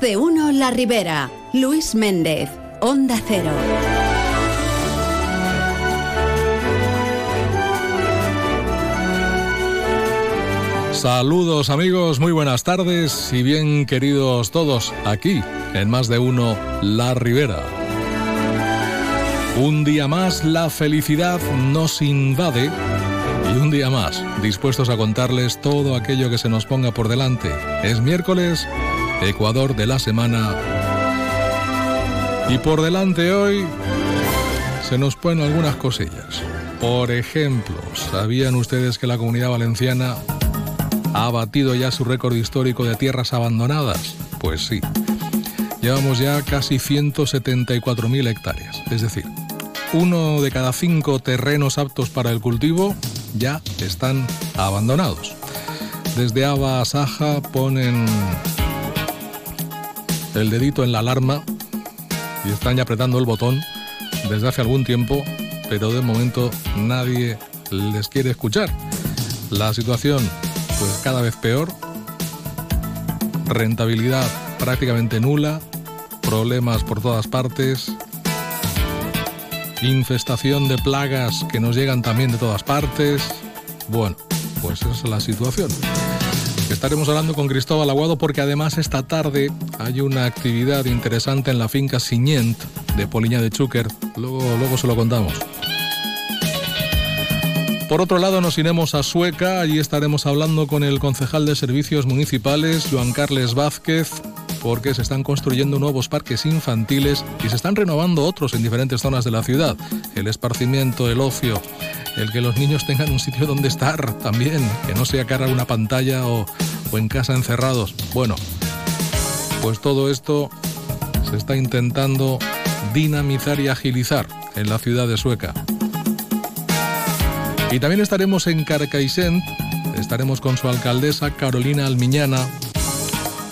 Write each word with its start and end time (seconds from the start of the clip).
De 0.00 0.16
uno 0.16 0.52
La 0.52 0.70
Ribera. 0.70 1.28
Luis 1.52 1.96
Méndez, 1.96 2.48
Onda 2.80 3.20
Cero. 3.26 3.50
Saludos 10.92 11.70
amigos, 11.70 12.20
muy 12.20 12.30
buenas 12.30 12.62
tardes 12.62 13.32
y 13.32 13.42
bien 13.42 13.86
queridos 13.86 14.52
todos 14.52 14.92
aquí 15.04 15.42
en 15.74 15.90
Más 15.90 16.06
de 16.06 16.20
uno 16.20 16.56
La 16.80 17.14
Ribera. 17.14 17.62
Un 19.60 19.82
día 19.82 20.06
más 20.06 20.44
la 20.44 20.70
felicidad 20.70 21.40
nos 21.72 22.02
invade 22.02 22.70
y 23.52 23.58
un 23.58 23.70
día 23.70 23.90
más 23.90 24.22
dispuestos 24.42 24.90
a 24.90 24.96
contarles 24.96 25.60
todo 25.60 25.96
aquello 25.96 26.30
que 26.30 26.38
se 26.38 26.48
nos 26.48 26.66
ponga 26.66 26.92
por 26.92 27.08
delante. 27.08 27.50
Es 27.82 28.00
miércoles, 28.00 28.68
Ecuador 29.22 29.74
de 29.74 29.86
la 29.86 29.98
semana 29.98 30.54
y 32.48 32.58
por 32.58 32.82
delante 32.82 33.32
hoy 33.32 33.66
se 34.88 34.96
nos 34.96 35.16
ponen 35.16 35.44
algunas 35.44 35.76
cosillas. 35.76 36.42
Por 36.80 37.10
ejemplo, 37.10 37.76
¿sabían 37.94 38.54
ustedes 38.54 38.98
que 38.98 39.06
la 39.06 39.18
comunidad 39.18 39.50
valenciana 39.50 40.16
ha 41.12 41.30
batido 41.30 41.74
ya 41.74 41.90
su 41.90 42.04
récord 42.04 42.36
histórico 42.36 42.84
de 42.84 42.94
tierras 42.94 43.34
abandonadas? 43.34 44.14
Pues 44.40 44.66
sí. 44.66 44.80
Llevamos 45.82 46.18
ya 46.18 46.40
casi 46.42 46.76
174.000 46.76 48.28
hectáreas, 48.28 48.82
es 48.90 49.02
decir, 49.02 49.24
uno 49.92 50.40
de 50.40 50.50
cada 50.50 50.72
cinco 50.72 51.18
terrenos 51.18 51.78
aptos 51.78 52.10
para 52.10 52.30
el 52.30 52.40
cultivo 52.40 52.94
ya 53.36 53.60
están 53.80 54.26
abandonados. 54.56 55.34
Desde 56.16 56.44
Ava 56.44 56.84
Saja 56.84 57.40
ponen 57.40 58.06
el 60.40 60.50
dedito 60.50 60.84
en 60.84 60.92
la 60.92 61.00
alarma 61.00 61.42
y 62.44 62.50
están 62.50 62.76
ya 62.76 62.82
apretando 62.82 63.18
el 63.18 63.24
botón 63.24 63.60
desde 64.28 64.48
hace 64.48 64.60
algún 64.60 64.84
tiempo, 64.84 65.24
pero 65.68 65.92
de 65.92 66.00
momento 66.00 66.50
nadie 66.76 67.38
les 67.70 68.08
quiere 68.08 68.30
escuchar. 68.30 68.70
La 69.50 69.72
situación 69.74 70.28
pues 70.78 71.00
cada 71.02 71.22
vez 71.22 71.34
peor, 71.36 71.68
rentabilidad 73.46 74.26
prácticamente 74.58 75.20
nula, 75.20 75.60
problemas 76.22 76.84
por 76.84 77.00
todas 77.00 77.26
partes, 77.26 77.90
infestación 79.82 80.68
de 80.68 80.78
plagas 80.78 81.44
que 81.50 81.60
nos 81.60 81.74
llegan 81.74 82.02
también 82.02 82.30
de 82.30 82.38
todas 82.38 82.62
partes. 82.62 83.22
Bueno, 83.88 84.16
pues 84.62 84.82
esa 84.82 84.90
es 84.90 85.04
la 85.04 85.20
situación. 85.20 85.70
Estaremos 86.70 87.08
hablando 87.08 87.34
con 87.34 87.48
Cristóbal 87.48 87.90
Aguado 87.90 88.18
porque 88.18 88.40
además 88.40 88.78
esta 88.78 89.02
tarde 89.02 89.50
hay 89.78 90.00
una 90.00 90.26
actividad 90.26 90.84
interesante 90.84 91.50
en 91.50 91.58
la 91.58 91.68
finca 91.68 91.98
Siñent 91.98 92.58
de 92.96 93.06
Poliña 93.06 93.40
de 93.40 93.50
Chúquer. 93.50 93.88
Luego, 94.16 94.40
luego 94.58 94.76
se 94.76 94.86
lo 94.86 94.94
contamos. 94.94 95.32
Por 97.88 98.02
otro 98.02 98.18
lado, 98.18 98.42
nos 98.42 98.58
iremos 98.58 98.94
a 98.94 99.02
Sueca. 99.02 99.60
Allí 99.60 99.78
estaremos 99.78 100.26
hablando 100.26 100.66
con 100.66 100.84
el 100.84 101.00
concejal 101.00 101.46
de 101.46 101.56
Servicios 101.56 102.04
Municipales, 102.04 102.86
Joan 102.90 103.12
Carles 103.12 103.54
Vázquez, 103.54 104.10
porque 104.62 104.94
se 104.94 105.00
están 105.00 105.22
construyendo 105.22 105.78
nuevos 105.78 106.08
parques 106.10 106.44
infantiles 106.44 107.24
y 107.42 107.48
se 107.48 107.56
están 107.56 107.76
renovando 107.76 108.26
otros 108.26 108.52
en 108.52 108.62
diferentes 108.62 109.00
zonas 109.00 109.24
de 109.24 109.30
la 109.30 109.42
ciudad. 109.42 109.74
El 110.14 110.26
esparcimiento, 110.26 111.10
el 111.10 111.20
ocio, 111.20 111.62
el 112.16 112.32
que 112.32 112.40
los 112.40 112.56
niños 112.56 112.86
tengan 112.86 113.10
un 113.12 113.18
sitio 113.18 113.46
donde 113.46 113.68
estar 113.68 114.12
también, 114.18 114.60
que 114.86 114.94
no 114.94 115.04
sea 115.04 115.24
cara 115.24 115.46
a 115.46 115.48
una 115.48 115.66
pantalla 115.66 116.26
o, 116.26 116.46
o 116.90 116.98
en 116.98 117.08
casa 117.08 117.34
encerrados. 117.34 117.94
Bueno, 118.14 118.34
pues 119.62 119.80
todo 119.80 120.10
esto 120.10 120.50
se 121.28 121.36
está 121.36 121.56
intentando 121.56 122.38
dinamizar 122.94 123.60
y 123.60 123.68
agilizar 123.68 124.26
en 124.56 124.68
la 124.68 124.78
ciudad 124.78 125.06
de 125.06 125.16
Sueca. 125.16 125.54
Y 127.70 127.80
también 127.80 128.00
estaremos 128.00 128.46
en 128.46 128.64
Carcaixent, 128.64 129.44
estaremos 129.98 130.40
con 130.40 130.56
su 130.56 130.68
alcaldesa 130.68 131.30
Carolina 131.32 131.86
Almiñana 131.86 132.38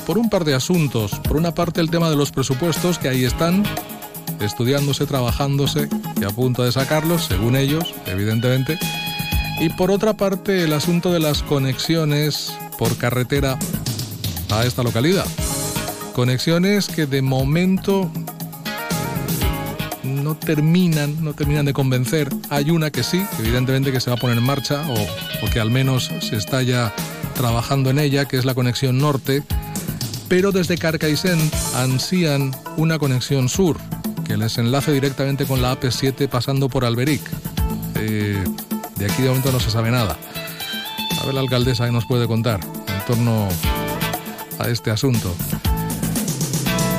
por 0.06 0.16
un 0.18 0.30
par 0.30 0.44
de 0.44 0.54
asuntos. 0.54 1.12
Por 1.20 1.36
una 1.36 1.52
parte 1.52 1.80
el 1.80 1.90
tema 1.90 2.08
de 2.08 2.16
los 2.16 2.30
presupuestos 2.30 2.98
que 2.98 3.08
ahí 3.08 3.24
están, 3.24 3.64
estudiándose, 4.40 5.06
trabajándose 5.06 5.88
y 6.20 6.24
a 6.24 6.30
punto 6.30 6.62
de 6.62 6.72
sacarlos, 6.72 7.24
según 7.24 7.56
ellos, 7.56 7.94
evidentemente. 8.06 8.78
Y 9.60 9.70
por 9.70 9.90
otra 9.90 10.14
parte 10.14 10.64
el 10.64 10.72
asunto 10.72 11.12
de 11.12 11.20
las 11.20 11.42
conexiones 11.42 12.52
por 12.78 12.96
carretera 12.96 13.58
a 14.50 14.64
esta 14.64 14.82
localidad. 14.82 15.26
Conexiones 16.14 16.88
que 16.88 17.06
de 17.06 17.22
momento 17.22 18.10
no 20.02 20.36
terminan, 20.36 21.22
no 21.22 21.34
terminan 21.34 21.66
de 21.66 21.72
convencer. 21.72 22.28
Hay 22.50 22.70
una 22.70 22.90
que 22.90 23.02
sí, 23.02 23.24
evidentemente 23.38 23.92
que 23.92 24.00
se 24.00 24.10
va 24.10 24.16
a 24.16 24.18
poner 24.18 24.38
en 24.38 24.44
marcha 24.44 24.82
o, 24.88 25.50
que 25.50 25.60
al 25.60 25.70
menos 25.70 26.10
se 26.20 26.36
está 26.36 26.62
ya 26.62 26.94
trabajando 27.34 27.90
en 27.90 27.98
ella, 27.98 28.26
que 28.26 28.36
es 28.36 28.44
la 28.44 28.54
conexión 28.54 28.98
norte. 28.98 29.42
Pero 30.28 30.52
desde 30.52 30.76
Carcaixent 30.76 31.54
ansían 31.76 32.52
una 32.76 32.98
conexión 32.98 33.48
sur, 33.48 33.78
que 34.26 34.36
les 34.36 34.58
enlace 34.58 34.92
directamente 34.92 35.46
con 35.46 35.62
la 35.62 35.78
AP7 35.78 36.28
pasando 36.28 36.68
por 36.68 36.84
Alberic. 36.84 37.22
Eh, 37.94 38.42
de 38.96 39.04
aquí 39.04 39.22
de 39.22 39.28
momento 39.28 39.52
no 39.52 39.60
se 39.60 39.70
sabe 39.70 39.90
nada. 39.90 40.16
A 41.20 41.24
ver 41.24 41.34
la 41.34 41.40
alcaldesa 41.40 41.86
que 41.86 41.92
nos 41.92 42.06
puede 42.06 42.26
contar 42.26 42.60
en 42.88 43.04
torno 43.06 43.48
a 44.58 44.68
este 44.68 44.90
asunto. 44.90 45.32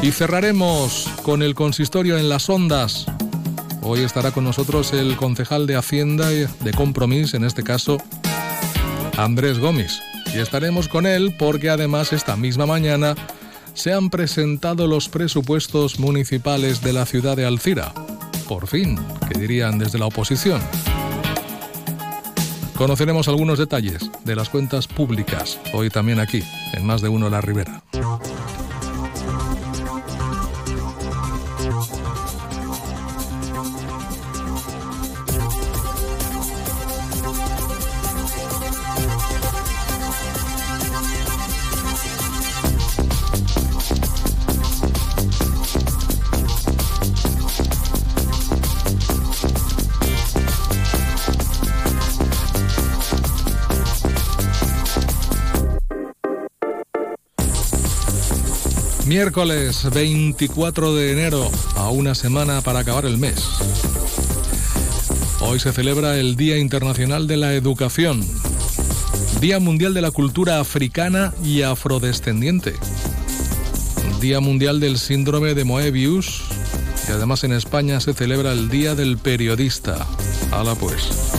Y 0.01 0.11
cerraremos 0.11 1.09
con 1.23 1.41
el 1.41 1.53
consistorio 1.53 2.17
en 2.17 2.29
las 2.29 2.49
ondas. 2.49 3.05
Hoy 3.81 4.01
estará 4.01 4.31
con 4.31 4.43
nosotros 4.43 4.93
el 4.93 5.17
concejal 5.17 5.67
de 5.67 5.75
Hacienda 5.75 6.29
de 6.29 6.73
Compromís, 6.75 7.33
en 7.33 7.43
este 7.43 7.63
caso, 7.63 7.97
Andrés 9.17 9.59
Gómez. 9.59 9.99
Y 10.33 10.39
estaremos 10.39 10.87
con 10.87 11.05
él 11.05 11.35
porque 11.37 11.69
además 11.69 12.13
esta 12.13 12.37
misma 12.37 12.65
mañana 12.65 13.15
se 13.77 13.93
han 13.93 14.09
presentado 14.09 14.87
los 14.87 15.07
presupuestos 15.07 15.99
municipales 15.99 16.81
de 16.81 16.93
la 16.93 17.05
ciudad 17.05 17.37
de 17.37 17.45
Alcira. 17.45 17.93
Por 18.47 18.65
fin, 18.65 18.97
que 19.29 19.39
dirían 19.39 19.77
desde 19.77 19.99
la 19.99 20.07
oposición. 20.07 20.59
Conoceremos 22.75 23.27
algunos 23.27 23.59
detalles 23.59 24.09
de 24.25 24.35
las 24.35 24.49
cuentas 24.49 24.87
públicas, 24.87 25.59
hoy 25.73 25.91
también 25.91 26.19
aquí, 26.19 26.43
en 26.73 26.87
Más 26.87 27.01
de 27.03 27.09
Uno 27.09 27.29
La 27.29 27.39
Ribera. 27.39 27.83
Miércoles 59.17 59.89
24 59.91 60.93
de 60.93 61.11
enero, 61.11 61.49
a 61.75 61.89
una 61.89 62.13
semana 62.13 62.61
para 62.61 62.81
acabar 62.81 63.03
el 63.05 63.17
mes. 63.17 63.43
Hoy 65.39 65.59
se 65.59 65.73
celebra 65.73 66.19
el 66.19 66.35
Día 66.35 66.59
Internacional 66.59 67.25
de 67.25 67.35
la 67.35 67.55
Educación, 67.55 68.23
Día 69.41 69.59
Mundial 69.59 69.95
de 69.95 70.01
la 70.01 70.11
Cultura 70.11 70.59
Africana 70.59 71.33
y 71.43 71.63
Afrodescendiente, 71.63 72.75
Día 74.21 74.39
Mundial 74.39 74.79
del 74.79 74.99
Síndrome 74.99 75.55
de 75.55 75.63
Moebius 75.63 76.43
y 77.09 77.11
además 77.11 77.43
en 77.43 77.53
España 77.53 77.99
se 77.99 78.13
celebra 78.13 78.51
el 78.51 78.69
Día 78.69 78.93
del 78.93 79.17
Periodista. 79.17 80.05
Hala 80.51 80.75
pues. 80.75 81.36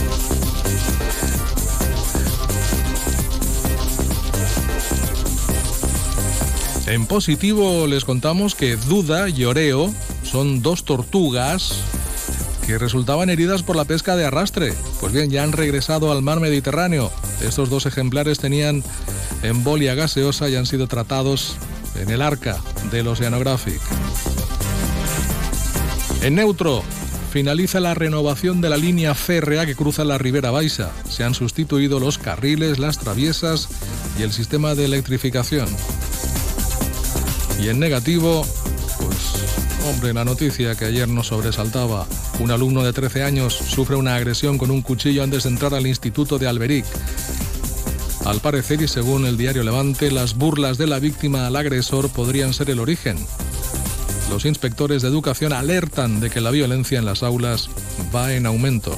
En 6.89 7.05
positivo 7.05 7.85
les 7.85 8.03
contamos 8.03 8.55
que 8.55 8.75
Duda 8.75 9.29
y 9.29 9.45
Oreo 9.45 9.93
son 10.23 10.63
dos 10.63 10.85
tortugas 10.85 11.75
que 12.65 12.79
resultaban 12.79 13.29
heridas 13.29 13.61
por 13.61 13.75
la 13.75 13.85
pesca 13.85 14.15
de 14.15 14.25
arrastre. 14.25 14.73
Pues 14.99 15.13
bien, 15.13 15.29
ya 15.29 15.43
han 15.43 15.51
regresado 15.51 16.11
al 16.11 16.23
mar 16.23 16.39
Mediterráneo. 16.39 17.11
Estos 17.43 17.69
dos 17.69 17.85
ejemplares 17.85 18.39
tenían 18.39 18.83
embolia 19.43 19.93
gaseosa 19.93 20.49
y 20.49 20.55
han 20.55 20.65
sido 20.65 20.87
tratados 20.87 21.57
en 22.01 22.09
el 22.09 22.23
arca 22.23 22.57
del 22.91 23.07
Oceanographic. 23.07 23.79
En 26.23 26.33
neutro, 26.33 26.83
finaliza 27.31 27.79
la 27.79 27.93
renovación 27.93 28.61
de 28.61 28.69
la 28.69 28.77
línea 28.77 29.13
férrea 29.13 29.67
que 29.67 29.75
cruza 29.75 30.03
la 30.05 30.17
Ribera 30.17 30.49
Baixa. 30.49 30.89
Se 31.07 31.23
han 31.23 31.35
sustituido 31.35 31.99
los 31.99 32.17
carriles, 32.17 32.79
las 32.79 32.97
traviesas 32.97 33.69
y 34.17 34.23
el 34.23 34.31
sistema 34.31 34.73
de 34.73 34.85
electrificación. 34.85 35.67
Y 37.61 37.67
en 37.67 37.79
negativo, 37.79 38.45
pues, 38.97 39.17
hombre, 39.87 40.13
la 40.13 40.23
noticia 40.23 40.75
que 40.75 40.85
ayer 40.85 41.07
nos 41.07 41.27
sobresaltaba. 41.27 42.07
Un 42.39 42.51
alumno 42.51 42.83
de 42.83 42.93
13 42.93 43.23
años 43.23 43.53
sufre 43.53 43.95
una 43.95 44.15
agresión 44.15 44.57
con 44.57 44.71
un 44.71 44.81
cuchillo 44.81 45.23
antes 45.23 45.43
de 45.43 45.49
entrar 45.49 45.73
al 45.73 45.85
instituto 45.85 46.39
de 46.39 46.47
Alberic. 46.47 46.85
Al 48.25 48.39
parecer, 48.39 48.81
y 48.81 48.87
según 48.87 49.25
el 49.25 49.37
diario 49.37 49.63
Levante, 49.63 50.11
las 50.11 50.35
burlas 50.35 50.77
de 50.77 50.87
la 50.87 50.99
víctima 50.99 51.47
al 51.47 51.55
agresor 51.55 52.09
podrían 52.09 52.53
ser 52.53 52.69
el 52.69 52.79
origen. 52.79 53.17
Los 54.29 54.45
inspectores 54.45 55.01
de 55.01 55.07
educación 55.07 55.51
alertan 55.51 56.19
de 56.19 56.29
que 56.29 56.39
la 56.39 56.51
violencia 56.51 56.99
en 56.99 57.05
las 57.05 57.23
aulas 57.23 57.69
va 58.15 58.33
en 58.33 58.45
aumento. 58.45 58.95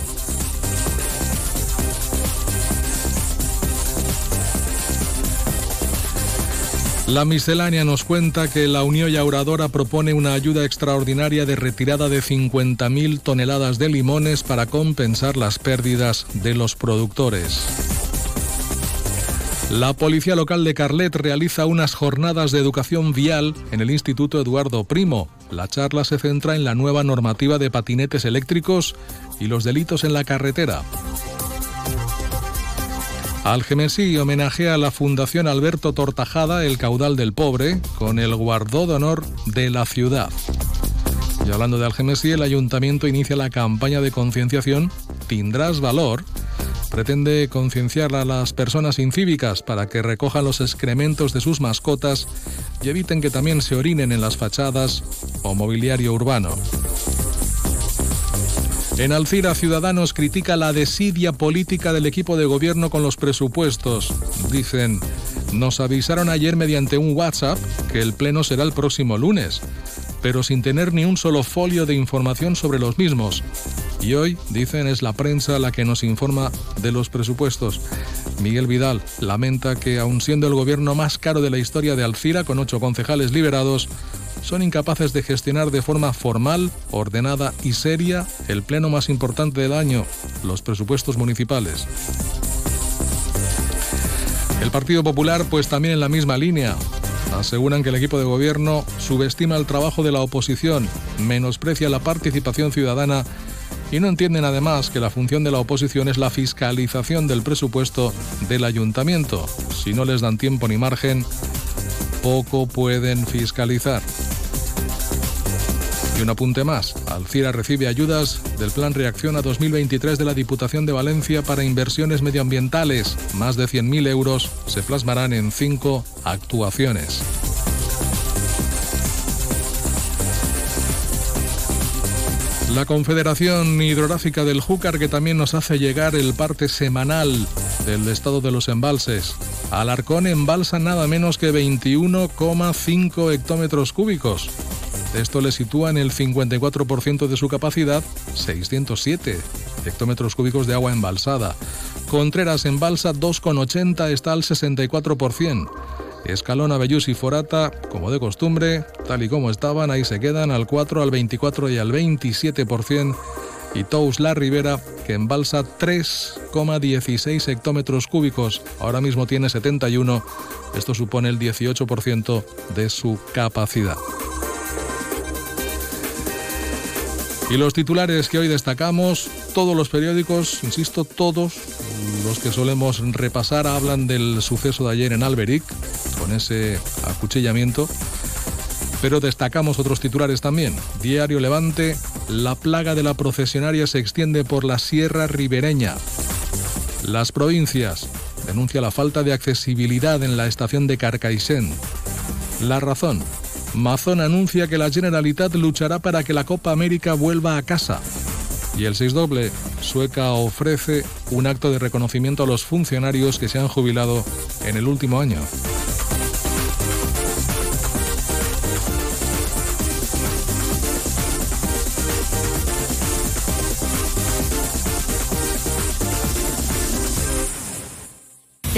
La 7.12 7.26
miscelánea 7.26 7.84
nos 7.84 8.06
cuenta 8.06 8.50
que 8.50 8.70
la 8.70 8.84
Unión 8.84 9.10
Yauradora 9.10 9.68
propone 9.68 10.14
una 10.14 10.34
ayuda 10.34 10.64
extraordinaria 10.64 11.46
de 11.46 11.58
retirada 11.58 12.08
de 12.08 12.22
50.000 12.22 13.20
toneladas 13.20 13.78
de 13.78 13.90
limones 13.90 14.44
para 14.44 14.66
compensar 14.66 15.36
las 15.36 15.60
pérdidas 15.60 16.26
de 16.34 16.54
los 16.56 16.78
productores. 16.78 17.66
La 19.72 19.92
Policía 19.92 20.38
Local 20.38 20.64
de 20.64 20.74
Carlet 20.74 21.14
realiza 21.14 21.66
unas 21.66 21.96
jornadas 21.96 22.52
de 22.52 22.60
educación 22.60 23.12
vial 23.12 23.56
en 23.74 23.82
el 23.82 23.92
Instituto 23.92 24.40
Eduardo 24.40 24.86
Primo. 24.86 25.28
La 25.50 25.68
charla 25.68 26.06
se 26.06 26.18
centra 26.18 26.56
en 26.56 26.64
la 26.64 26.76
nueva 26.76 27.04
normativa 27.04 27.58
de 27.58 27.70
patinetes 27.70 28.24
eléctricos 28.24 28.96
y 29.38 29.48
los 29.48 29.66
delitos 29.66 30.06
en 30.06 30.14
la 30.14 30.24
carretera. 30.24 30.82
Algemesí 33.44 34.16
homenajea 34.18 34.76
a 34.76 34.78
la 34.78 34.92
Fundación 34.92 35.48
Alberto 35.48 35.94
Tortajada 35.94 36.64
el 36.64 36.78
caudal 36.78 37.16
del 37.16 37.34
pobre 37.34 37.82
con 37.98 38.20
el 38.20 38.36
guardó 38.36 38.86
de 38.86 38.94
honor 38.94 39.26
de 39.48 39.72
la 39.72 39.86
ciudad. 39.86 40.30
Y 41.48 41.52
hablando 41.52 41.80
de 41.80 41.88
Algemesí, 41.88 42.32
el 42.32 42.44
ayuntamiento 42.44 43.08
inicia 43.08 43.36
la 43.36 43.50
campaña 43.50 44.00
de 44.00 44.12
concienciación 44.12 44.92
Tendrás 45.28 45.80
valor. 45.80 46.24
Pretende 46.92 47.48
concienciar 47.50 48.14
a 48.16 48.26
las 48.26 48.54
personas 48.54 49.00
incívicas 49.00 49.64
para 49.64 49.88
que 49.88 50.04
recojan 50.04 50.44
los 50.44 50.62
excrementos 50.62 51.34
de 51.34 51.42
sus 51.42 51.62
mascotas 51.62 52.28
y 52.84 52.90
eviten 52.90 53.22
que 53.22 53.32
también 53.32 53.62
se 53.62 53.76
orinen 53.76 54.12
en 54.12 54.22
las 54.22 54.38
fachadas 54.38 55.04
o 55.42 55.56
mobiliario 55.56 56.14
urbano. 56.14 56.56
En 59.02 59.14
Alcira, 59.14 59.56
Ciudadanos 59.56 60.14
critica 60.14 60.58
la 60.58 60.74
desidia 60.74 61.34
política 61.34 61.92
del 61.92 62.06
equipo 62.06 62.38
de 62.38 62.46
gobierno 62.46 62.92
con 62.92 63.02
los 63.02 63.18
presupuestos. 63.18 64.14
Dicen, 64.52 65.00
nos 65.52 65.80
avisaron 65.80 66.30
ayer 66.30 66.56
mediante 66.56 67.00
un 67.00 67.18
WhatsApp 67.18 67.58
que 67.92 68.00
el 68.00 68.14
pleno 68.14 68.44
será 68.44 68.62
el 68.62 68.74
próximo 68.74 69.18
lunes, 69.18 69.60
pero 70.22 70.44
sin 70.44 70.62
tener 70.62 70.94
ni 70.94 71.04
un 71.04 71.18
solo 71.18 71.42
folio 71.42 71.88
de 71.88 71.96
información 71.96 72.56
sobre 72.56 72.78
los 72.78 73.00
mismos. 73.00 73.44
Y 74.02 74.14
hoy, 74.14 74.38
dicen, 74.52 74.86
es 74.86 75.02
la 75.02 75.14
prensa 75.14 75.58
la 75.58 75.72
que 75.72 75.84
nos 75.84 76.04
informa 76.04 76.52
de 76.84 76.92
los 76.92 77.10
presupuestos. 77.10 77.82
Miguel 78.40 78.68
Vidal 78.68 79.02
lamenta 79.20 79.76
que, 79.76 79.98
aun 79.98 80.22
siendo 80.22 80.46
el 80.46 80.54
gobierno 80.54 80.94
más 80.94 81.18
caro 81.18 81.42
de 81.42 81.50
la 81.50 81.58
historia 81.58 81.96
de 81.96 82.04
Alcira, 82.04 82.44
con 82.44 82.60
ocho 82.60 82.80
concejales 82.80 83.32
liberados, 83.32 83.90
son 84.42 84.62
incapaces 84.62 85.14
de 85.14 85.24
gestionar 85.24 85.72
de 85.72 85.82
forma 85.82 86.14
formal, 86.14 86.72
ordenada 86.92 87.54
y 87.64 87.74
seria 87.74 88.28
el 88.48 88.64
pleno 88.64 88.90
más 88.90 89.10
importante 89.10 89.62
del 89.62 89.74
año, 89.74 90.06
los 90.44 90.62
presupuestos 90.62 91.18
municipales. 91.18 91.88
El 94.62 94.70
Partido 94.70 95.04
Popular, 95.04 95.46
pues 95.50 95.68
también 95.68 95.96
en 95.96 96.00
la 96.00 96.10
misma 96.10 96.38
línea. 96.38 96.76
Aseguran 97.34 97.82
que 97.82 97.90
el 97.90 97.96
equipo 97.96 98.20
de 98.20 98.26
gobierno 98.26 98.86
subestima 99.00 99.56
el 99.56 99.66
trabajo 99.66 100.04
de 100.04 100.12
la 100.12 100.20
oposición, 100.20 100.88
menosprecia 101.18 101.90
la 101.90 102.00
participación 102.00 102.72
ciudadana 102.72 103.24
y 103.92 104.00
no 104.00 104.08
entienden 104.08 104.46
además 104.46 104.90
que 104.90 105.00
la 105.00 105.10
función 105.10 105.44
de 105.44 105.52
la 105.52 105.60
oposición 105.60 106.08
es 106.08 106.18
la 106.18 106.30
fiscalización 106.30 107.28
del 107.28 107.42
presupuesto 107.42 108.14
del 108.48 108.64
ayuntamiento. 108.64 109.48
Si 109.74 109.94
no 109.94 110.06
les 110.06 110.22
dan 110.22 110.38
tiempo 110.38 110.68
ni 110.68 110.78
margen, 110.78 111.26
poco 112.22 112.68
pueden 112.68 113.26
fiscalizar. 113.26 114.02
Y 116.18 116.22
un 116.22 116.30
apunte 116.30 116.64
más, 116.64 116.96
Alcira 117.08 117.52
recibe 117.52 117.88
ayudas 117.88 118.42
del 118.60 118.72
Plan 118.72 118.94
Reacciona 118.94 119.42
2023 119.42 120.18
de 120.18 120.26
la 120.26 120.34
Diputación 120.34 120.86
de 120.86 120.94
Valencia 120.94 121.42
para 121.42 121.64
inversiones 121.64 122.22
medioambientales. 122.22 123.18
Más 123.34 123.56
de 123.56 123.66
100.000 123.66 124.08
euros 124.08 124.50
se 124.68 124.84
plasmarán 124.84 125.34
en 125.34 125.52
cinco 125.52 126.04
actuaciones. 126.24 127.22
La 132.76 132.86
Confederación 132.86 133.82
Hidrográfica 133.82 134.46
del 134.46 134.62
Júcar 134.62 134.98
que 134.98 135.10
también 135.10 135.38
nos 135.38 135.54
hace 135.56 135.78
llegar 135.78 136.16
el 136.16 136.34
parte 136.34 136.70
semanal 136.70 137.46
del 137.86 138.08
estado 138.08 138.40
de 138.40 138.52
los 138.52 138.70
embalses. 138.70 139.36
Alarcón 139.72 140.26
embalsa 140.26 140.80
nada 140.80 141.06
menos 141.06 141.38
que 141.38 141.52
21,5 141.52 143.34
hectómetros 143.34 143.92
cúbicos. 143.92 144.50
Esto 145.16 145.42
le 145.42 145.52
sitúa 145.52 145.90
en 145.90 145.98
el 145.98 146.12
54% 146.12 147.28
de 147.28 147.38
su 147.38 147.50
capacidad, 147.50 148.04
607 148.34 149.38
hectómetros 149.86 150.36
cúbicos 150.36 150.68
de 150.68 150.74
agua 150.74 150.92
embalsada. 150.92 151.56
Contreras 152.10 152.66
embalsa 152.66 153.14
2,80 153.14 154.10
está 154.12 154.34
al 154.34 154.44
64%. 154.44 155.70
Escalón, 156.26 156.72
Avellús 156.72 157.08
y 157.08 157.14
Forata, 157.14 157.72
como 157.90 158.12
de 158.12 158.20
costumbre, 158.20 158.86
tal 159.08 159.24
y 159.24 159.30
como 159.30 159.50
estaban, 159.50 159.92
ahí 159.92 160.06
se 160.06 160.20
quedan 160.20 160.52
al 160.52 160.68
4, 160.68 161.02
al 161.02 161.12
24 161.12 161.70
y 161.70 161.78
al 161.78 161.92
27%. 161.92 163.16
Y 163.74 163.86
Tous 163.86 164.20
La 164.20 164.34
Ribera, 164.34 164.80
que 165.08 165.14
embalsa 165.14 165.64
3,16 165.64 167.48
hectómetros 167.48 168.08
cúbicos, 168.08 168.62
ahora 168.80 169.02
mismo 169.02 169.26
tiene 169.26 169.50
71, 169.50 170.24
esto 170.76 170.94
supone 170.94 171.30
el 171.30 171.40
18% 171.40 172.44
de 172.76 172.90
su 172.90 173.18
capacidad. 173.34 173.98
Y 177.52 177.58
los 177.58 177.74
titulares 177.74 178.30
que 178.30 178.40
hoy 178.40 178.48
destacamos, 178.48 179.30
todos 179.54 179.76
los 179.76 179.90
periódicos, 179.90 180.64
insisto, 180.64 181.04
todos 181.04 181.54
los 182.24 182.40
que 182.40 182.50
solemos 182.50 183.00
repasar 183.12 183.68
hablan 183.68 184.08
del 184.08 184.42
suceso 184.42 184.86
de 184.88 184.94
ayer 184.94 185.12
en 185.12 185.22
Alberic, 185.22 185.62
con 186.18 186.32
ese 186.32 186.80
acuchillamiento. 187.06 187.90
Pero 189.02 189.20
destacamos 189.20 189.80
otros 189.80 190.00
titulares 190.00 190.40
también. 190.40 190.78
Diario 191.02 191.42
Levante, 191.42 191.98
la 192.30 192.56
plaga 192.56 192.96
de 192.96 193.04
la 193.04 193.16
procesionaria 193.16 193.86
se 193.86 194.00
extiende 194.00 194.46
por 194.46 194.64
la 194.64 194.80
Sierra 194.80 195.28
Ribereña. 195.28 195.96
Las 197.04 197.34
provincias, 197.34 198.08
denuncia 198.48 198.80
la 198.80 198.92
falta 198.92 199.24
de 199.24 199.34
accesibilidad 199.34 200.24
en 200.24 200.38
la 200.38 200.48
estación 200.48 200.88
de 200.88 200.98
Carcaixent. 200.98 201.74
La 202.62 202.80
razón, 202.80 203.22
Mazón 203.74 204.22
anuncia 204.22 204.68
que 204.68 204.78
la 204.78 204.90
Generalitat 204.90 205.54
luchará 205.56 206.00
para 206.00 206.24
que 206.24 206.34
la 206.34 206.46
Copa 206.46 206.72
América 206.72 207.14
vuelva 207.14 207.58
a 207.58 207.62
casa. 207.62 208.02
Y 208.78 208.86
el 208.86 208.96
6 208.96 209.14
doble, 209.14 209.52
Sueca 209.82 210.32
ofrece 210.32 211.04
un 211.30 211.48
acto 211.48 211.72
de 211.72 211.80
reconocimiento 211.80 212.44
a 212.44 212.48
los 212.48 212.64
funcionarios 212.64 213.38
que 213.38 213.50
se 213.50 213.60
han 213.60 213.68
jubilado 213.68 214.24
en 214.66 214.78
el 214.78 214.88
último 214.88 215.20
año. 215.20 215.40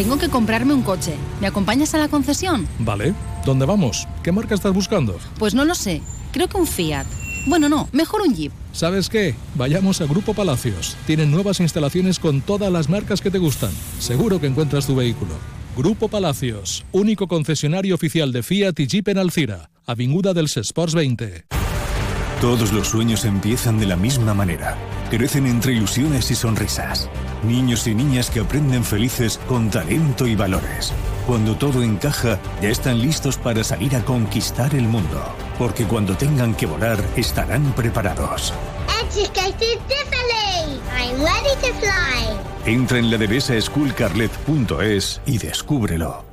Tengo 0.03 0.17
que 0.17 0.27
comprarme 0.27 0.73
un 0.73 0.81
coche. 0.81 1.13
¿Me 1.39 1.47
acompañas 1.47 1.93
a 1.93 1.97
la 1.97 2.09
concesión? 2.09 2.67
Vale. 2.79 3.13
¿Dónde 3.45 3.65
vamos? 3.65 4.05
¿Qué 4.21 4.33
marca 4.33 4.53
estás 4.53 4.73
buscando? 4.73 5.17
Pues 5.39 5.55
no 5.55 5.63
lo 5.63 5.75
sé. 5.75 6.01
Creo 6.33 6.49
que 6.49 6.57
un 6.57 6.67
Fiat. 6.67 7.05
Bueno, 7.47 7.69
no, 7.69 7.87
mejor 7.93 8.19
un 8.19 8.35
Jeep. 8.35 8.51
¿Sabes 8.73 9.07
qué? 9.07 9.33
Vayamos 9.55 10.01
a 10.01 10.05
Grupo 10.05 10.33
Palacios. 10.33 10.97
Tienen 11.07 11.31
nuevas 11.31 11.61
instalaciones 11.61 12.19
con 12.19 12.41
todas 12.41 12.69
las 12.69 12.89
marcas 12.89 13.21
que 13.21 13.31
te 13.31 13.37
gustan. 13.37 13.71
Seguro 13.97 14.41
que 14.41 14.47
encuentras 14.47 14.87
tu 14.87 14.93
vehículo. 14.93 15.35
Grupo 15.77 16.09
Palacios, 16.09 16.83
único 16.91 17.29
concesionario 17.29 17.95
oficial 17.95 18.33
de 18.33 18.43
Fiat 18.43 18.77
y 18.81 18.87
Jeep 18.87 19.07
en 19.07 19.19
Alcira, 19.19 19.69
Avinguda 19.85 20.33
del 20.33 20.47
Sports 20.47 20.95
20. 20.95 21.45
Todos 22.41 22.73
los 22.73 22.89
sueños 22.89 23.23
empiezan 23.23 23.79
de 23.79 23.85
la 23.85 23.95
misma 23.95 24.33
manera. 24.33 24.77
Crecen 25.15 25.45
entre 25.45 25.73
ilusiones 25.73 26.31
y 26.31 26.35
sonrisas. 26.35 27.07
Niños 27.43 27.85
y 27.85 27.93
niñas 27.93 28.31
que 28.31 28.39
aprenden 28.39 28.83
felices 28.83 29.39
con 29.47 29.69
talento 29.69 30.25
y 30.25 30.35
valores. 30.35 30.91
Cuando 31.27 31.55
todo 31.55 31.83
encaja, 31.83 32.39
ya 32.63 32.69
están 32.69 32.99
listos 32.99 33.37
para 33.37 33.63
salir 33.63 33.95
a 33.95 34.03
conquistar 34.03 34.73
el 34.73 34.87
mundo. 34.87 35.23
Porque 35.59 35.85
cuando 35.85 36.17
tengan 36.17 36.55
que 36.55 36.65
volar, 36.65 36.97
estarán 37.15 37.73
preparados. 37.73 38.55
Educated 39.03 39.77
differently. 39.87 40.81
I'm 40.97 41.21
ready 41.21 41.55
to 41.61 41.73
fly. 41.79 42.73
Entra 42.73 42.97
en 42.97 43.11
la 43.11 43.17
devesa 43.19 43.53
schoolcarlet.es 43.61 45.21
y 45.27 45.37
descúbrelo. 45.37 46.32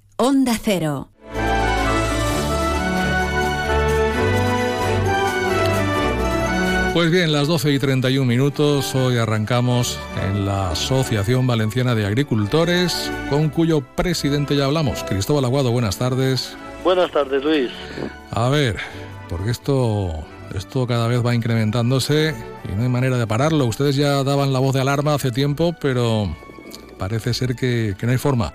Onda 0.23 0.55
Cero. 0.61 1.09
Pues 6.93 7.09
bien, 7.09 7.31
las 7.31 7.47
12 7.47 7.71
y 7.71 7.79
31 7.79 8.27
minutos, 8.27 8.93
hoy 8.93 9.17
arrancamos 9.17 9.97
en 10.23 10.45
la 10.45 10.69
Asociación 10.69 11.47
Valenciana 11.47 11.95
de 11.95 12.05
Agricultores, 12.05 13.11
con 13.31 13.49
cuyo 13.49 13.81
presidente 13.81 14.55
ya 14.55 14.65
hablamos. 14.65 15.03
Cristóbal 15.05 15.43
Aguado, 15.43 15.71
buenas 15.71 15.97
tardes. 15.97 16.55
Buenas 16.83 17.09
tardes, 17.09 17.43
Luis. 17.43 17.71
A 18.29 18.47
ver, 18.49 18.77
porque 19.27 19.49
esto, 19.49 20.13
esto 20.53 20.85
cada 20.85 21.07
vez 21.07 21.25
va 21.25 21.33
incrementándose 21.33 22.35
y 22.71 22.75
no 22.75 22.83
hay 22.83 22.89
manera 22.89 23.17
de 23.17 23.25
pararlo. 23.25 23.65
Ustedes 23.65 23.95
ya 23.95 24.23
daban 24.23 24.53
la 24.53 24.59
voz 24.59 24.75
de 24.75 24.81
alarma 24.81 25.15
hace 25.15 25.31
tiempo, 25.31 25.75
pero 25.81 26.29
parece 26.99 27.33
ser 27.33 27.55
que, 27.55 27.95
que 27.97 28.05
no 28.05 28.11
hay 28.11 28.19
forma. 28.19 28.53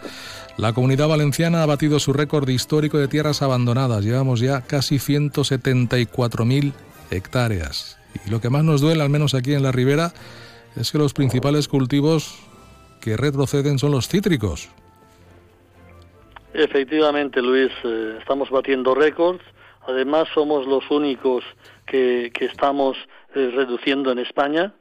La 0.59 0.73
comunidad 0.73 1.09
valenciana 1.09 1.63
ha 1.63 1.67
batido 1.67 1.99
su 2.01 2.15
récord 2.15 2.49
histórico 2.49 2.97
de 2.97 3.09
tierras 3.09 3.43
abandonadas. 3.43 4.03
Llevamos 4.03 4.41
ya 4.41 4.63
casi 4.63 4.97
174.000 4.97 6.73
hectáreas. 7.11 8.01
Y 8.27 8.31
lo 8.31 8.41
que 8.41 8.49
más 8.49 8.65
nos 8.65 8.81
duele, 8.81 9.03
al 9.03 9.11
menos 9.11 9.35
aquí 9.35 9.53
en 9.53 9.63
la 9.63 9.71
ribera, 9.71 10.13
es 10.75 10.91
que 10.91 10.97
los 10.97 11.13
principales 11.13 11.69
cultivos 11.69 12.39
que 13.03 13.19
retroceden 13.19 13.79
son 13.79 13.93
los 13.93 14.09
cítricos. 14.09 14.71
Efectivamente, 16.55 17.43
Luis, 17.43 17.71
eh, 17.85 18.17
estamos 18.19 18.49
batiendo 18.49 18.95
récords. 18.95 19.45
Además, 19.87 20.27
somos 20.33 20.67
los 20.67 20.91
únicos 20.91 21.45
que, 21.85 22.33
estamos 22.41 22.97
eh, 23.35 23.53
reduciendo 23.55 24.11
en 24.11 24.21
España 24.21 24.73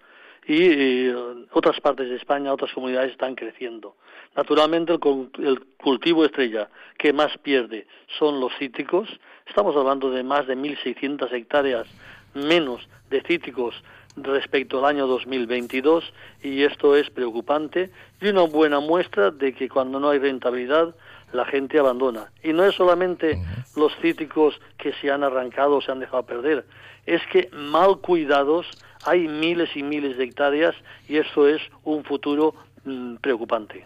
y 0.48 0.58
eh, 0.62 1.16
otras 1.52 1.82
partes 1.82 2.08
de 2.08 2.16
España, 2.16 2.54
otras 2.54 2.72
comunidades 2.72 3.12
están 3.12 3.36
creciendo. 3.36 3.98
Naturalmente, 4.36 4.94
el, 4.94 5.66
cultivo 5.78 6.26
estrella 6.26 6.70
que 6.98 7.14
más 7.14 7.38
pierde 7.38 7.88
son 8.20 8.40
los 8.40 8.52
cítricos. 8.58 9.10
Estamos 9.48 9.76
hablando 9.76 10.12
de 10.12 10.24
más 10.24 10.46
de 10.48 10.58
1.600 10.58 11.32
hectáreas 11.32 11.88
menos 12.34 12.88
de 13.10 13.22
cítricos 13.22 13.82
respecto 14.18 14.80
al 14.80 14.86
año 14.86 15.08
2022 15.08 16.12
y 16.42 16.64
esto 16.64 16.96
es 16.96 17.10
preocupante 17.10 17.92
y 18.22 18.30
una 18.30 18.44
buena 18.44 18.80
muestra 18.80 19.32
de 19.32 19.54
que 19.54 19.70
cuando 19.70 20.00
no 20.00 20.10
hay 20.10 20.20
rentabilidad 20.20 20.96
la 21.32 21.46
gente 21.46 21.80
abandona. 21.80 22.32
Y 22.44 22.54
no 22.54 22.64
es 22.64 22.76
solamente 22.76 23.38
los 23.76 23.96
cítricos 24.02 24.60
que 24.78 24.94
se 24.94 25.12
han 25.12 25.24
arrancado 25.24 25.78
o 25.78 25.82
se 25.82 25.92
han 25.92 26.00
dejado 26.00 26.24
perder, 26.24 26.66
es 27.06 27.22
que 27.32 27.50
mal 27.54 28.00
cuidados 28.00 28.66
hay 29.06 29.28
miles 29.28 29.76
y 29.76 29.84
miles 29.84 30.18
de 30.18 30.24
hectáreas 30.24 30.76
y 31.08 31.18
eso 31.18 31.48
es 31.48 31.62
un 31.84 32.04
futuro 32.04 32.56
mmm, 32.86 33.16
preocupante. 33.16 33.86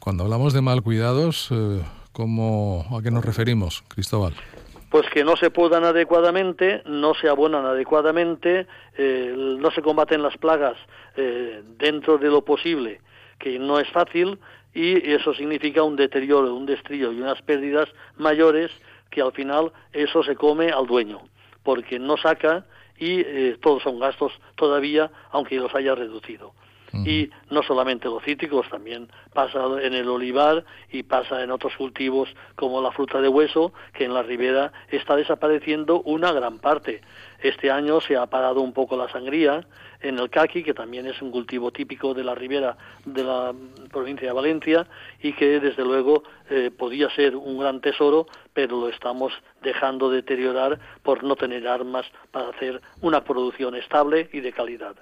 Cuando 0.00 0.24
hablamos 0.24 0.54
de 0.54 0.62
mal 0.62 0.82
cuidados, 0.82 1.48
eh, 1.52 1.82
¿cómo, 2.12 2.86
¿a 2.90 3.02
qué 3.02 3.10
nos 3.10 3.24
referimos, 3.24 3.84
Cristóbal? 3.88 4.32
pues 4.90 5.08
que 5.10 5.22
no 5.22 5.36
se 5.36 5.50
podan 5.50 5.84
adecuadamente, 5.84 6.82
no 6.84 7.14
se 7.14 7.28
abonan 7.28 7.64
adecuadamente, 7.64 8.66
eh, 8.98 9.32
no 9.36 9.70
se 9.70 9.82
combaten 9.82 10.20
las 10.20 10.36
plagas 10.36 10.76
eh, 11.16 11.62
dentro 11.78 12.18
de 12.18 12.28
lo 12.28 12.44
posible, 12.44 13.00
que 13.38 13.60
no 13.60 13.78
es 13.78 13.88
fácil, 13.90 14.40
y 14.74 15.12
eso 15.12 15.32
significa 15.32 15.84
un 15.84 15.94
deterioro, 15.94 16.56
un 16.56 16.66
destrillo 16.66 17.12
y 17.12 17.20
unas 17.20 17.40
pérdidas 17.42 17.88
mayores 18.16 18.72
que 19.10 19.22
al 19.22 19.30
final 19.30 19.72
eso 19.92 20.24
se 20.24 20.34
come 20.34 20.70
al 20.70 20.88
dueño, 20.88 21.20
porque 21.62 22.00
no 22.00 22.16
saca 22.16 22.66
y 22.98 23.20
eh, 23.20 23.58
todos 23.62 23.84
son 23.84 24.00
gastos 24.00 24.32
todavía, 24.56 25.08
aunque 25.30 25.54
los 25.54 25.72
haya 25.72 25.94
reducido 25.94 26.52
y 26.92 27.30
no 27.50 27.62
solamente 27.62 28.08
los 28.08 28.22
cítricos, 28.22 28.68
también 28.68 29.08
pasa 29.32 29.60
en 29.82 29.94
el 29.94 30.08
olivar 30.08 30.64
y 30.90 31.02
pasa 31.02 31.42
en 31.42 31.50
otros 31.50 31.76
cultivos 31.76 32.28
como 32.56 32.80
la 32.80 32.90
fruta 32.90 33.20
de 33.20 33.28
hueso, 33.28 33.72
que 33.92 34.04
en 34.04 34.14
la 34.14 34.22
ribera 34.22 34.72
está 34.90 35.16
desapareciendo 35.16 36.02
una 36.02 36.32
gran 36.32 36.58
parte. 36.58 37.00
Este 37.42 37.70
año 37.70 38.00
se 38.00 38.16
ha 38.16 38.26
parado 38.26 38.60
un 38.60 38.72
poco 38.72 38.96
la 38.96 39.08
sangría 39.08 39.66
en 40.02 40.18
el 40.18 40.28
caqui, 40.30 40.62
que 40.62 40.74
también 40.74 41.06
es 41.06 41.22
un 41.22 41.30
cultivo 41.30 41.70
típico 41.70 42.12
de 42.12 42.24
la 42.24 42.34
ribera 42.34 42.76
de 43.04 43.24
la 43.24 43.54
provincia 43.90 44.28
de 44.28 44.34
Valencia 44.34 44.86
y 45.22 45.32
que 45.32 45.60
desde 45.60 45.84
luego 45.84 46.22
eh, 46.50 46.70
podía 46.76 47.08
ser 47.10 47.36
un 47.36 47.58
gran 47.58 47.80
tesoro, 47.80 48.26
pero 48.52 48.80
lo 48.80 48.88
estamos 48.88 49.32
dejando 49.62 50.10
deteriorar 50.10 50.78
por 51.02 51.24
no 51.24 51.36
tener 51.36 51.66
armas 51.66 52.06
para 52.30 52.48
hacer 52.48 52.80
una 53.00 53.24
producción 53.24 53.74
estable 53.74 54.28
y 54.32 54.40
de 54.40 54.52
calidad. 54.52 54.96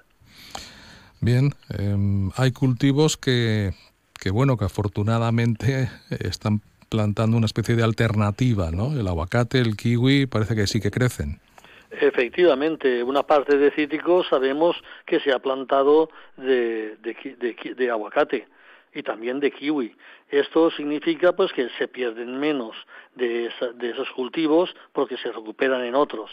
Bien, 1.21 1.51
eh, 1.77 1.95
hay 2.37 2.51
cultivos 2.51 3.17
que, 3.17 3.71
que, 4.19 4.31
bueno, 4.31 4.57
que 4.57 4.65
afortunadamente 4.65 5.89
están 6.09 6.61
plantando 6.89 7.37
una 7.37 7.45
especie 7.45 7.75
de 7.75 7.83
alternativa, 7.83 8.71
¿no? 8.71 8.99
El 8.99 9.07
aguacate, 9.07 9.59
el 9.59 9.77
kiwi, 9.77 10.25
parece 10.25 10.55
que 10.55 10.67
sí 10.67 10.81
que 10.81 10.91
crecen. 10.91 11.39
Efectivamente, 11.91 13.03
una 13.03 13.23
parte 13.23 13.57
de 13.57 13.71
cítricos 13.71 14.27
sabemos 14.29 14.75
que 15.05 15.19
se 15.19 15.31
ha 15.31 15.39
plantado 15.39 16.09
de, 16.37 16.97
de, 16.97 17.35
de, 17.39 17.73
de 17.75 17.89
aguacate 17.89 18.47
y 18.93 19.03
también 19.03 19.39
de 19.39 19.51
kiwi. 19.51 19.95
Esto 20.29 20.69
significa 20.71 21.33
pues 21.33 21.51
que 21.53 21.69
se 21.77 21.87
pierden 21.87 22.39
menos 22.39 22.75
de, 23.15 23.47
esa, 23.47 23.67
de, 23.73 23.91
esos 23.91 24.09
cultivos 24.11 24.75
porque 24.93 25.17
se 25.17 25.31
recuperan 25.31 25.83
en 25.83 25.95
otros. 25.95 26.29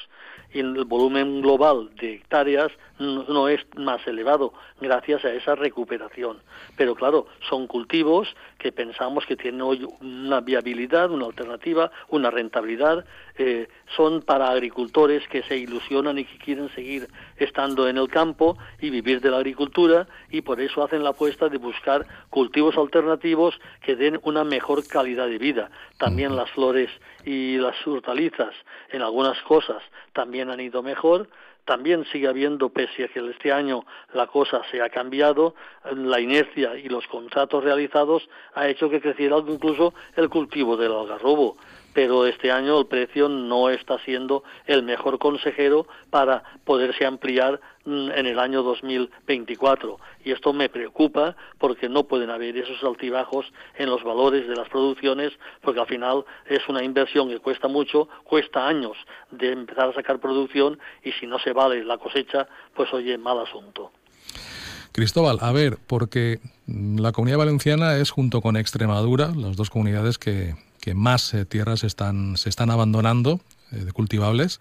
Y 0.53 0.61
el 0.61 0.85
volumen 0.85 1.43
global 1.43 1.91
de 2.01 2.15
hectáreas 2.15 2.73
no, 2.99 3.25
no, 3.25 3.49
es 3.49 3.61
más 3.77 4.07
elevado 4.07 4.53
gracias 4.81 5.25
a 5.25 5.33
esa 5.33 5.55
recuperación. 5.55 6.39
Pero 6.77 6.95
claro, 6.95 7.27
son 7.49 7.67
cultivos 7.67 8.29
que 8.59 8.73
pensamos 8.73 9.27
que 9.27 9.37
tienen 9.37 9.63
hoy 9.63 9.87
una 10.01 10.41
viabilidad, 10.41 11.11
una 11.11 11.27
alternativa, 11.27 11.91
una 12.09 12.31
rentabilidad. 12.31 13.05
Eh, 13.39 13.69
son 13.95 14.23
para 14.23 14.49
agricultores 14.49 15.27
que 15.29 15.43
se 15.43 15.59
ilusionan 15.59 16.19
y 16.19 16.25
que 16.25 16.39
quieren 16.39 16.71
seguir 16.75 17.07
estando 17.37 17.87
en 17.87 17.99
el 17.99 18.09
campo 18.09 18.57
y 18.81 18.89
vivir 18.89 19.21
de 19.21 19.31
la 19.31 19.37
agricultura 19.37 20.07
y 20.31 20.41
por 20.41 20.59
eso 20.61 20.83
hacen 20.83 21.05
la 21.05 21.11
apuesta 21.11 21.51
de 21.51 21.59
buscar 21.59 22.07
cultivos 22.31 22.79
alternativos 22.79 23.61
que 23.83 23.95
den 23.95 24.19
una 24.23 24.43
mejor 24.43 24.87
calidad 24.87 25.29
de 25.29 25.37
vida. 25.37 25.71
También 25.99 26.35
las 26.35 26.51
flores 26.53 26.91
y 27.27 27.59
las 27.59 27.75
hortalizas 27.87 28.55
en 28.91 29.03
algunas 29.03 29.39
cosas 29.43 29.83
también 30.15 30.51
han 30.51 30.61
ido 30.61 30.83
mejor. 30.83 31.29
También 31.67 32.05
sigue 32.13 32.29
habiendo, 32.29 32.69
pese 32.69 33.05
a 33.05 33.09
que 33.09 33.19
este 33.29 33.53
año 33.53 33.85
la 34.15 34.29
cosa 34.29 34.63
se 34.71 34.81
ha 34.81 34.89
cambiado, 34.89 35.57
la 35.95 36.21
inercia 36.21 36.77
y 36.77 36.89
los 36.89 37.07
contratos 37.09 37.65
realizados 37.65 38.29
ha 38.55 38.69
hecho 38.69 38.89
que 38.89 39.01
creciera 39.01 39.37
incluso 39.39 39.93
el 40.15 40.29
cultivo 40.29 40.77
del 40.77 40.93
algarrobo 40.93 41.57
pero 41.97 42.27
este 42.27 42.53
año 42.53 42.79
el 42.79 42.85
precio 42.85 43.27
no 43.27 43.71
está 43.71 43.99
siendo 44.05 44.45
el 44.67 44.83
mejor 44.83 45.19
consejero 45.19 45.87
para 46.11 46.43
poderse 46.67 47.07
ampliar 47.07 47.59
en 47.87 48.27
el 48.27 48.39
año 48.39 48.63
2024 48.63 49.99
y 50.23 50.33
esto 50.33 50.53
me 50.53 50.69
preocupa 50.69 51.37
porque 51.57 51.89
no 51.89 52.05
pueden 52.05 52.29
haber 52.29 52.55
esos 52.59 52.85
altibajos 52.85 53.47
en 53.79 53.89
los 53.89 54.05
valores 54.05 54.47
de 54.47 54.55
las 54.55 54.69
producciones 54.69 55.33
porque 55.63 55.81
al 55.81 55.87
final 55.87 56.27
es 56.45 56.69
una 56.69 56.85
inversión 56.85 57.31
que 57.31 57.39
cuesta 57.39 57.67
mucho, 57.67 58.11
cuesta 58.25 58.69
años 58.69 58.99
de 59.31 59.53
empezar 59.53 59.89
a 59.89 59.95
sacar 59.95 60.21
producción 60.21 60.79
y 61.03 61.13
si 61.13 61.27
no 61.27 61.39
se 61.39 61.55
vale 61.55 61.83
la 61.83 61.97
cosecha, 61.97 62.47
pues 62.75 62.93
oye, 62.93 63.17
mal 63.17 63.39
asunto. 63.39 63.91
Cristóbal, 64.93 65.39
a 65.41 65.51
ver, 65.51 65.79
porque 65.87 66.41
la 66.67 67.13
comunidad 67.13 67.39
valenciana 67.39 67.97
es 67.97 68.11
junto 68.11 68.43
con 68.43 68.59
Extremadura, 68.59 69.33
las 69.35 69.57
dos 69.57 69.71
comunidades 69.71 70.19
que, 70.19 70.55
que 70.87 70.95
más 70.95 71.35
eh, 71.35 71.45
tierras 71.45 71.83
están, 71.83 72.37
se 72.37 72.49
están 72.49 72.71
abandonando 72.71 73.41
eh, 73.73 73.85
de 73.85 73.91
cultivables. 73.91 74.61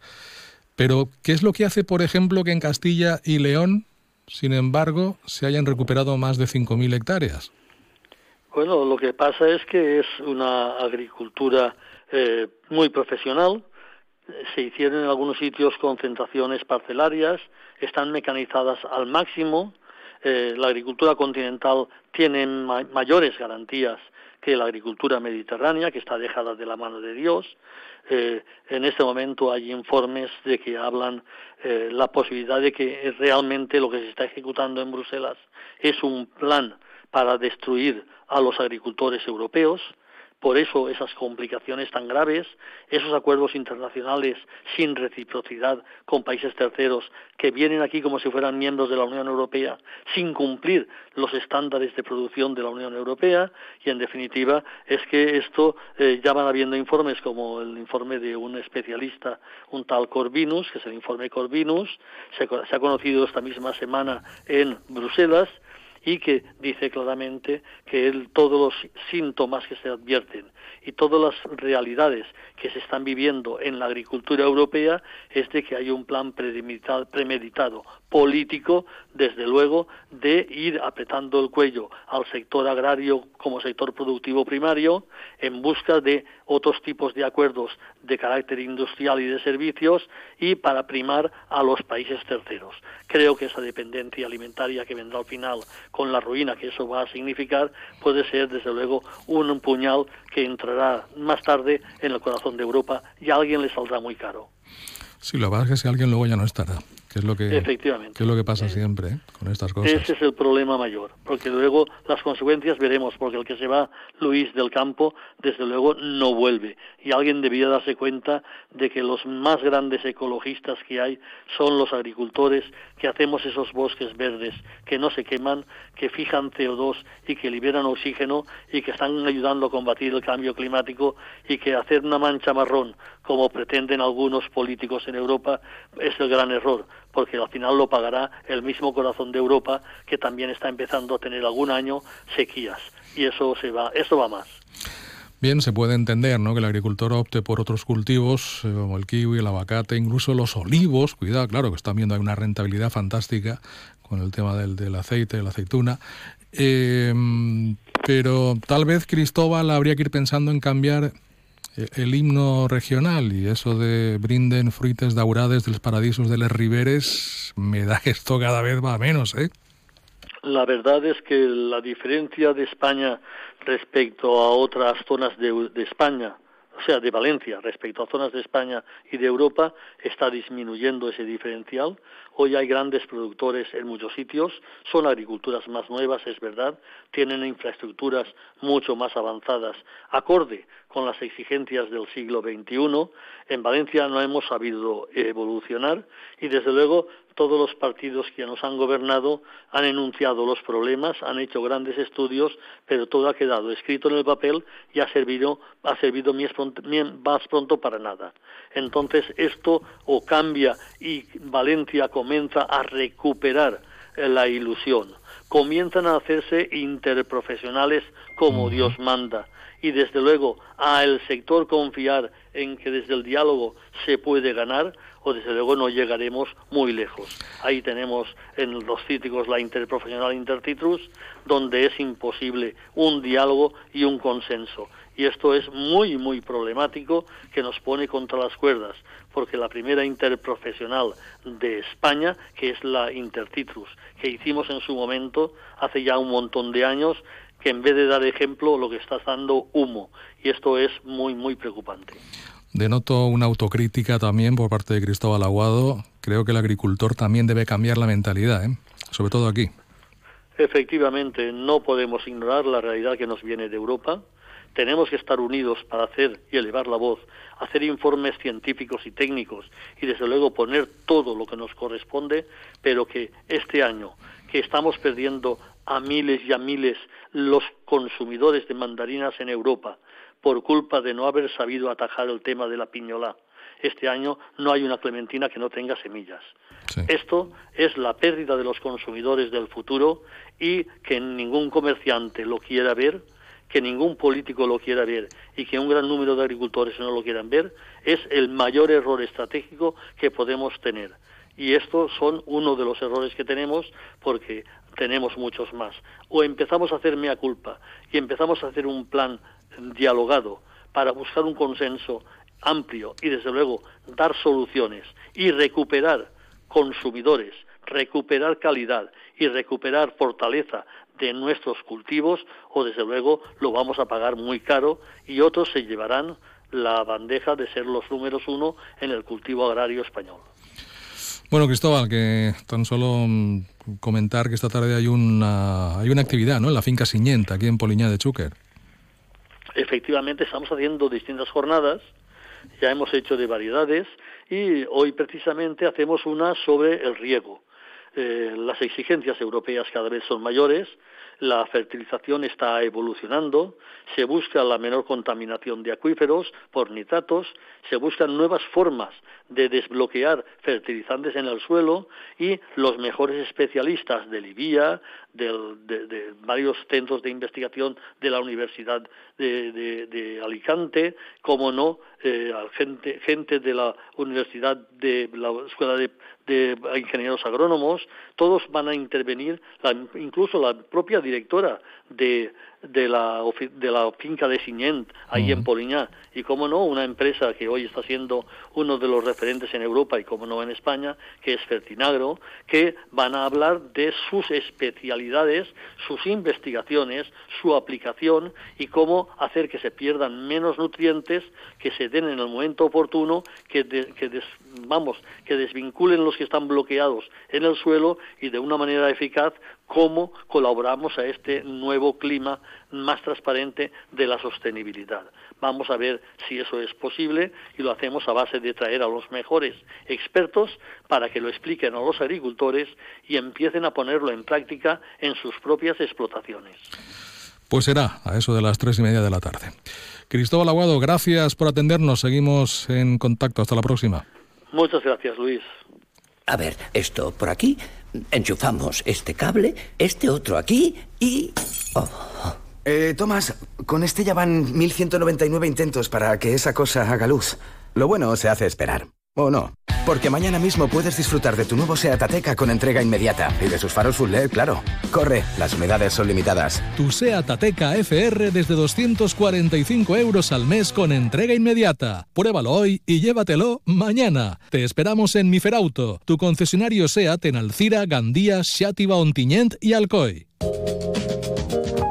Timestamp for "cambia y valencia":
210.25-212.07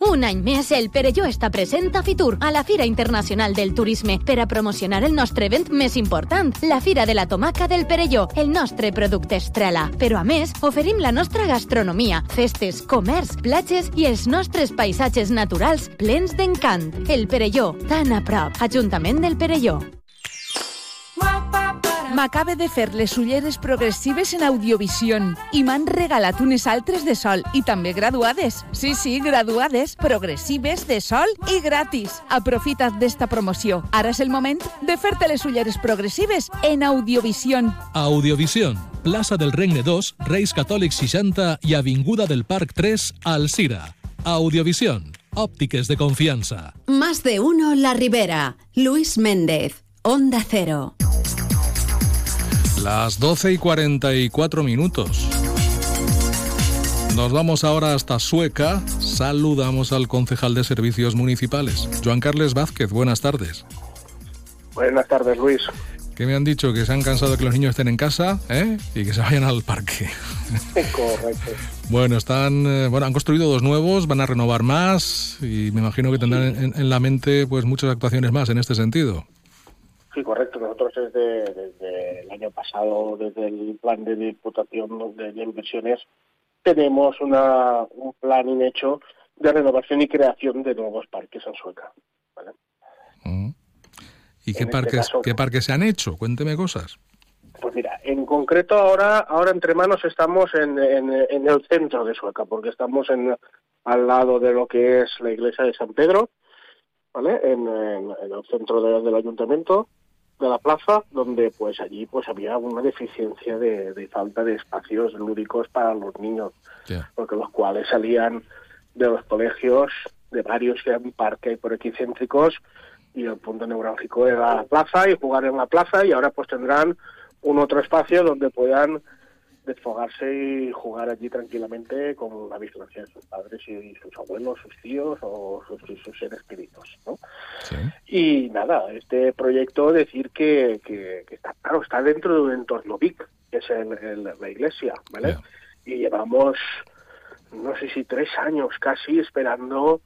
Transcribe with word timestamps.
Un 0.00 0.22
any 0.22 0.42
més, 0.46 0.70
el 0.70 0.90
Perelló 0.94 1.24
està 1.26 1.50
present 1.50 1.90
a 1.98 2.04
Fitur, 2.06 2.36
a 2.40 2.52
la 2.54 2.62
Fira 2.62 2.86
Internacional 2.86 3.54
del 3.54 3.74
Turisme, 3.74 4.18
per 4.24 4.38
a 4.38 4.46
promocionar 4.46 5.02
el 5.02 5.14
nostre 5.14 5.48
event 5.50 5.66
més 5.74 5.96
important, 5.98 6.52
la 6.62 6.80
Fira 6.80 7.06
de 7.06 7.16
la 7.18 7.26
Tomaca 7.26 7.66
del 7.66 7.86
Perelló, 7.86 8.28
el 8.36 8.52
nostre 8.52 8.92
producte 8.92 9.36
estrela. 9.36 9.88
Però 9.98 10.20
a 10.20 10.24
més, 10.24 10.54
oferim 10.62 11.02
la 11.02 11.12
nostra 11.12 11.48
gastronomia, 11.50 12.22
festes, 12.30 12.80
comerç, 12.86 13.36
platges 13.42 13.90
i 13.96 14.06
els 14.06 14.28
nostres 14.30 14.70
paisatges 14.70 15.34
naturals 15.34 15.90
plens 15.98 16.36
d'encant. 16.38 16.92
El 17.10 17.26
Perelló, 17.26 17.72
tan 17.88 18.14
a 18.14 18.22
prop. 18.22 18.54
Ajuntament 18.62 19.22
del 19.24 19.36
Perelló. 19.36 19.80
M'acabe 22.14 22.56
de 22.56 22.68
fer 22.72 22.94
les 22.94 23.18
ulleres 23.18 23.58
progressives 23.60 24.32
en 24.32 24.42
Audiovision 24.46 25.34
i 25.52 25.60
m'han 25.64 25.84
regalat 25.86 26.40
unes 26.40 26.64
altres 26.66 27.04
de 27.04 27.12
sol 27.18 27.42
i 27.52 27.60
també 27.62 27.92
graduades. 27.92 28.62
Sí, 28.72 28.94
sí, 28.96 29.18
graduades, 29.20 29.94
progressives, 29.96 30.86
de 30.88 31.02
sol 31.04 31.28
i 31.52 31.60
gratis. 31.60 32.22
Aprofita't 32.32 32.96
d'esta 32.98 33.28
promoció. 33.28 33.82
Ara 33.92 34.14
és 34.14 34.20
el 34.24 34.32
moment 34.32 34.62
de 34.80 34.96
fer-te 34.96 35.28
les 35.28 35.44
ulleres 35.44 35.76
progressives 35.78 36.48
en 36.64 36.82
Audiovision. 36.82 37.72
Audiovision, 37.92 38.78
plaça 39.04 39.36
del 39.36 39.52
Regne 39.52 39.84
2, 39.84 40.14
Reis 40.30 40.54
Catòlics 40.56 41.02
60 41.04 41.58
i 41.68 41.74
Avinguda 41.74 42.26
del 42.26 42.44
Parc 42.44 42.72
3, 42.72 43.12
Alcira. 43.24 43.94
Audiovisión, 44.24 45.12
óptiques 45.34 45.88
de 45.88 45.96
confianza. 45.96 46.72
Más 46.86 47.22
de 47.22 47.40
uno 47.40 47.74
La 47.74 47.92
Ribera. 47.94 48.56
Luis 48.74 49.18
Méndez, 49.18 49.84
Onda 50.02 50.42
Cero. 50.48 50.96
Las 52.82 53.18
12 53.18 53.52
y 53.54 53.58
44 53.58 54.62
minutos. 54.62 55.28
Nos 57.16 57.32
vamos 57.32 57.64
ahora 57.64 57.94
hasta 57.94 58.18
Sueca. 58.20 58.80
Saludamos 59.00 59.92
al 59.92 60.06
concejal 60.06 60.54
de 60.54 60.62
Servicios 60.62 61.16
Municipales, 61.16 61.88
Joan 62.04 62.20
Carles 62.20 62.54
Vázquez. 62.54 62.90
Buenas 62.90 63.20
tardes. 63.20 63.64
Buenas 64.74 65.08
tardes, 65.08 65.36
Luis. 65.36 65.62
Que 66.14 66.26
me 66.26 66.34
han 66.34 66.44
dicho 66.44 66.72
que 66.72 66.86
se 66.86 66.92
han 66.92 67.02
cansado 67.02 67.32
de 67.32 67.38
que 67.38 67.44
los 67.44 67.54
niños 67.54 67.70
estén 67.70 67.88
en 67.88 67.96
casa 67.96 68.38
¿eh? 68.48 68.78
y 68.94 69.04
que 69.04 69.12
se 69.12 69.20
vayan 69.20 69.44
al 69.44 69.62
parque. 69.62 70.08
Correcto. 70.92 71.50
bueno, 71.90 72.16
están, 72.16 72.64
eh, 72.66 72.88
bueno, 72.88 73.06
han 73.06 73.12
construido 73.12 73.50
dos 73.50 73.62
nuevos, 73.62 74.06
van 74.06 74.20
a 74.20 74.26
renovar 74.26 74.62
más 74.62 75.38
y 75.40 75.70
me 75.72 75.80
imagino 75.80 76.12
que 76.12 76.18
tendrán 76.18 76.56
en, 76.56 76.74
en 76.76 76.88
la 76.90 77.00
mente 77.00 77.46
pues 77.46 77.64
muchas 77.64 77.90
actuaciones 77.90 78.30
más 78.30 78.48
en 78.48 78.58
este 78.58 78.74
sentido. 78.74 79.26
Sí, 80.18 80.24
correcto. 80.24 80.58
Nosotros 80.58 80.92
desde, 80.96 81.44
desde 81.44 82.20
el 82.22 82.30
año 82.32 82.50
pasado, 82.50 83.16
desde 83.16 83.46
el 83.46 83.78
plan 83.80 84.04
de 84.04 84.16
diputación 84.16 85.14
de, 85.14 85.28
inversiones, 85.44 86.00
tenemos 86.64 87.20
una, 87.20 87.82
un 87.92 88.12
plan 88.14 88.60
hecho 88.62 89.00
de 89.36 89.52
renovación 89.52 90.02
y 90.02 90.08
creación 90.08 90.64
de 90.64 90.74
nuevos 90.74 91.06
parques 91.06 91.46
en 91.46 91.54
Sueca. 91.54 91.92
¿Y 94.44 94.54
qué, 94.54 94.64
este 94.64 94.66
parques, 94.66 95.12
qué 95.22 95.36
parques 95.36 95.66
se 95.66 95.72
han 95.72 95.84
hecho? 95.84 96.16
Cuénteme 96.16 96.56
cosas. 96.56 96.98
Pues 97.60 97.76
mira, 97.76 98.00
en 98.02 98.26
concreto 98.26 98.74
ahora, 98.74 99.18
ahora 99.18 99.52
entre 99.52 99.72
manos 99.74 100.04
estamos 100.04 100.52
en, 100.54 100.80
en, 100.80 101.12
en, 101.12 101.48
el 101.48 101.64
centro 101.70 102.04
de 102.04 102.14
Sueca, 102.14 102.44
porque 102.44 102.70
estamos 102.70 103.08
en, 103.10 103.36
al 103.84 104.06
lado 104.08 104.40
de 104.40 104.52
lo 104.52 104.66
que 104.66 105.02
es 105.02 105.20
la 105.20 105.30
iglesia 105.30 105.64
de 105.64 105.74
San 105.74 105.94
Pedro, 105.94 106.30
¿vale? 107.12 107.40
En, 107.44 107.68
el 107.68 108.42
centro 108.50 109.02
del 109.02 109.14
ayuntamiento 109.14 109.88
de 110.38 110.48
la 110.48 110.58
plaza, 110.58 111.02
donde 111.10 111.52
pues 111.56 111.80
allí 111.80 112.06
pues 112.06 112.28
había 112.28 112.56
una 112.56 112.82
deficiencia 112.82 113.58
de, 113.58 114.08
falta 114.12 114.44
de 114.44 114.54
espacios 114.54 115.12
lúdicos 115.14 115.68
para 115.68 115.94
los 115.94 116.16
niños, 116.18 116.52
porque 117.14 117.36
los 117.36 117.50
cuales 117.50 117.88
salían 117.88 118.42
de 118.94 119.06
los 119.06 119.24
colegios 119.24 119.92
de 120.30 120.42
varios 120.42 120.82
que 120.82 120.90
un 120.90 121.12
parque 121.12 121.56
por 121.56 121.72
aquí 121.72 121.90
céntricos 121.92 122.54
y 123.14 123.24
el 123.24 123.36
punto 123.36 123.66
neurálgico 123.66 124.26
era 124.26 124.56
la 124.56 124.64
plaza 124.64 125.08
y 125.08 125.16
jugar 125.16 125.44
en 125.44 125.56
la 125.56 125.66
plaza 125.66 126.04
y 126.04 126.12
ahora 126.12 126.30
pues 126.30 126.48
tendrán 126.48 126.96
un 127.42 127.58
otro 127.58 127.80
espacio 127.80 128.22
donde 128.22 128.50
puedan 128.50 129.00
desfogarse 129.68 130.26
y 130.34 130.72
jugar 130.72 131.10
allí 131.10 131.28
tranquilamente 131.28 132.16
con 132.16 132.48
la 132.48 132.58
vigilancia 132.58 133.02
de 133.02 133.12
sus 133.12 133.24
padres 133.26 133.60
y 133.68 133.94
sus 133.96 134.16
abuelos, 134.16 134.58
sus 134.60 134.74
tíos 134.82 135.18
o 135.22 135.62
sus, 135.68 135.80
sus 136.02 136.18
seres 136.18 136.42
queridos. 136.44 136.98
¿no? 137.06 137.16
Y 138.06 138.48
nada, 138.50 138.90
este 138.92 139.32
proyecto 139.32 139.92
decir 139.92 140.30
que, 140.30 140.80
que, 140.84 141.24
está 141.30 141.54
claro, 141.62 141.82
está 141.82 142.02
dentro 142.02 142.34
de 142.34 142.40
un 142.40 142.52
entorno 142.52 142.98
big, 142.98 143.16
que 143.50 143.58
es 143.58 143.70
el, 143.70 144.24
la 144.24 144.50
iglesia, 144.50 144.94
¿vale? 145.12 145.36
Y 145.84 145.96
llevamos, 145.96 146.58
no 147.52 147.76
sé 147.76 147.88
si 147.90 148.04
tres 148.04 148.28
años 148.38 148.70
casi 148.80 149.20
esperando 149.20 150.00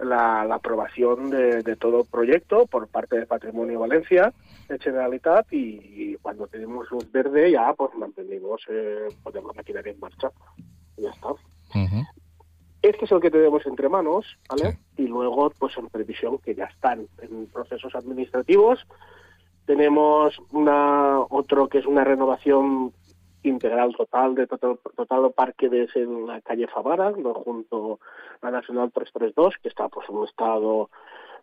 la, 0.00 0.42
aprobación 0.42 1.30
de, 1.30 1.76
todo 1.76 2.00
el 2.00 2.06
proyecto 2.06 2.66
por 2.66 2.88
parte 2.88 3.18
de 3.18 3.26
Patrimonio 3.26 3.80
Valencia, 3.80 4.32
de 4.68 4.78
Generalitat, 4.78 5.46
y, 5.52 6.16
cuando 6.22 6.46
tenemos 6.46 6.90
luz 6.90 7.10
verde 7.12 7.50
ya 7.50 7.72
pues 7.74 7.94
mantenemos, 7.94 8.62
eh, 8.68 9.08
la 9.32 9.52
maquinaria 9.54 9.92
en 9.92 10.00
marcha. 10.00 10.30
Y 10.96 11.02
ya 11.02 11.10
está. 11.10 11.28
Este 12.82 13.06
es 13.06 13.12
el 13.12 13.20
que 13.20 13.30
tenemos 13.30 13.64
entre 13.66 13.88
manos, 13.88 14.26
¿vale? 14.48 14.78
Y 14.96 15.06
luego, 15.06 15.50
pues 15.58 15.76
en 15.78 15.88
previsión 15.88 16.38
que 16.38 16.54
ya 16.54 16.64
están 16.64 17.08
en 17.22 17.46
procesos 17.46 17.94
administrativos. 17.94 18.86
Tenemos 19.64 20.38
una 20.52 21.20
otro 21.20 21.68
que 21.68 21.78
es 21.78 21.86
una 21.86 22.04
renovación 22.04 22.92
integral 23.44 23.94
total 23.96 24.34
de 24.34 24.46
total, 24.46 24.78
total 24.96 25.32
parque 25.32 25.68
de 25.68 25.88
en 25.94 26.26
la 26.26 26.40
calle 26.40 26.66
Favara, 26.66 27.12
junto 27.12 28.00
a 28.42 28.46
la 28.46 28.58
Nacional 28.58 28.90
332, 28.92 29.54
que 29.62 29.68
está 29.68 29.88
pues 29.88 30.08
en 30.08 30.16
un 30.16 30.26
estado 30.26 30.90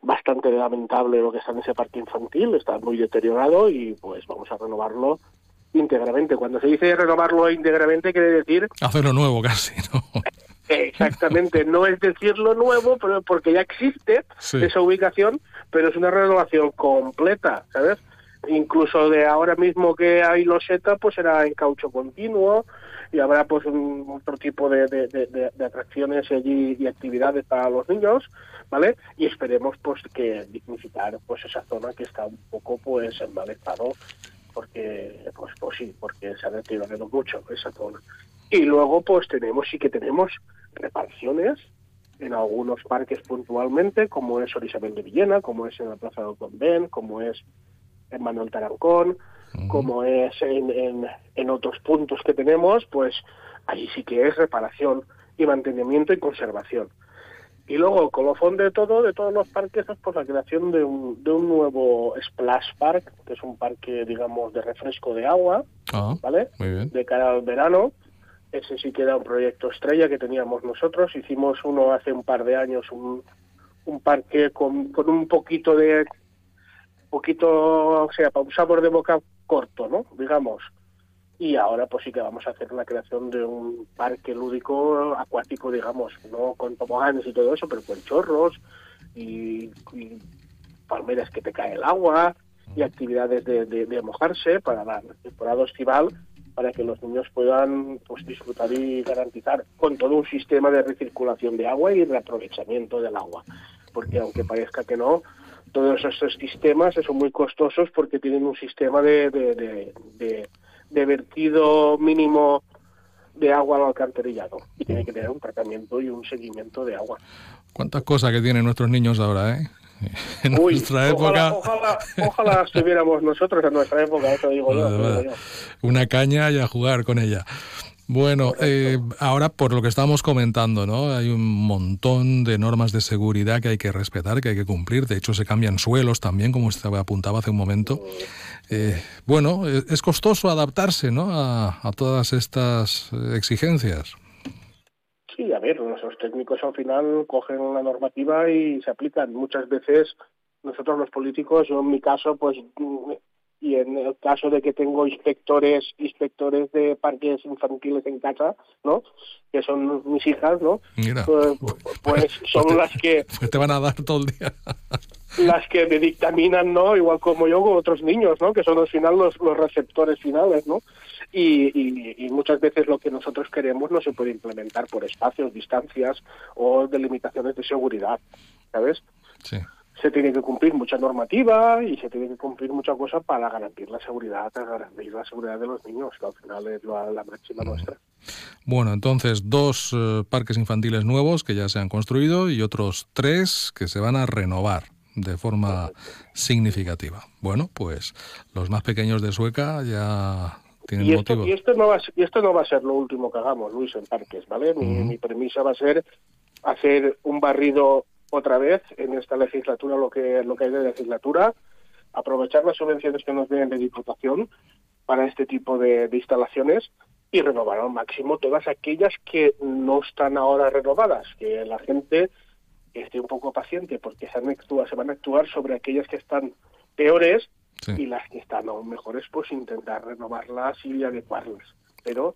bastante 0.01 0.51
lamentable 0.51 1.21
lo 1.21 1.31
que 1.31 1.37
está 1.37 1.51
en 1.51 1.59
ese 1.59 1.73
parque 1.73 1.99
infantil, 1.99 2.55
está 2.55 2.79
muy 2.79 2.97
deteriorado 2.97 3.69
y 3.69 3.93
pues 4.01 4.25
vamos 4.27 4.51
a 4.51 4.57
renovarlo 4.57 5.19
íntegramente. 5.73 6.35
Cuando 6.35 6.59
se 6.59 6.67
dice 6.67 6.95
renovarlo 6.95 7.49
íntegramente 7.49 8.11
quiere 8.11 8.31
decir... 8.31 8.67
Hacerlo 8.81 9.13
nuevo 9.13 9.41
casi, 9.41 9.73
¿no? 9.93 10.01
Exactamente, 10.67 11.65
no 11.65 11.85
es 11.85 11.99
decirlo 11.99 12.53
nuevo, 12.53 12.97
pero 12.97 13.21
porque 13.21 13.51
ya 13.51 13.61
existe 13.61 14.23
esa 14.53 14.79
ubicación, 14.79 15.41
pero 15.69 15.89
es 15.89 15.95
una 15.97 16.09
renovación 16.09 16.71
completa, 16.71 17.65
¿sabes? 17.73 17.97
Incluso 18.47 19.09
de 19.09 19.25
ahora 19.25 19.55
mismo 19.55 19.95
que 19.95 20.23
hay 20.23 20.45
loseta, 20.45 20.97
pues 20.97 21.15
será 21.15 21.45
en 21.45 21.53
caucho 21.53 21.89
continuo 21.89 22.65
y 23.11 23.19
habrá 23.19 23.45
pues 23.45 23.65
un, 23.65 24.05
otro 24.09 24.37
tipo 24.37 24.69
de, 24.69 24.87
de, 24.87 25.65
atracciones 25.65 26.31
allí 26.31 26.77
y 26.79 26.87
actividades 26.87 27.45
para 27.45 27.69
los 27.69 27.87
niños, 27.89 28.29
¿vale? 28.69 28.95
Y 29.17 29.25
esperemos 29.25 29.77
pues 29.81 30.01
que 30.13 30.45
dignificar 30.49 31.17
pues 31.27 31.43
esa 31.45 31.63
zona 31.63 31.93
que 31.93 32.03
está 32.03 32.25
un 32.25 32.37
poco 32.49 32.77
pues 32.77 33.19
en 33.21 33.33
mal 33.33 33.49
estado 33.49 33.91
porque 34.53 35.25
pues 35.35 35.53
pues 35.59 35.77
sí, 35.77 35.95
porque 35.99 36.35
se 36.35 36.47
ha 36.47 36.51
deteriorado 36.51 37.07
mucho 37.09 37.43
esa 37.49 37.71
zona. 37.71 37.99
Y 38.49 38.63
luego 38.63 39.01
pues 39.01 39.27
tenemos 39.27 39.67
sí 39.69 39.77
que 39.77 39.89
tenemos 39.89 40.31
reparaciones 40.73 41.59
en 42.19 42.33
algunos 42.33 42.81
parques 42.83 43.19
puntualmente, 43.21 44.07
como 44.07 44.39
es 44.41 44.55
Orisabel 44.55 44.95
de 44.95 45.01
Villena, 45.01 45.41
como 45.41 45.67
es 45.67 45.79
en 45.79 45.89
la 45.89 45.95
Plaza 45.95 46.21
del 46.21 46.35
Convent, 46.37 46.89
como 46.89 47.21
es 47.21 47.43
en 48.11 48.23
Manuel 48.23 48.51
Tarancón, 48.51 49.17
como 49.67 50.03
es 50.03 50.41
en, 50.41 51.05
en, 51.35 51.49
otros 51.49 51.79
puntos 51.79 52.21
que 52.25 52.33
tenemos, 52.33 52.85
pues 52.85 53.15
ahí 53.67 53.87
sí 53.93 54.03
que 54.03 54.27
es 54.27 54.35
reparación 54.35 55.03
y 55.37 55.45
mantenimiento 55.45 56.13
y 56.13 56.19
conservación. 56.19 56.89
Y 57.67 57.77
luego, 57.77 58.09
colofón 58.09 58.57
de 58.57 58.71
todo, 58.71 59.01
de 59.01 59.13
todos 59.13 59.33
los 59.33 59.47
parques, 59.47 59.87
es 59.87 59.97
pues 60.03 60.15
la 60.15 60.25
creación 60.25 60.71
de 60.71 60.83
un, 60.83 61.23
de 61.23 61.31
un 61.31 61.47
nuevo 61.47 62.13
Splash 62.21 62.75
Park, 62.77 63.13
que 63.25 63.33
es 63.33 63.43
un 63.43 63.57
parque, 63.57 64.03
digamos, 64.05 64.51
de 64.53 64.61
refresco 64.61 65.13
de 65.13 65.25
agua, 65.25 65.63
ah, 65.93 66.15
¿vale? 66.21 66.49
De 66.59 67.05
cara 67.05 67.31
al 67.31 67.41
verano. 67.41 67.91
Ese 68.51 68.77
sí 68.77 68.91
que 68.91 69.03
era 69.03 69.15
un 69.15 69.23
proyecto 69.23 69.71
estrella 69.71 70.09
que 70.09 70.17
teníamos 70.17 70.63
nosotros. 70.63 71.15
Hicimos 71.15 71.63
uno 71.63 71.93
hace 71.93 72.11
un 72.11 72.23
par 72.23 72.43
de 72.43 72.57
años, 72.57 72.91
un, 72.91 73.23
un 73.85 73.99
parque 74.01 74.49
con, 74.49 74.91
con 74.91 75.09
un 75.09 75.27
poquito 75.29 75.75
de 75.75 76.05
poquito, 77.11 78.05
o 78.05 78.11
sea, 78.11 78.31
para 78.31 78.45
un 78.45 78.51
sabor 78.51 78.81
de 78.81 78.89
boca 78.89 79.19
corto, 79.45 79.87
¿no? 79.87 80.05
Digamos. 80.17 80.63
Y 81.37 81.55
ahora 81.55 81.85
pues 81.87 82.03
sí 82.03 82.11
que 82.11 82.21
vamos 82.21 82.47
a 82.47 82.51
hacer 82.51 82.71
la 82.71 82.85
creación 82.85 83.29
de 83.29 83.43
un 83.43 83.87
parque 83.95 84.33
lúdico 84.33 85.15
acuático, 85.17 85.71
digamos, 85.71 86.13
no 86.31 86.53
con 86.55 86.75
toboganes 86.77 87.25
y 87.27 87.33
todo 87.33 87.53
eso, 87.53 87.67
pero 87.67 87.81
con 87.81 88.01
chorros 88.03 88.59
y, 89.13 89.69
palmeras 90.87 91.29
que 91.29 91.41
te 91.41 91.53
cae 91.53 91.73
el 91.73 91.83
agua 91.83 92.35
y 92.75 92.81
actividades 92.81 93.45
de, 93.45 93.65
de, 93.65 94.01
mojarse 94.01 94.59
para 94.59 94.83
la 94.83 95.01
temporada 95.23 95.63
estival 95.63 96.09
para 96.53 96.71
que 96.73 96.83
los 96.83 97.01
niños 97.01 97.27
puedan 97.33 97.99
pues 98.05 98.25
disfrutar 98.25 98.71
y 98.73 99.01
garantizar 99.01 99.65
con 99.77 99.97
todo 99.97 100.15
un 100.15 100.25
sistema 100.25 100.69
de 100.69 100.81
recirculación 100.81 101.55
de 101.55 101.67
agua 101.67 101.93
y 101.93 102.03
reaprovechamiento 102.03 103.01
del 103.01 103.15
agua 103.15 103.43
porque 103.93 104.19
aunque 104.19 104.43
parezca 104.43 104.83
que 104.83 104.97
no 104.97 105.23
todos 105.71 106.03
estos 106.03 106.33
sistemas 106.35 106.95
son 107.05 107.17
muy 107.17 107.31
costosos 107.31 107.89
porque 107.93 108.19
tienen 108.19 108.45
un 108.45 108.55
sistema 108.55 109.01
de, 109.01 109.29
de, 109.29 111.05
vertido 111.05 111.97
mínimo 111.97 112.63
de 113.35 113.51
agua 113.51 113.77
al 113.77 113.85
alcantarillado 113.85 114.57
y 114.77 114.85
tiene 114.85 115.05
que 115.05 115.13
tener 115.13 115.29
un 115.29 115.39
tratamiento 115.39 116.01
y 116.01 116.09
un 116.09 116.23
seguimiento 116.25 116.85
de 116.85 116.95
agua. 116.95 117.17
¿Cuántas 117.73 118.03
cosas 118.03 118.31
que 118.31 118.41
tienen 118.41 118.63
nuestros 118.63 118.89
niños 118.89 119.19
ahora, 119.19 119.57
eh? 119.57 119.69
En 120.43 120.53
nuestra 120.53 121.09
época. 121.09 121.53
Ojalá, 121.53 121.99
ojalá, 122.25 122.63
estuviéramos 122.63 123.21
nosotros 123.21 123.63
en 123.63 123.73
nuestra 123.73 124.03
época, 124.03 124.33
eso 124.33 124.49
digo 124.49 124.73
yo. 124.73 125.31
Una 125.81 126.07
caña 126.07 126.49
y 126.51 126.59
a 126.59 126.67
jugar 126.67 127.03
con 127.03 127.19
ella. 127.19 127.45
Bueno, 128.13 128.51
eh, 128.59 128.97
ahora 129.21 129.47
por 129.47 129.71
lo 129.71 129.81
que 129.81 129.87
estamos 129.87 130.21
comentando, 130.21 130.85
¿no? 130.85 131.13
Hay 131.13 131.29
un 131.29 131.65
montón 131.65 132.43
de 132.43 132.57
normas 132.57 132.91
de 132.91 132.99
seguridad 132.99 133.61
que 133.61 133.69
hay 133.69 133.77
que 133.77 133.93
respetar, 133.93 134.41
que 134.41 134.49
hay 134.49 134.55
que 134.55 134.65
cumplir. 134.65 135.05
De 135.05 135.15
hecho, 135.15 135.33
se 135.33 135.45
cambian 135.45 135.79
suelos 135.79 136.19
también, 136.19 136.51
como 136.51 136.67
usted 136.67 136.93
apuntaba 136.93 137.39
hace 137.39 137.51
un 137.51 137.55
momento. 137.55 138.01
Eh, 138.69 139.01
bueno, 139.25 139.65
eh, 139.65 139.83
es 139.89 140.01
costoso 140.01 140.49
adaptarse, 140.49 141.09
¿no? 141.09 141.29
A, 141.31 141.91
todas 141.95 142.33
estas 142.33 143.13
exigencias. 143.33 144.17
Sí, 145.33 145.53
a 145.53 145.59
ver, 145.59 145.79
nuestros 145.79 146.17
técnicos 146.17 146.59
al 146.63 146.73
final 146.73 147.23
cogen 147.27 147.73
la 147.73 147.81
normativa 147.81 148.49
y 148.49 148.81
se 148.81 148.91
aplican. 148.91 149.31
Muchas 149.31 149.69
veces 149.69 150.17
nosotros 150.63 150.99
los 150.99 151.09
políticos, 151.09 151.69
yo 151.69 151.79
en 151.79 151.89
mi 151.89 152.01
caso, 152.01 152.35
pues 152.35 152.57
y 153.61 153.75
en 153.75 153.95
el 153.95 154.17
caso 154.17 154.49
de 154.49 154.61
que 154.61 154.73
tengo 154.73 155.05
inspectores 155.05 155.93
inspectores 155.99 156.71
de 156.71 156.95
parques 156.95 157.45
infantiles 157.45 158.05
en 158.07 158.19
casa 158.19 158.55
no 158.83 159.03
que 159.51 159.61
son 159.61 160.01
mis 160.11 160.25
hijas 160.25 160.59
no 160.61 160.81
pues, 161.25 161.59
pues, 162.01 162.41
son 162.51 162.75
las 162.75 162.91
que 162.99 163.23
te 163.51 163.57
van 163.57 163.71
a 163.71 163.79
dar 163.79 163.93
todo 163.93 164.21
el 164.21 164.25
día. 164.25 164.53
las 165.37 165.67
que 165.69 165.85
me 165.85 165.99
dictaminan 165.99 166.73
no 166.73 166.97
igual 166.97 167.19
como 167.19 167.47
yo 167.47 167.61
con 167.61 167.77
otros 167.77 168.01
niños 168.01 168.41
no 168.41 168.51
que 168.51 168.63
son 168.63 168.79
al 168.79 168.87
final 168.87 169.15
los, 169.15 169.39
los 169.39 169.55
receptores 169.55 170.19
finales 170.19 170.65
no 170.65 170.81
y, 171.31 172.25
y, 172.25 172.29
muchas 172.29 172.59
veces 172.59 172.87
lo 172.87 172.97
que 172.97 173.09
nosotros 173.09 173.47
queremos 173.49 173.89
no 173.89 174.01
se 174.01 174.11
puede 174.11 174.31
implementar 174.31 174.87
por 174.87 175.05
espacios 175.05 175.53
distancias 175.53 176.21
o 176.55 176.87
delimitaciones 176.87 177.55
de 177.55 177.63
seguridad 177.63 178.19
sabes 178.71 179.03
sí 179.43 179.57
se 180.01 180.11
tiene 180.11 180.33
que 180.33 180.41
cumplir 180.41 180.73
mucha 180.73 180.97
normativa 180.97 181.83
y 181.83 181.95
se 181.97 182.09
tiene 182.09 182.27
que 182.29 182.37
cumplir 182.37 182.71
mucha 182.71 182.95
cosa 182.95 183.19
para 183.19 183.49
garantizar 183.49 183.91
la 183.91 183.99
seguridad, 183.99 184.51
para 184.51 184.65
garantizar 184.65 185.13
la 185.13 185.25
seguridad 185.25 185.59
de 185.59 185.67
los 185.67 185.85
niños, 185.85 186.11
que 186.19 186.25
al 186.25 186.33
final 186.33 186.67
es 186.67 186.83
la, 186.83 187.23
máxima 187.23 187.63
nuestra. 187.63 187.97
Bueno, 188.65 188.93
entonces 188.93 189.49
dos 189.49 189.91
eh, 189.93 190.23
parques 190.27 190.57
infantiles 190.57 191.05
nuevos 191.05 191.43
que 191.43 191.55
ya 191.55 191.69
se 191.69 191.79
han 191.79 191.89
construido 191.89 192.49
y 192.49 192.61
otros 192.61 193.07
tres 193.13 193.71
que 193.75 193.87
se 193.87 193.99
van 193.99 194.15
a 194.15 194.25
renovar 194.25 194.83
de 195.15 195.37
forma 195.37 195.91
significativa. 196.33 197.23
Bueno, 197.41 197.69
pues 197.73 198.13
los 198.53 198.69
más 198.69 198.81
pequeños 198.81 199.21
de 199.21 199.31
Sueca 199.31 199.83
ya 199.83 200.57
tienen 200.87 201.05
y 201.05 201.13
esto, 201.13 201.45
Y 201.45 201.51
esto, 201.51 201.73
no 201.73 201.87
va, 201.87 201.99
y 202.15 202.23
esto 202.23 202.41
no 202.41 202.53
va 202.53 202.61
a 202.61 202.65
ser 202.65 202.83
lo 202.83 202.93
último 202.93 203.31
que 203.31 203.37
hagamos, 203.37 203.73
Luis, 203.73 203.93
en 203.95 204.05
parques, 204.05 204.47
¿vale? 204.47 204.73
Mi, 204.73 204.85
mi 204.85 205.17
premisa 205.17 205.61
va 205.61 205.71
a 205.71 205.75
ser 205.75 206.03
hacer 206.63 207.17
un 207.23 207.39
barrido 207.39 208.05
otra 208.31 208.57
vez 208.57 208.81
en 208.97 209.13
esta 209.13 209.37
legislatura 209.37 209.95
lo 209.95 210.09
que 210.09 210.43
lo 210.43 210.55
que 210.55 210.63
hay 210.63 210.71
de 210.71 210.81
legislatura, 210.81 211.53
aprovechar 212.13 212.65
las 212.65 212.77
subvenciones 212.77 213.23
que 213.23 213.33
nos 213.33 213.47
vienen 213.47 213.69
de 213.69 213.77
Diputación 213.77 214.49
para 215.05 215.27
este 215.27 215.45
tipo 215.45 215.77
de, 215.77 216.09
instalaciones 216.11 216.91
y 217.31 217.41
renovar 217.41 217.79
al 217.79 217.91
máximo 217.91 218.37
todas 218.37 218.67
aquellas 218.67 219.13
que 219.25 219.53
no 219.61 220.01
están 220.01 220.37
ahora 220.37 220.69
renovadas, 220.69 221.27
que 221.37 221.65
la 221.65 221.79
gente 221.79 222.29
esté 222.93 223.19
un 223.19 223.27
poco 223.27 223.53
paciente 223.53 223.99
porque 223.99 224.27
se, 224.27 224.41
se 224.89 224.95
van 224.95 225.09
a 225.09 225.13
actuar 225.13 225.47
sobre 225.47 225.75
aquellas 225.75 226.07
que 226.07 226.17
están 226.17 226.53
peores 226.95 227.49
y 227.97 228.05
las 228.05 228.27
que 228.29 228.37
están 228.37 228.69
aún 228.69 228.89
mejores, 228.89 229.25
pues 229.31 229.51
intentar 229.51 230.05
renovarlas 230.05 230.77
y 230.85 231.03
adecuarlas. 231.03 231.75
Pero 232.03 232.35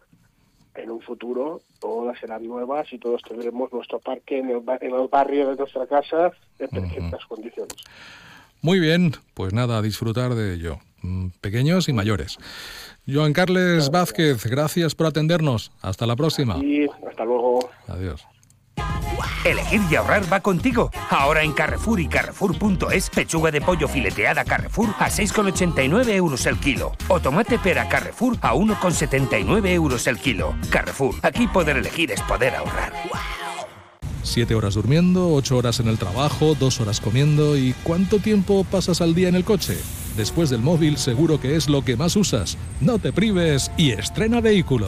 en 0.76 0.92
un 0.92 1.02
futuro 1.02 1.62
todas 1.80 2.20
serán 2.20 2.46
nuevas 2.46 2.92
y 2.92 2.98
todos 2.98 3.22
tendremos 3.22 3.72
nuestro 3.72 4.00
parque 4.00 4.40
en 4.40 4.50
el, 4.50 5.08
barrio 5.10 5.50
de 5.50 5.56
nuestra 5.56 5.88
casa 5.88 6.32
en 6.60 6.70
perfectas 6.70 7.26
condiciones. 7.26 7.76
Muy 8.62 8.80
bien, 8.80 9.12
pues 9.34 9.54
nada, 9.54 9.78
a 9.78 9.82
disfrutar 9.82 10.34
de 10.34 10.56
ello, 10.56 10.80
mm, 11.04 11.28
pequeños 11.42 11.88
y 11.88 11.94
mayores. 11.94 12.38
Joan 13.08 13.34
Carles 13.34 13.92
Vázquez, 13.92 14.46
gracias 14.46 14.96
por 14.96 15.08
atendernos. 15.08 15.72
Hasta 15.82 16.08
la 16.08 16.16
próxima. 16.16 16.58
Y 16.58 16.88
hasta 17.08 17.24
luego. 17.24 17.70
Adiós. 17.88 18.26
Elegir 19.46 19.82
y 19.90 19.96
ahorrar 19.96 20.32
va 20.32 20.40
contigo. 20.40 20.90
Ahora 21.12 21.44
en 21.44 21.54
Carrefour 21.54 22.00
y 22.00 22.08
Carrefour.es, 22.08 23.10
pechuga 23.12 23.52
de 23.52 23.62
pollo 23.62 23.88
fileteada 23.88 24.44
Carrefour 24.44 24.90
a 24.98 25.10
6,89 25.10 26.10
euros 26.10 26.46
el 26.48 26.58
kilo. 26.58 26.94
O 27.08 27.20
tomate 27.20 27.60
pera 27.60 27.88
Carrefour 27.88 28.38
a 28.42 28.56
1,79 28.56 29.68
euros 29.68 30.08
el 30.08 30.18
kilo. 30.18 30.56
Carrefour, 30.72 31.14
aquí 31.22 31.48
poder 31.48 31.78
elegir 31.78 32.12
es 32.12 32.22
poder 32.22 32.56
ahorrar. 32.56 32.92
Siete 34.24 34.56
horas 34.56 34.74
durmiendo, 34.74 35.32
ocho 35.32 35.58
horas 35.58 35.80
en 35.80 35.88
el 35.88 36.00
trabajo, 36.00 36.56
dos 36.60 36.82
horas 36.82 37.00
comiendo 37.00 37.56
y 37.56 37.76
¿cuánto 37.84 38.18
tiempo 38.18 38.64
pasas 38.64 39.00
al 39.00 39.14
día 39.14 39.30
en 39.30 39.36
el 39.36 39.44
coche? 39.44 39.78
Después 40.18 40.50
del 40.50 40.62
móvil 40.62 40.98
seguro 40.98 41.40
que 41.40 41.56
es 41.56 41.70
lo 41.70 41.86
que 41.86 41.96
más 41.96 42.16
usas. 42.16 42.58
No 42.82 42.98
te 42.98 43.14
prives 43.14 43.72
y 43.78 43.92
estrena 43.92 44.42
vehículo. 44.42 44.88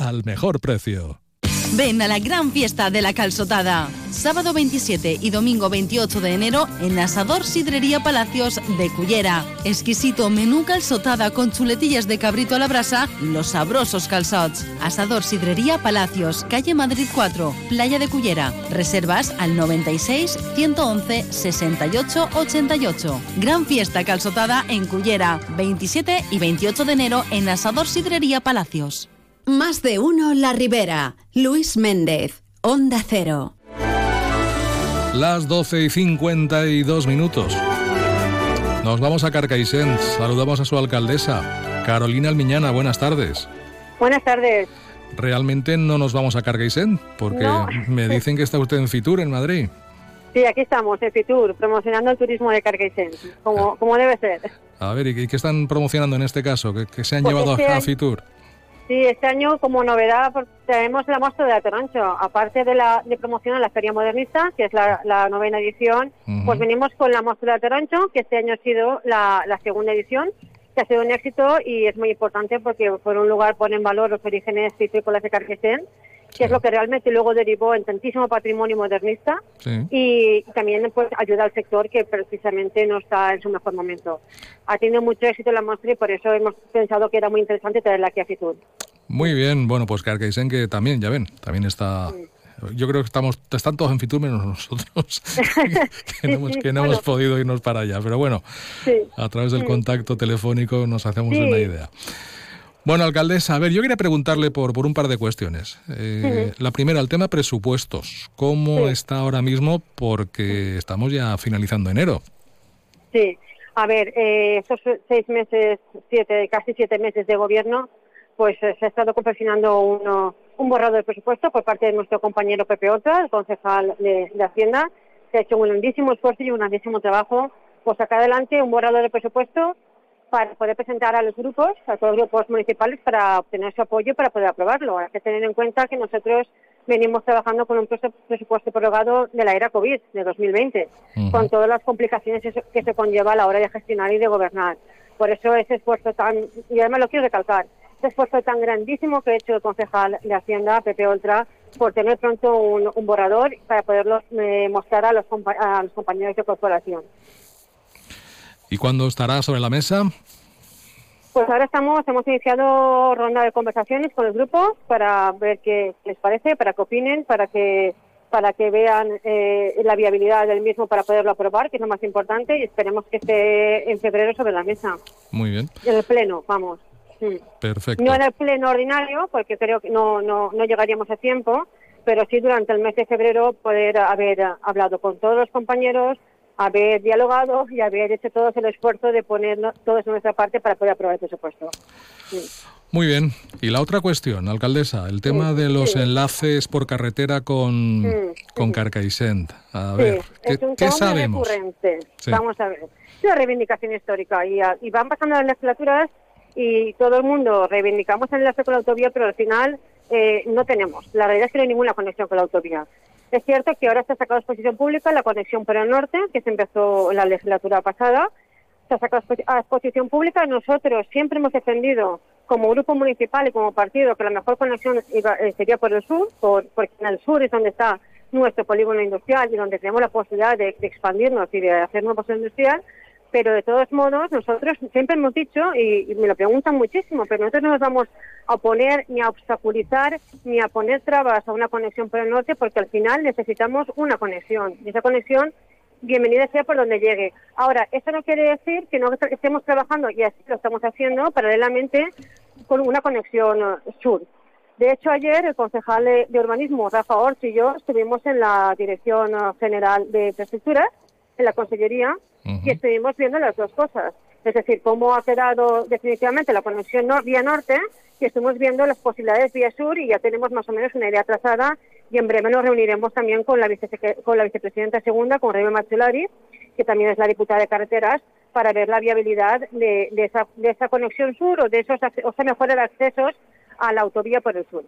al 0.07 0.23
mejor 0.23 0.59
precio. 0.59 1.21
Ven 1.73 2.01
a 2.01 2.07
la 2.09 2.19
gran 2.19 2.51
fiesta 2.51 2.89
de 2.89 3.01
la 3.01 3.13
calzotada. 3.13 3.89
Sábado 4.11 4.51
27 4.51 5.17
y 5.21 5.29
domingo 5.29 5.69
28 5.69 6.19
de 6.19 6.33
enero 6.33 6.67
en 6.81 6.99
Asador 6.99 7.45
Sidrería 7.45 8.03
Palacios 8.03 8.59
de 8.77 8.89
Cullera. 8.89 9.45
Exquisito 9.63 10.29
menú 10.29 10.65
calzotada 10.65 11.31
con 11.31 11.51
chuletillas 11.51 12.09
de 12.09 12.17
cabrito 12.17 12.55
a 12.55 12.59
la 12.59 12.67
brasa 12.67 13.07
y 13.21 13.27
los 13.27 13.47
sabrosos 13.47 14.09
calzots. 14.09 14.65
Asador 14.81 15.23
Sidrería 15.23 15.81
Palacios, 15.81 16.45
calle 16.49 16.73
Madrid 16.73 17.07
4, 17.15 17.55
Playa 17.69 17.99
de 17.99 18.09
Cullera. 18.09 18.53
Reservas 18.69 19.33
al 19.39 19.55
96 19.55 20.37
111 20.55 21.31
68 21.31 22.29
88. 22.35 23.21
Gran 23.37 23.65
fiesta 23.65 24.03
calzotada 24.03 24.65
en 24.67 24.87
Cullera. 24.87 25.39
27 25.55 26.25
y 26.31 26.37
28 26.37 26.83
de 26.83 26.93
enero 26.93 27.23
en 27.31 27.47
Asador 27.47 27.87
Sidrería 27.87 28.41
Palacios. 28.41 29.10
Más 29.45 29.81
de 29.81 29.99
uno 29.99 30.33
La 30.33 30.53
Ribera. 30.53 31.15
Luis 31.33 31.75
Méndez, 31.75 32.43
Onda 32.61 33.01
Cero. 33.05 33.55
Las 35.13 35.47
12 35.47 35.85
y 35.85 35.89
52 35.89 37.07
minutos. 37.07 37.57
Nos 38.83 38.99
vamos 38.99 39.23
a 39.23 39.31
Carcaixent. 39.31 39.99
Saludamos 39.99 40.59
a 40.59 40.65
su 40.65 40.77
alcaldesa, 40.77 41.83
Carolina 41.85 42.29
Almiñana. 42.29 42.71
Buenas 42.71 42.99
tardes. 42.99 43.47
Buenas 43.99 44.23
tardes. 44.23 44.69
Realmente 45.17 45.75
no 45.77 45.97
nos 45.97 46.13
vamos 46.13 46.35
a 46.35 46.41
Carcaixent 46.41 47.01
porque 47.17 47.47
me 47.87 48.07
dicen 48.07 48.37
que 48.37 48.43
está 48.43 48.59
usted 48.59 48.77
en 48.77 48.87
Fitur, 48.87 49.19
en 49.19 49.31
Madrid. 49.31 49.69
Sí, 50.33 50.45
aquí 50.45 50.61
estamos, 50.61 51.01
en 51.01 51.11
Fitur, 51.11 51.55
promocionando 51.55 52.11
el 52.11 52.17
turismo 52.17 52.51
de 52.51 52.61
Carcaixent, 52.61 53.15
como, 53.43 53.75
como 53.75 53.97
debe 53.97 54.17
ser. 54.17 54.49
A 54.79 54.93
ver, 54.93 55.07
¿y 55.07 55.27
qué 55.27 55.35
están 55.35 55.67
promocionando 55.67 56.15
en 56.15 56.21
este 56.21 56.41
caso? 56.41 56.73
¿Qué, 56.73 57.03
se 57.03 57.17
han 57.17 57.23
pues 57.23 57.35
llevado 57.35 57.53
a 57.53 57.81
Fitur? 57.81 58.23
Sí, 58.87 59.05
este 59.05 59.27
año 59.27 59.57
como 59.59 59.83
novedad 59.83 60.33
pues, 60.33 60.47
tenemos 60.65 61.07
la 61.07 61.19
muestra 61.19 61.45
de 61.45 61.53
Atorancho. 61.53 62.03
Aparte 62.19 62.63
de, 62.63 62.75
la, 62.75 63.01
de 63.05 63.17
promocionar 63.17 63.61
la 63.61 63.69
Feria 63.69 63.93
Modernista, 63.93 64.51
que 64.57 64.65
es 64.65 64.73
la, 64.73 65.29
novena 65.29 65.59
edición, 65.59 66.11
pues 66.45 66.59
venimos 66.59 66.89
con 66.97 67.11
la 67.11 67.21
muestra 67.21 67.53
de 67.53 67.57
Atorancho, 67.57 68.09
que 68.13 68.21
este 68.21 68.37
año 68.37 68.53
ha 68.53 68.63
sido 68.63 69.01
la, 69.03 69.59
segunda 69.63 69.93
edición, 69.93 70.29
que 70.75 70.81
ha 70.81 70.85
sido 70.85 71.01
un 71.01 71.11
éxito 71.11 71.57
y 71.65 71.87
es 71.87 71.97
muy 71.97 72.11
importante 72.11 72.59
porque 72.59 72.91
por 73.03 73.17
un 73.17 73.29
lugar 73.29 73.55
pone 73.55 73.75
en 73.75 73.83
valor 73.83 74.09
los 74.09 74.23
orígenes 74.25 74.73
cítricos 74.77 75.21
de 75.21 75.29
Carquesén, 75.29 75.81
que 76.35 76.45
es 76.45 76.51
lo 76.51 76.59
que 76.59 76.71
realmente 76.71 77.11
luego 77.11 77.33
derivó 77.33 77.75
en 77.75 77.83
tantísimo 77.83 78.27
patrimonio 78.27 78.77
modernista 78.77 79.41
y 79.89 80.43
también 80.53 80.91
pues 80.93 81.07
ayuda 81.17 81.45
al 81.45 81.53
sector 81.53 81.89
que 81.89 82.05
precisamente 82.05 82.85
no 82.87 82.97
está 82.97 83.33
en 83.33 83.41
su 83.41 83.49
mejor 83.49 83.73
momento. 83.73 84.21
Ha 84.65 84.77
tenido 84.77 85.01
mucho 85.01 85.25
éxito 85.25 85.51
la 85.51 85.61
muestra 85.61 85.91
y 85.91 85.95
por 85.95 86.11
eso 86.11 86.31
hemos 86.33 86.55
pensado 86.71 87.09
que 87.09 87.17
era 87.17 87.29
muy 87.29 87.41
interesante 87.41 87.81
traerla 87.81 88.07
aquí 88.07 88.19
a 88.19 88.25
Fitur. 88.25 88.55
Muy 89.07 89.33
bien, 89.33 89.67
bueno, 89.67 89.85
pues 89.85 90.03
Carcaisen 90.03 90.49
que 90.49 90.67
también, 90.67 91.01
ya 91.01 91.09
ven, 91.09 91.27
también 91.41 91.65
está... 91.65 92.11
Yo 92.75 92.87
creo 92.87 93.01
que 93.01 93.07
estamos, 93.07 93.39
están 93.51 93.75
todos 93.75 93.91
en 93.91 93.99
Fitur 93.99 94.21
menos 94.21 94.45
nosotros, 94.45 95.23
que, 96.21 96.27
no, 96.71 96.85
hemos, 96.85 97.01
podido 97.01 97.39
irnos 97.39 97.59
para 97.59 97.81
allá. 97.81 97.99
Pero 98.01 98.19
bueno, 98.19 98.43
a 99.17 99.29
través 99.29 99.51
del 99.51 99.65
contacto 99.65 100.15
telefónico 100.15 100.85
nos 100.85 101.05
hacemos 101.07 101.35
una 101.35 101.57
idea. 101.57 101.89
Bueno, 102.83 103.03
alcaldesa, 103.03 103.55
a 103.55 103.59
ver, 103.59 103.71
yo 103.71 103.81
quería 103.83 103.95
preguntarle 103.95 104.49
por, 104.49 104.73
por 104.73 104.87
un 104.87 104.95
par 104.95 105.07
de 105.07 105.17
cuestiones. 105.17 105.79
Eh, 105.87 106.51
la 106.57 106.71
primera, 106.71 106.99
el 106.99 107.09
tema 107.09 107.27
presupuestos. 107.27 108.31
¿Cómo 108.35 108.87
está 108.87 109.19
ahora 109.19 109.43
mismo? 109.43 109.83
Porque 109.93 110.77
estamos 110.77 111.13
ya 111.13 111.37
finalizando 111.37 111.91
enero. 111.91 112.21
Sí, 113.11 113.37
a 113.75 113.85
ver, 113.85 114.11
eh, 114.17 114.57
estos 114.57 114.79
seis 115.07 115.29
meses, 115.29 115.79
siete, 116.09 116.49
casi 116.49 116.73
siete 116.73 116.97
meses 116.97 117.27
de 117.27 117.35
gobierno, 117.35 117.87
pues 118.35 118.57
eh, 118.63 118.75
se 118.79 118.85
ha 118.85 118.89
estado 118.89 119.13
confeccionando 119.13 119.79
uno, 119.81 120.35
un 120.57 120.69
borrado 120.69 120.95
de 120.95 121.03
presupuesto 121.03 121.51
por 121.51 121.63
parte 121.63 121.85
de 121.85 121.93
nuestro 121.93 122.19
compañero 122.19 122.65
Pepe 122.65 122.89
Otra, 122.89 123.21
el 123.21 123.29
concejal 123.29 123.95
de, 123.99 124.31
de 124.33 124.43
Hacienda, 124.43 124.89
que 125.31 125.37
ha 125.37 125.41
hecho 125.41 125.57
un 125.57 125.67
grandísimo 125.67 126.13
esfuerzo 126.13 126.41
y 126.41 126.49
un 126.49 126.57
grandísimo 126.57 126.99
trabajo 126.99 127.51
por 127.83 127.95
sacar 127.95 128.19
adelante 128.19 128.59
un 128.59 128.71
borrado 128.71 128.97
de 128.97 129.09
presupuesto 129.11 129.75
para 130.31 130.53
poder 130.55 130.77
presentar 130.77 131.13
a 131.13 131.21
los 131.21 131.35
grupos, 131.35 131.71
a 131.87 131.97
todos 131.97 132.15
los 132.15 132.21
grupos 132.21 132.49
municipales, 132.49 133.01
para 133.03 133.39
obtener 133.39 133.75
su 133.75 133.81
apoyo 133.81 134.15
para 134.15 134.29
poder 134.29 134.47
aprobarlo. 134.47 134.97
Hay 134.97 135.09
que 135.11 135.19
tener 135.19 135.43
en 135.43 135.53
cuenta 135.53 135.89
que 135.89 135.97
nosotros 135.97 136.47
venimos 136.87 137.25
trabajando 137.25 137.65
con 137.65 137.77
un 137.77 137.87
presupuesto 138.27 138.71
prorrogado 138.71 139.27
de 139.33 139.43
la 139.43 139.51
era 139.51 139.69
COVID, 139.69 139.99
de 140.13 140.23
2020, 140.23 140.87
con 141.31 141.49
todas 141.49 141.67
las 141.67 141.83
complicaciones 141.83 142.41
que 142.41 142.81
se 142.81 142.93
conlleva 142.93 143.33
a 143.33 143.35
la 143.35 143.45
hora 143.45 143.59
de 143.59 143.67
gestionar 143.67 144.13
y 144.13 144.19
de 144.19 144.27
gobernar. 144.27 144.77
Por 145.17 145.29
eso 145.29 145.53
ese 145.53 145.75
esfuerzo 145.75 146.13
tan, 146.13 146.37
y 146.69 146.79
además 146.79 147.01
lo 147.01 147.09
quiero 147.09 147.25
recalcar, 147.25 147.65
ese 147.97 148.07
esfuerzo 148.07 148.41
tan 148.41 148.61
grandísimo 148.61 149.21
que 149.21 149.31
ha 149.31 149.35
hecho 149.35 149.55
el 149.55 149.61
concejal 149.61 150.17
de 150.23 150.33
Hacienda, 150.33 150.79
Pepe 150.79 151.07
Oltra, 151.07 151.45
por 151.77 151.91
tener 151.91 152.17
pronto 152.17 152.55
un, 152.55 152.89
borrador 153.05 153.53
para 153.67 153.83
poderlo 153.83 154.21
eh, 154.31 154.69
mostrar 154.69 155.03
a 155.03 155.11
los, 155.11 155.25
a 155.59 155.83
los 155.83 155.91
compañeros 155.91 156.37
de 156.37 156.43
corporación. 156.45 157.03
¿Y 158.71 158.77
cuándo 158.77 159.05
estará 159.05 159.41
sobre 159.41 159.59
la 159.59 159.69
mesa? 159.69 160.03
Pues 161.33 161.49
ahora 161.49 161.65
estamos, 161.65 162.07
hemos 162.07 162.25
iniciado 162.25 163.13
ronda 163.15 163.43
de 163.43 163.51
conversaciones 163.51 164.13
con 164.13 164.25
el 164.25 164.31
grupo 164.31 164.77
para 164.87 165.29
ver 165.33 165.59
qué 165.59 165.93
les 166.05 166.17
parece, 166.17 166.55
para 166.55 166.71
que 166.71 166.81
opinen, 166.81 167.25
para 167.25 167.47
que 167.47 167.93
para 168.29 168.53
que 168.53 168.71
vean 168.71 169.09
eh, 169.25 169.75
la 169.83 169.97
viabilidad 169.97 170.47
del 170.47 170.61
mismo 170.61 170.87
para 170.87 171.03
poderlo 171.03 171.31
aprobar, 171.31 171.69
que 171.69 171.75
es 171.75 171.81
lo 171.81 171.87
más 171.87 172.01
importante, 172.01 172.57
y 172.57 172.63
esperemos 172.63 173.03
que 173.11 173.17
esté 173.17 173.91
en 173.91 173.99
febrero 173.99 174.33
sobre 174.35 174.53
la 174.53 174.63
mesa. 174.63 174.95
Muy 175.31 175.49
bien. 175.49 175.69
En 175.85 175.97
el 175.97 176.03
pleno, 176.03 176.45
vamos. 176.47 176.79
Perfecto. 177.59 178.01
No 178.01 178.15
en 178.15 178.21
el 178.21 178.31
pleno 178.31 178.69
ordinario, 178.69 179.27
porque 179.33 179.57
creo 179.57 179.81
que 179.81 179.89
no, 179.89 180.21
no, 180.21 180.49
no 180.53 180.63
llegaríamos 180.63 181.11
a 181.11 181.17
tiempo, 181.17 181.67
pero 182.05 182.25
sí 182.29 182.39
durante 182.39 182.71
el 182.71 182.79
mes 182.79 182.95
de 182.95 183.05
febrero 183.05 183.51
poder 183.51 183.97
haber 183.97 184.41
hablado 184.61 184.99
con 184.99 185.19
todos 185.19 185.35
los 185.35 185.49
compañeros, 185.49 186.17
haber 186.65 187.01
dialogado 187.01 187.65
y 187.69 187.81
haber 187.81 188.11
hecho 188.11 188.29
todo 188.29 188.51
el 188.55 188.65
esfuerzo 188.65 189.11
de 189.11 189.23
poner 189.23 189.59
todos 189.83 190.05
en 190.05 190.11
nuestra 190.11 190.33
parte 190.33 190.59
para 190.59 190.75
poder 190.75 190.93
aprobar 190.93 191.15
el 191.15 191.19
presupuesto. 191.19 191.69
Muy 192.91 193.07
bien. 193.07 193.31
Y 193.61 193.69
la 193.69 193.81
otra 193.81 194.01
cuestión, 194.01 194.47
alcaldesa, 194.49 195.07
el 195.07 195.21
tema 195.21 195.53
de 195.53 195.69
los 195.69 195.95
enlaces 195.95 196.67
por 196.67 196.85
carretera 196.87 197.41
con, 197.41 198.33
con 198.53 198.71
Carcaixent. 198.71 199.51
A 199.71 199.93
ver, 199.93 200.21
¿qué, 200.43 200.53
es 200.53 200.61
un 200.61 200.75
¿qué 200.75 200.91
sabemos? 200.91 201.47
Recurrente. 201.47 201.99
Vamos 202.27 202.59
a 202.59 202.67
ver. 202.67 202.79
Es 203.17 203.23
una 203.23 203.35
reivindicación 203.35 203.93
histórica 203.93 204.45
y, 204.45 204.59
y 204.81 204.89
van 204.89 205.07
pasando 205.07 205.35
las 205.35 205.45
legislaturas 205.45 206.09
y 206.55 206.93
todo 206.93 207.17
el 207.17 207.23
mundo 207.23 207.67
reivindicamos 207.67 208.31
el 208.33 208.39
enlace 208.39 208.63
con 208.63 208.73
la 208.73 208.79
autovía, 208.79 209.09
pero 209.11 209.25
al 209.25 209.35
final 209.35 209.79
eh, 210.09 210.43
no 210.47 210.65
tenemos. 210.65 211.07
La 211.13 211.27
realidad 211.27 211.45
es 211.47 211.51
que 211.53 211.59
no 211.59 211.61
hay 211.61 211.69
ninguna 211.69 211.93
conexión 211.93 212.27
con 212.27 212.35
la 212.35 212.43
autovía. 212.43 212.85
Es 213.31 213.45
cierto 213.45 213.71
que 213.79 213.87
ahora 213.87 214.03
se 214.03 214.13
ha 214.13 214.17
sacado 214.17 214.37
a 214.37 214.39
exposición 214.39 214.75
pública 214.75 215.11
la 215.13 215.23
conexión 215.23 215.63
por 215.63 215.77
el 215.77 215.89
norte, 215.89 216.19
que 216.33 216.41
se 216.41 216.49
empezó 216.49 217.11
en 217.11 217.17
la 217.17 217.25
legislatura 217.25 217.81
pasada. 217.81 218.29
Se 218.89 218.95
ha 218.95 218.97
sacado 218.97 219.23
a 219.47 219.59
exposición 219.59 220.09
pública. 220.09 220.45
Nosotros 220.45 221.07
siempre 221.11 221.39
hemos 221.39 221.53
defendido, 221.53 222.19
como 222.45 222.69
grupo 222.71 222.93
municipal 222.93 223.47
y 223.47 223.51
como 223.51 223.71
partido, 223.71 224.15
que 224.17 224.25
la 224.25 224.31
mejor 224.31 224.57
conexión 224.57 224.97
eh, 224.97 225.53
sería 225.55 225.77
por 225.77 225.93
el 225.93 226.03
sur, 226.03 226.27
por, 226.41 226.67
porque 226.75 226.91
en 226.99 227.07
el 227.07 227.19
sur 227.19 227.41
es 227.41 227.49
donde 227.51 227.69
está 227.69 228.01
nuestro 228.33 228.65
polígono 228.65 229.01
industrial 229.01 229.49
y 229.53 229.57
donde 229.57 229.79
tenemos 229.79 230.01
la 230.01 230.09
posibilidad 230.09 230.57
de, 230.57 230.75
expandirnos 230.81 231.47
y 231.53 231.61
de 231.61 231.71
hacer 231.71 232.03
nuevos 232.03 232.27
industrial 232.29 232.81
pero 233.31 233.53
de 233.53 233.63
todos 233.63 233.91
modos 233.91 234.31
nosotros 234.31 234.77
siempre 234.91 235.15
hemos 235.15 235.33
dicho, 235.33 235.61
y, 235.75 236.13
me 236.15 236.27
lo 236.27 236.35
preguntan 236.35 236.75
muchísimo, 236.75 237.25
pero 237.25 237.45
nosotros 237.45 237.63
no 237.63 237.69
nos 237.69 237.79
vamos 237.79 238.07
a 238.47 238.55
oponer 238.55 239.05
ni 239.07 239.21
a 239.21 239.29
obstaculizar 239.29 240.19
ni 240.43 240.59
a 240.59 240.67
poner 240.67 241.01
trabas 241.01 241.47
a 241.47 241.53
una 241.53 241.67
conexión 241.67 242.09
por 242.09 242.19
el 242.19 242.29
norte 242.29 242.55
porque 242.55 242.79
al 242.79 242.87
final 242.87 243.23
necesitamos 243.23 243.87
una 243.95 244.17
conexión 244.17 244.75
y 244.83 244.89
esa 244.89 245.01
conexión 245.01 245.53
bienvenida 246.01 246.47
sea 246.47 246.63
por 246.63 246.75
donde 246.75 246.99
llegue. 246.99 247.33
Ahora, 247.55 247.87
eso 247.91 248.11
no 248.11 248.23
quiere 248.23 248.49
decir 248.49 248.87
que 248.87 248.99
no 248.99 249.09
estemos 249.29 249.63
trabajando, 249.63 250.09
y 250.09 250.23
así 250.23 250.37
lo 250.47 250.55
estamos 250.55 250.81
haciendo, 250.81 251.31
paralelamente 251.31 252.07
con 252.67 252.81
una 252.81 253.01
conexión 253.01 253.61
uh, 253.61 253.77
sur. 254.01 254.23
De 254.77 254.91
hecho, 254.91 255.11
ayer 255.11 255.45
el 255.45 255.55
concejal 255.55 256.05
de, 256.05 256.39
urbanismo, 256.39 256.89
Rafa 256.89 257.15
Orch, 257.17 257.43
y 257.43 257.53
yo 257.53 257.75
estuvimos 257.75 258.25
en 258.25 258.39
la 258.39 258.73
Dirección 258.77 259.35
uh, 259.35 259.53
General 259.59 260.11
de 260.11 260.29
Infraestructuras, 260.29 260.87
en 261.37 261.45
la 261.45 261.53
Consellería, 261.53 262.15
y 262.43 262.69
estuvimos 262.69 263.15
viendo 263.17 263.39
las 263.39 263.55
dos 263.55 263.71
cosas. 263.73 264.13
Es 264.43 264.53
decir, 264.53 264.81
cómo 264.81 265.13
ha 265.13 265.23
quedado 265.23 265.85
definitivamente 265.85 266.53
la 266.53 266.61
conexión 266.61 267.07
vía 267.23 267.43
norte 267.43 267.79
y 268.19 268.25
estuvimos 268.25 268.57
viendo 268.57 268.85
las 268.85 268.97
posibilidades 268.97 269.53
vía 269.53 269.71
sur 269.71 269.97
y 269.97 270.07
ya 270.07 270.19
tenemos 270.19 270.51
más 270.51 270.67
o 270.67 270.71
menos 270.71 270.93
una 270.95 271.09
idea 271.09 271.23
trazada 271.23 271.77
y 272.09 272.17
en 272.17 272.27
breve 272.27 272.49
nos 272.49 272.63
reuniremos 272.63 273.13
también 273.13 273.43
con 273.43 273.59
la, 273.59 273.69
con 274.23 274.37
la 274.37 274.43
vicepresidenta 274.43 274.99
segunda, 275.01 275.39
con 275.39 275.53
Rebe 275.53 275.71
Mazzolari, 275.71 276.27
que 276.75 276.83
también 276.83 277.11
es 277.11 277.17
la 277.17 277.27
diputada 277.27 277.59
de 277.59 277.67
carreteras, 277.67 278.21
para 278.51 278.73
ver 278.73 278.89
la 278.89 278.99
viabilidad 278.99 279.61
de, 279.71 280.09
esa, 280.17 280.47
de 280.57 280.71
esa 280.71 280.89
conexión 280.89 281.35
sur 281.35 281.61
o 281.61 281.69
de 281.69 281.79
esos 281.79 281.99
o 282.23 282.33
sea, 282.33 282.45
mejorar 282.45 282.79
accesos 282.79 283.33
a 283.77 283.93
la 283.93 284.01
autovía 284.01 284.41
por 284.41 284.57
el 284.57 284.65
sur. 284.67 284.83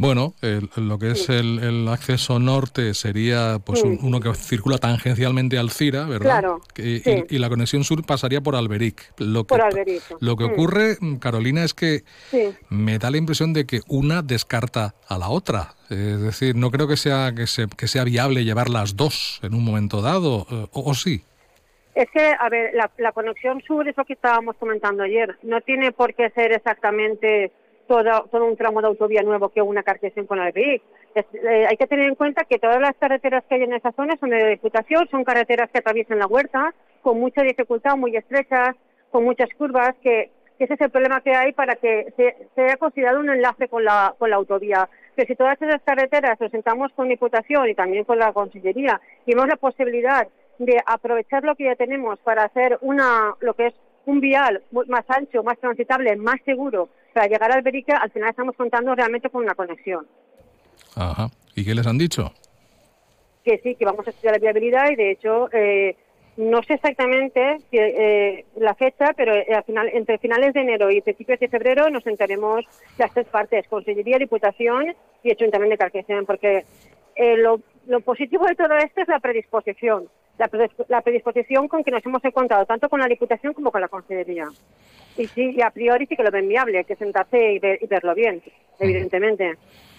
Bueno, 0.00 0.32
lo 0.76 0.98
que 0.98 1.10
es 1.10 1.28
el, 1.28 1.86
acceso 1.88 2.38
norte 2.38 2.94
sería 2.94 3.58
pues 3.62 3.82
uno 3.82 4.18
que 4.18 4.32
circula 4.32 4.78
tangencialmente 4.78 5.58
al 5.58 5.68
Cira, 5.68 6.06
¿verdad? 6.06 6.40
Claro. 6.40 6.60
Y, 6.78 7.36
la 7.36 7.50
conexión 7.50 7.84
sur 7.84 8.02
pasaría 8.06 8.40
por 8.40 8.56
Alberic. 8.56 9.12
Lo 9.18 9.44
que, 9.44 9.48
por 9.48 9.60
Alberic. 9.60 10.02
Lo 10.20 10.38
que 10.38 10.44
ocurre, 10.44 10.96
Carolina, 11.20 11.64
es 11.64 11.74
que 11.74 12.04
me 12.70 12.98
da 12.98 13.10
la 13.10 13.18
impresión 13.18 13.52
de 13.52 13.66
que 13.66 13.80
una 13.88 14.22
descarta 14.22 14.94
a 15.06 15.18
la 15.18 15.28
otra. 15.28 15.74
Es 15.90 16.22
decir, 16.22 16.56
no 16.56 16.70
creo 16.70 16.88
que 16.88 16.96
sea 16.96 17.34
que, 17.34 17.44
que 17.76 17.86
sea 17.86 18.04
viable 18.04 18.44
llevar 18.44 18.70
las 18.70 18.96
dos 18.96 19.38
en 19.42 19.52
un 19.52 19.62
momento 19.62 20.00
dado, 20.00 20.46
eh, 20.50 20.66
o, 20.72 20.94
sí. 20.94 21.24
Es 21.94 22.08
que, 22.10 22.34
a 22.40 22.48
ver, 22.48 22.70
la, 22.72 22.90
la 22.96 23.12
conexión 23.12 23.60
sur, 23.66 23.86
eso 23.86 24.06
que 24.06 24.14
estábamos 24.14 24.56
comentando 24.56 25.02
ayer, 25.02 25.36
no 25.42 25.60
tiene 25.60 25.92
por 25.92 26.14
qué 26.14 26.30
ser 26.30 26.52
exactamente 26.52 27.52
todo, 27.90 28.46
un 28.46 28.56
tramo 28.56 28.80
de 28.80 28.86
autovía 28.86 29.22
nuevo 29.22 29.48
que 29.48 29.60
una 29.60 29.82
cartesión 29.82 30.26
con 30.26 30.38
el 30.38 30.52
BIC. 30.52 30.80
Eh, 31.16 31.66
hay 31.68 31.76
que 31.76 31.88
tener 31.88 32.08
en 32.08 32.14
cuenta 32.14 32.44
que 32.44 32.60
todas 32.60 32.80
las 32.80 32.94
carreteras 32.94 33.42
que 33.48 33.56
hay 33.56 33.64
en 33.64 33.72
esa 33.72 33.90
zona 33.92 34.16
son 34.20 34.30
de 34.30 34.50
diputación, 34.50 35.08
son 35.10 35.24
carreteras 35.24 35.68
que 35.70 35.80
atraviesan 35.80 36.20
la 36.20 36.28
huerta, 36.28 36.72
con 37.02 37.18
mucha 37.18 37.42
dificultad, 37.42 37.96
muy 37.96 38.16
estrechas, 38.16 38.76
con 39.10 39.24
muchas 39.24 39.48
curvas, 39.58 39.96
que, 40.04 40.30
ese 40.60 40.74
es 40.74 40.80
el 40.80 40.90
problema 40.90 41.20
que 41.20 41.34
hay 41.34 41.52
para 41.52 41.74
que 41.74 42.12
se, 42.16 42.36
sea 42.54 42.76
considerado 42.76 43.18
un 43.18 43.30
enlace 43.30 43.66
con 43.66 43.82
la, 43.84 44.14
con 44.18 44.30
la 44.30 44.36
autovía. 44.36 44.88
Que 45.16 45.26
si 45.26 45.34
todas 45.34 45.60
esas 45.60 45.82
carreteras 45.82 46.40
nos 46.40 46.52
sentamos 46.52 46.92
con 46.92 47.08
Diputación 47.08 47.68
y 47.68 47.74
también 47.74 48.04
con 48.04 48.18
la 48.18 48.32
Consellería 48.32 49.00
y 49.26 49.34
vemos 49.34 49.48
la 49.48 49.56
posibilidad 49.56 50.28
de 50.58 50.80
aprovechar 50.86 51.42
lo 51.42 51.56
que 51.56 51.64
ya 51.64 51.74
tenemos 51.74 52.20
para 52.20 52.44
hacer 52.44 52.78
una, 52.82 53.34
lo 53.40 53.54
que 53.54 53.68
es 53.68 53.74
un 54.06 54.20
vial 54.20 54.62
más 54.86 55.04
ancho, 55.08 55.42
más 55.42 55.58
transitable, 55.58 56.14
más 56.16 56.36
seguro 56.44 56.88
para 57.12 57.26
llegar 57.26 57.52
al 57.52 57.62
Berica, 57.62 57.96
al 57.96 58.10
final 58.10 58.30
estamos 58.30 58.56
contando 58.56 58.94
realmente 58.94 59.30
con 59.30 59.42
una 59.42 59.54
conexión. 59.54 60.06
Ajá. 60.96 61.28
¿Y 61.54 61.64
qué 61.64 61.74
les 61.74 61.86
han 61.86 61.98
dicho? 61.98 62.32
Que 63.44 63.58
sí, 63.58 63.74
que 63.74 63.84
vamos 63.84 64.06
a 64.06 64.10
estudiar 64.10 64.34
la 64.34 64.40
viabilidad 64.40 64.90
y 64.90 64.96
de 64.96 65.10
hecho 65.12 65.48
eh, 65.52 65.96
no 66.36 66.62
sé 66.62 66.74
exactamente 66.74 67.58
eh, 67.72 68.44
la 68.56 68.74
fecha, 68.74 69.12
pero 69.16 69.34
eh, 69.34 69.46
al 69.54 69.64
final, 69.64 69.90
entre 69.92 70.18
finales 70.18 70.54
de 70.54 70.60
enero 70.60 70.90
y 70.90 71.00
principios 71.00 71.40
de 71.40 71.48
febrero 71.48 71.90
nos 71.90 72.04
sentaremos 72.04 72.64
las 72.98 73.12
tres 73.12 73.26
partes, 73.26 73.66
Consellería, 73.68 74.18
Diputación 74.18 74.94
y 75.22 75.30
Ayuntamiento 75.30 75.72
de 75.72 75.78
Carquesión, 75.78 76.26
porque 76.26 76.64
lo, 77.38 77.60
lo 77.86 78.00
positivo 78.00 78.46
de 78.46 78.54
todo 78.54 78.74
esto 78.76 79.02
es 79.02 79.08
la 79.08 79.20
predisposición 79.20 80.08
la, 80.88 81.02
predisposición 81.02 81.68
con 81.68 81.84
que 81.84 81.90
nos 81.90 82.04
hemos 82.04 82.24
encontrado, 82.24 82.64
tanto 82.64 82.88
con 82.88 83.00
la 83.00 83.06
Diputación 83.06 83.52
como 83.52 83.70
con 83.70 83.80
la 83.80 83.88
Consellería. 83.88 84.48
Y 85.16 85.26
sí, 85.26 85.54
y 85.56 85.60
a 85.60 85.70
priori 85.70 86.06
sí 86.06 86.16
que 86.16 86.22
lo 86.22 86.30
ven 86.30 86.48
viable, 86.48 86.84
que 86.84 86.96
sentarse 86.96 87.54
y, 87.54 87.58
verlo 87.58 88.14
bien, 88.14 88.42
evidentemente. 88.78 89.56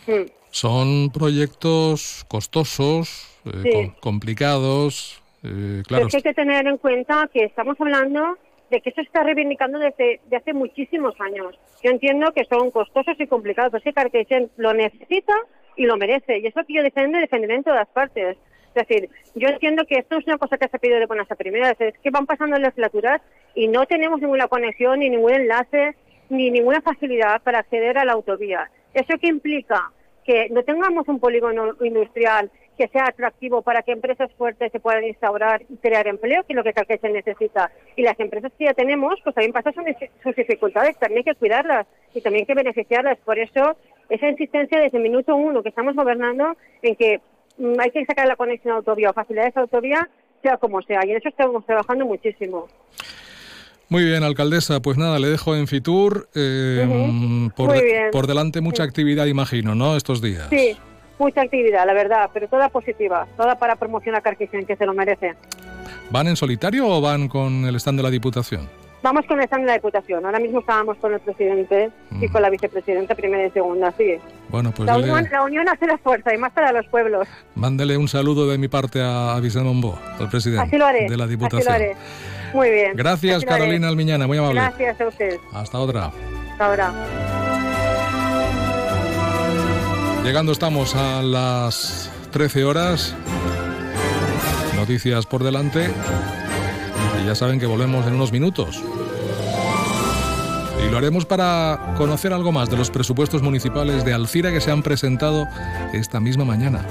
Mm. 0.08 0.26
Son 0.50 1.12
proyectos 1.12 2.26
costosos, 2.28 3.40
eh, 3.46 3.92
complicados, 4.00 5.22
eh, 5.44 5.84
claro. 5.88 6.08
Es 6.08 6.12
que 6.12 6.18
hay 6.18 6.24
que 6.24 6.34
tener 6.34 6.68
en 6.68 6.78
cuenta 6.78 7.30
que 7.32 7.44
estamos 7.44 7.80
hablando 7.80 8.38
de 8.70 8.82
que 8.82 8.90
eso 8.90 9.02
se 9.02 9.08
está 9.08 9.24
reivindicando 9.24 9.80
desde, 9.80 10.22
hace 10.36 10.54
muchísimos 10.54 11.14
años. 11.20 11.58
Yo 11.84 11.92
entiendo 11.92 12.32
que 12.34 12.46
son 12.46 12.72
costosos 12.72 13.16
y 13.20 13.28
complicados, 13.28 13.72
pero 13.72 13.84
sí 13.84 14.26
que 14.26 14.50
lo 14.58 14.74
necesita 14.74 15.34
y 15.76 15.86
lo 15.86 15.98
merece. 15.98 16.40
Y 16.40 16.48
eso 16.48 16.62
que 16.66 16.74
yo 16.74 16.84
defiendo, 16.84 17.20
defenderé 17.20 17.56
en 17.56 17.64
todas 17.64 17.88
partes. 17.90 18.38
Es 18.74 18.88
decir, 18.88 19.10
yo 19.36 19.50
entiendo 19.50 19.86
que 19.86 19.96
esto 19.96 20.18
es 20.18 20.28
una 20.28 20.38
cosa 20.38 20.58
que 20.58 20.68
se 20.68 20.78
ha 20.78 20.80
pedido 20.80 21.00
de 21.00 21.06
buenas 21.06 21.30
a 21.30 21.36
primeras, 21.36 21.80
es 21.80 21.98
que 22.00 22.10
van 22.10 22.26
pasando 22.26 22.58
legislaturas 22.58 23.22
y 23.54 23.68
no 23.68 23.86
tenemos 23.86 24.22
ninguna 24.22 24.48
conexión, 24.48 25.00
ni 25.00 25.10
ningún 25.10 25.34
enlace, 25.34 25.96
ni 26.30 26.50
ninguna 26.50 26.82
facilidad 26.82 27.42
para 27.42 27.60
acceder 27.60 27.98
a 27.98 28.06
la 28.06 28.14
autovía. 28.14 28.70
¿Eso 28.94 29.18
qué 29.20 29.28
implica? 29.28 29.92
Que 30.24 30.50
no 30.50 30.64
tengamos 30.64 31.08
un 31.08 31.20
polígono 31.20 31.76
industrial 31.82 32.50
que 32.78 32.88
sea 32.88 33.08
atractivo 33.08 33.62
para 33.62 33.82
que 33.84 33.92
empresas 33.92 34.32
fuertes 34.34 34.72
se 34.72 34.80
puedan 34.80 35.04
instaurar 35.04 35.62
y 35.70 35.78
crear 35.78 36.08
empleo, 36.08 36.44
que 36.44 36.54
es 36.54 36.58
lo 36.58 36.64
que 36.64 36.98
se 36.98 37.10
necesita. 37.10 37.72
Y 37.96 38.04
las 38.04 38.20
empresas 38.20 38.52
que 38.58 38.66
ya 38.66 38.74
tenemos, 38.74 39.20
pues 39.24 39.36
también 39.36 39.52
pasan 39.52 39.74
sus 40.24 40.36
dificultades, 40.36 40.98
también 40.98 41.20
hay 41.20 41.34
que 41.34 41.40
cuidarlas 41.40 41.86
y 42.14 42.22
también 42.22 42.44
hay 42.44 42.48
que 42.48 42.56
beneficiarlas. 42.56 43.18
Por 43.20 43.38
eso, 43.38 43.76
esa 44.10 44.28
insistencia 44.30 44.80
desde 44.80 44.98
el 44.98 45.04
minuto 45.04 45.36
uno 45.36 45.62
que 45.62 45.70
estamos 45.70 45.96
gobernando 45.96 46.56
en 46.82 46.96
que 46.96 47.20
hay 47.80 47.92
que 47.92 48.06
sacar 48.06 48.28
la 48.28 48.36
conexión 48.36 48.76
autovía 48.76 49.10
o 49.10 49.14
facilidades 49.14 49.56
autovía, 49.58 50.10
sea 50.42 50.58
como 50.58 50.82
sea, 50.82 51.06
y 51.06 51.12
en 51.12 51.18
eso 51.18 51.30
estamos 51.30 51.66
trabajando 51.66 52.06
muchísimo. 52.06 52.68
Muy 53.90 54.06
bien, 54.06 54.24
alcaldesa. 54.24 54.82
Pues 54.82 54.98
nada, 54.98 55.20
le 55.20 55.28
dejo 55.28 55.54
en 55.54 55.68
Fitur. 55.68 56.30
Eh, 56.34 57.50
por, 57.58 57.74
por, 58.14 58.26
delante 58.26 58.62
mucha 58.62 58.84
actividad, 58.84 59.26
imagino, 59.26 59.76
¿no? 59.76 59.98
Estos 59.98 60.22
días. 60.22 60.48
Sí, 60.50 60.78
mucha 61.20 61.42
actividad, 61.42 61.86
la 61.86 61.94
verdad, 61.94 62.30
pero 62.34 62.48
toda 62.48 62.70
positiva, 62.70 63.28
toda 63.36 63.60
para 63.60 63.76
promocionar 63.76 64.22
Carquisen, 64.22 64.66
que 64.66 64.78
se 64.78 64.86
lo 64.86 64.94
merece. 64.94 65.36
¿Van 66.10 66.28
en 66.28 66.38
solitario 66.38 66.88
o 66.88 67.02
van 67.02 67.28
con 67.28 67.66
el 67.66 67.76
stand 67.76 68.00
de 68.00 68.04
la 68.04 68.10
Diputación? 68.10 68.70
Vamos 69.04 69.26
con 69.26 69.40
el 69.40 69.46
stand 69.46 69.64
de 69.64 69.68
la 69.68 69.74
Diputación. 69.74 70.26
Ahora 70.26 70.40
mismo 70.40 70.60
estábamos 70.60 70.98
con 70.98 71.14
el 71.14 71.20
presidente 71.20 71.90
y 72.20 72.28
con 72.28 72.42
la 72.42 72.50
vicepresidenta 72.50 73.16
primera 73.16 73.46
y 73.48 73.52
segunda, 73.52 73.92
sí. 73.98 74.18
Bueno, 74.50 74.72
pues 74.72 74.86
la, 74.86 74.98
unión, 75.44 75.68
hace 75.70 75.88
la 75.88 75.98
fuerza 75.98 76.34
y 76.34 76.38
más 76.38 76.52
para 76.52 76.72
los 76.72 76.86
pueblos. 76.88 77.28
Mándele 77.56 77.98
un 77.98 78.08
saludo 78.08 78.48
de 78.48 78.58
mi 78.58 78.68
parte 78.68 79.02
a, 79.02 79.32
a 79.32 79.36
al 79.36 80.30
presidente 80.30 80.78
de 80.78 81.18
la 81.18 81.28
Diputación. 81.28 81.62
Así 81.62 81.68
lo 81.68 81.74
haré. 81.74 81.96
Muy 82.54 82.70
bien. 82.70 82.96
Gracias, 82.96 83.46
Carolina 83.46 83.88
Almiñana, 83.88 84.28
muy 84.28 84.38
amable. 84.38 84.62
Gracias 84.62 85.02
a 85.02 85.08
usted. 85.08 85.40
Hasta 85.54 85.80
otra. 85.80 86.12
Hasta 86.52 86.66
ahora. 86.66 86.94
Llegando 90.24 90.52
estamos 90.52 90.96
a 90.96 91.24
las 91.24 92.12
13 92.32 92.66
horas. 92.66 93.16
Noticias 94.76 95.26
por 95.26 95.44
delante. 95.44 95.90
Y 97.22 97.26
ya 97.26 97.36
saben 97.36 97.60
que 97.60 97.66
volvemos 97.66 98.06
en 98.08 98.14
unos 98.14 98.32
minutos. 98.32 98.82
Y 100.86 100.90
lo 100.90 100.98
haremos 100.98 101.26
para 101.26 101.94
conocer 101.98 102.34
algo 102.34 102.52
más 102.52 102.70
de 102.70 102.78
los 102.78 102.90
presupuestos 102.90 103.42
municipales 103.42 104.04
de 104.04 104.14
Alcira 104.14 104.52
que 104.52 104.62
se 104.62 104.72
han 104.72 104.82
presentado 104.82 105.48
esta 105.94 106.20
misma 106.20 106.46
mañana. 106.46 106.86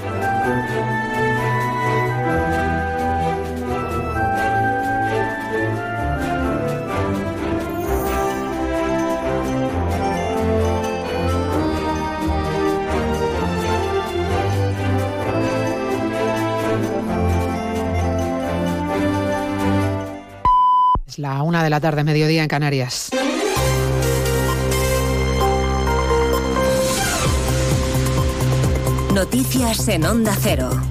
la 21.33 21.43
una 21.43 21.63
de 21.63 21.69
la 21.69 21.79
tarde, 21.79 22.03
mediodía 22.03 22.43
en 22.43 22.49
Canarias. 22.49 23.09
Noticias 29.13 29.87
en 29.87 30.05
Onda 30.05 30.35
Cero. 30.41 30.90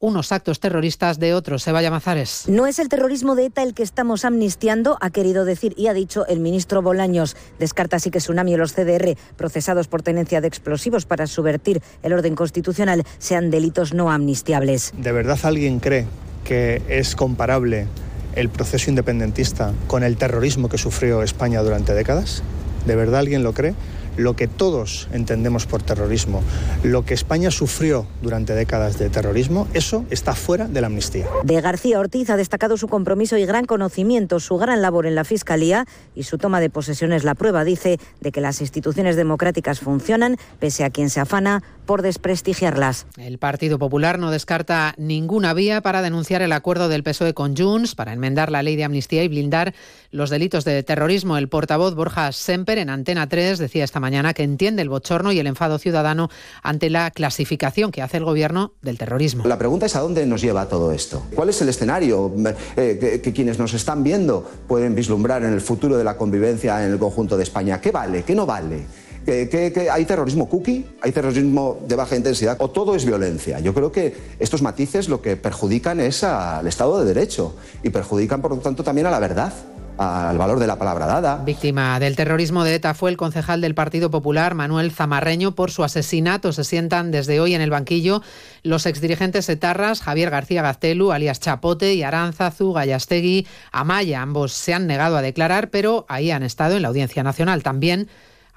unos 0.00 0.32
actos 0.32 0.60
terroristas 0.60 1.18
de 1.20 1.34
otros. 1.34 1.62
Se 1.62 1.72
vaya 1.72 1.90
Mazares. 1.90 2.44
No 2.48 2.66
es 2.66 2.78
el 2.78 2.88
terrorismo 2.88 3.34
de 3.34 3.46
ETA 3.46 3.62
el 3.62 3.74
que 3.74 3.82
estamos 3.82 4.24
amnistiando, 4.24 4.96
ha 5.00 5.10
querido 5.10 5.44
decir 5.44 5.74
y 5.76 5.86
ha 5.86 5.94
dicho 5.94 6.26
el 6.26 6.40
ministro 6.40 6.82
Bolaños. 6.82 7.36
Descarta 7.58 7.96
así 7.96 8.10
que 8.10 8.18
Tsunami 8.18 8.54
y 8.54 8.56
los 8.56 8.72
CDR, 8.72 9.16
procesados 9.36 9.86
por 9.88 10.02
tenencia 10.02 10.40
de 10.40 10.48
explosivos 10.48 11.04
para 11.04 11.26
subvertir 11.26 11.82
el 12.02 12.12
orden 12.14 12.34
constitucional, 12.34 13.04
sean 13.18 13.50
delitos 13.50 13.92
no 13.94 14.10
amnistiables. 14.10 14.92
¿De 14.96 15.12
verdad 15.12 15.38
alguien 15.42 15.78
cree 15.78 16.06
que 16.44 16.82
es 16.88 17.14
comparable 17.14 17.86
el 18.34 18.48
proceso 18.48 18.88
independentista 18.88 19.72
con 19.86 20.02
el 20.02 20.16
terrorismo 20.16 20.68
que 20.68 20.78
sufrió 20.78 21.22
España 21.22 21.62
durante 21.62 21.92
décadas? 21.92 22.42
¿De 22.86 22.96
verdad 22.96 23.20
alguien 23.20 23.42
lo 23.42 23.52
cree? 23.52 23.74
Lo 24.20 24.36
que 24.36 24.48
todos 24.48 25.08
entendemos 25.12 25.66
por 25.66 25.82
terrorismo, 25.82 26.42
lo 26.82 27.04
que 27.04 27.14
España 27.14 27.50
sufrió 27.50 28.06
durante 28.22 28.54
décadas 28.54 28.98
de 28.98 29.08
terrorismo, 29.08 29.66
eso 29.74 30.04
está 30.10 30.34
fuera 30.34 30.68
de 30.68 30.80
la 30.80 30.88
amnistía. 30.88 31.26
De 31.42 31.60
García 31.60 31.98
Ortiz 31.98 32.28
ha 32.30 32.36
destacado 32.36 32.76
su 32.76 32.86
compromiso 32.88 33.36
y 33.38 33.46
gran 33.46 33.64
conocimiento, 33.64 34.38
su 34.38 34.58
gran 34.58 34.82
labor 34.82 35.06
en 35.06 35.14
la 35.14 35.24
Fiscalía 35.24 35.86
y 36.14 36.24
su 36.24 36.38
toma 36.38 36.60
de 36.60 36.70
posesión 36.70 37.12
es 37.12 37.24
la 37.24 37.34
prueba, 37.34 37.64
dice, 37.64 37.98
de 38.20 38.32
que 38.32 38.40
las 38.40 38.60
instituciones 38.60 39.16
democráticas 39.16 39.80
funcionan, 39.80 40.36
pese 40.58 40.84
a 40.84 40.90
quien 40.90 41.08
se 41.08 41.20
afana 41.20 41.62
por 41.90 42.02
desprestigiarlas. 42.02 43.06
El 43.16 43.38
Partido 43.38 43.76
Popular 43.80 44.20
no 44.20 44.30
descarta 44.30 44.94
ninguna 44.96 45.54
vía 45.54 45.80
para 45.80 46.02
denunciar 46.02 46.40
el 46.40 46.52
acuerdo 46.52 46.88
del 46.88 47.02
PSOE 47.02 47.34
con 47.34 47.56
Junts 47.56 47.96
para 47.96 48.12
enmendar 48.12 48.52
la 48.52 48.62
ley 48.62 48.76
de 48.76 48.84
amnistía 48.84 49.24
y 49.24 49.28
blindar 49.28 49.74
los 50.12 50.30
delitos 50.30 50.64
de 50.64 50.84
terrorismo. 50.84 51.36
El 51.36 51.48
portavoz 51.48 51.96
Borja 51.96 52.30
Semper 52.30 52.78
en 52.78 52.90
Antena 52.90 53.28
3 53.28 53.58
decía 53.58 53.82
esta 53.82 53.98
mañana 53.98 54.34
que 54.34 54.44
entiende 54.44 54.82
el 54.82 54.88
bochorno 54.88 55.32
y 55.32 55.40
el 55.40 55.48
enfado 55.48 55.80
ciudadano 55.80 56.30
ante 56.62 56.90
la 56.90 57.10
clasificación 57.10 57.90
que 57.90 58.02
hace 58.02 58.18
el 58.18 58.24
gobierno 58.24 58.72
del 58.82 58.96
terrorismo. 58.96 59.42
La 59.48 59.58
pregunta 59.58 59.86
es 59.86 59.96
a 59.96 60.00
dónde 60.00 60.24
nos 60.26 60.42
lleva 60.42 60.68
todo 60.68 60.92
esto. 60.92 61.24
¿Cuál 61.34 61.48
es 61.48 61.60
el 61.60 61.70
escenario 61.70 62.32
eh, 62.76 62.98
que, 63.00 63.20
que 63.20 63.32
quienes 63.32 63.58
nos 63.58 63.74
están 63.74 64.04
viendo 64.04 64.48
pueden 64.68 64.94
vislumbrar 64.94 65.42
en 65.42 65.52
el 65.52 65.60
futuro 65.60 65.96
de 65.96 66.04
la 66.04 66.16
convivencia 66.16 66.86
en 66.86 66.92
el 66.92 67.00
conjunto 67.00 67.36
de 67.36 67.42
España? 67.42 67.80
¿Qué 67.80 67.90
vale? 67.90 68.22
¿Qué 68.22 68.36
no 68.36 68.46
vale? 68.46 68.86
¿Que, 69.24 69.88
hay 69.92 70.04
terrorismo 70.04 70.48
cookie? 70.48 70.86
¿Hay 71.02 71.12
terrorismo 71.12 71.78
de 71.86 71.94
baja 71.94 72.16
intensidad? 72.16 72.56
¿O 72.60 72.70
todo 72.70 72.94
es 72.94 73.04
violencia? 73.04 73.60
Yo 73.60 73.74
creo 73.74 73.92
que 73.92 74.16
estos 74.38 74.62
matices 74.62 75.08
lo 75.08 75.20
que 75.20 75.36
perjudican 75.36 76.00
es 76.00 76.24
al 76.24 76.66
Estado 76.66 77.00
de 77.00 77.12
Derecho 77.12 77.54
y 77.82 77.90
perjudican, 77.90 78.40
por 78.40 78.52
lo 78.52 78.58
tanto, 78.58 78.82
también 78.82 79.06
a 79.06 79.10
la 79.10 79.18
verdad 79.18 79.52
al 80.00 80.38
valor 80.38 80.58
de 80.58 80.66
la 80.66 80.78
palabra 80.78 81.06
dada. 81.06 81.36
Víctima 81.44 82.00
del 82.00 82.16
terrorismo 82.16 82.64
de 82.64 82.76
ETA 82.76 82.94
fue 82.94 83.10
el 83.10 83.18
concejal 83.18 83.60
del 83.60 83.74
Partido 83.74 84.10
Popular, 84.10 84.54
Manuel 84.54 84.92
Zamarreño, 84.92 85.54
por 85.54 85.70
su 85.70 85.84
asesinato. 85.84 86.54
Se 86.54 86.64
sientan 86.64 87.10
desde 87.10 87.38
hoy 87.38 87.54
en 87.54 87.60
el 87.60 87.68
banquillo 87.68 88.22
los 88.62 88.86
exdirigentes 88.86 89.46
etarras, 89.50 90.00
Javier 90.00 90.30
García 90.30 90.62
Gaztelu, 90.62 91.12
alias 91.12 91.38
Chapote, 91.38 91.92
y 91.92 92.02
Aranzazu, 92.02 92.72
Gallastegui, 92.72 93.46
Amaya. 93.72 94.22
Ambos 94.22 94.54
se 94.54 94.72
han 94.72 94.86
negado 94.86 95.18
a 95.18 95.22
declarar, 95.22 95.68
pero 95.68 96.06
ahí 96.08 96.30
han 96.30 96.44
estado 96.44 96.76
en 96.76 96.82
la 96.82 96.88
Audiencia 96.88 97.22
Nacional. 97.22 97.62
También 97.62 98.08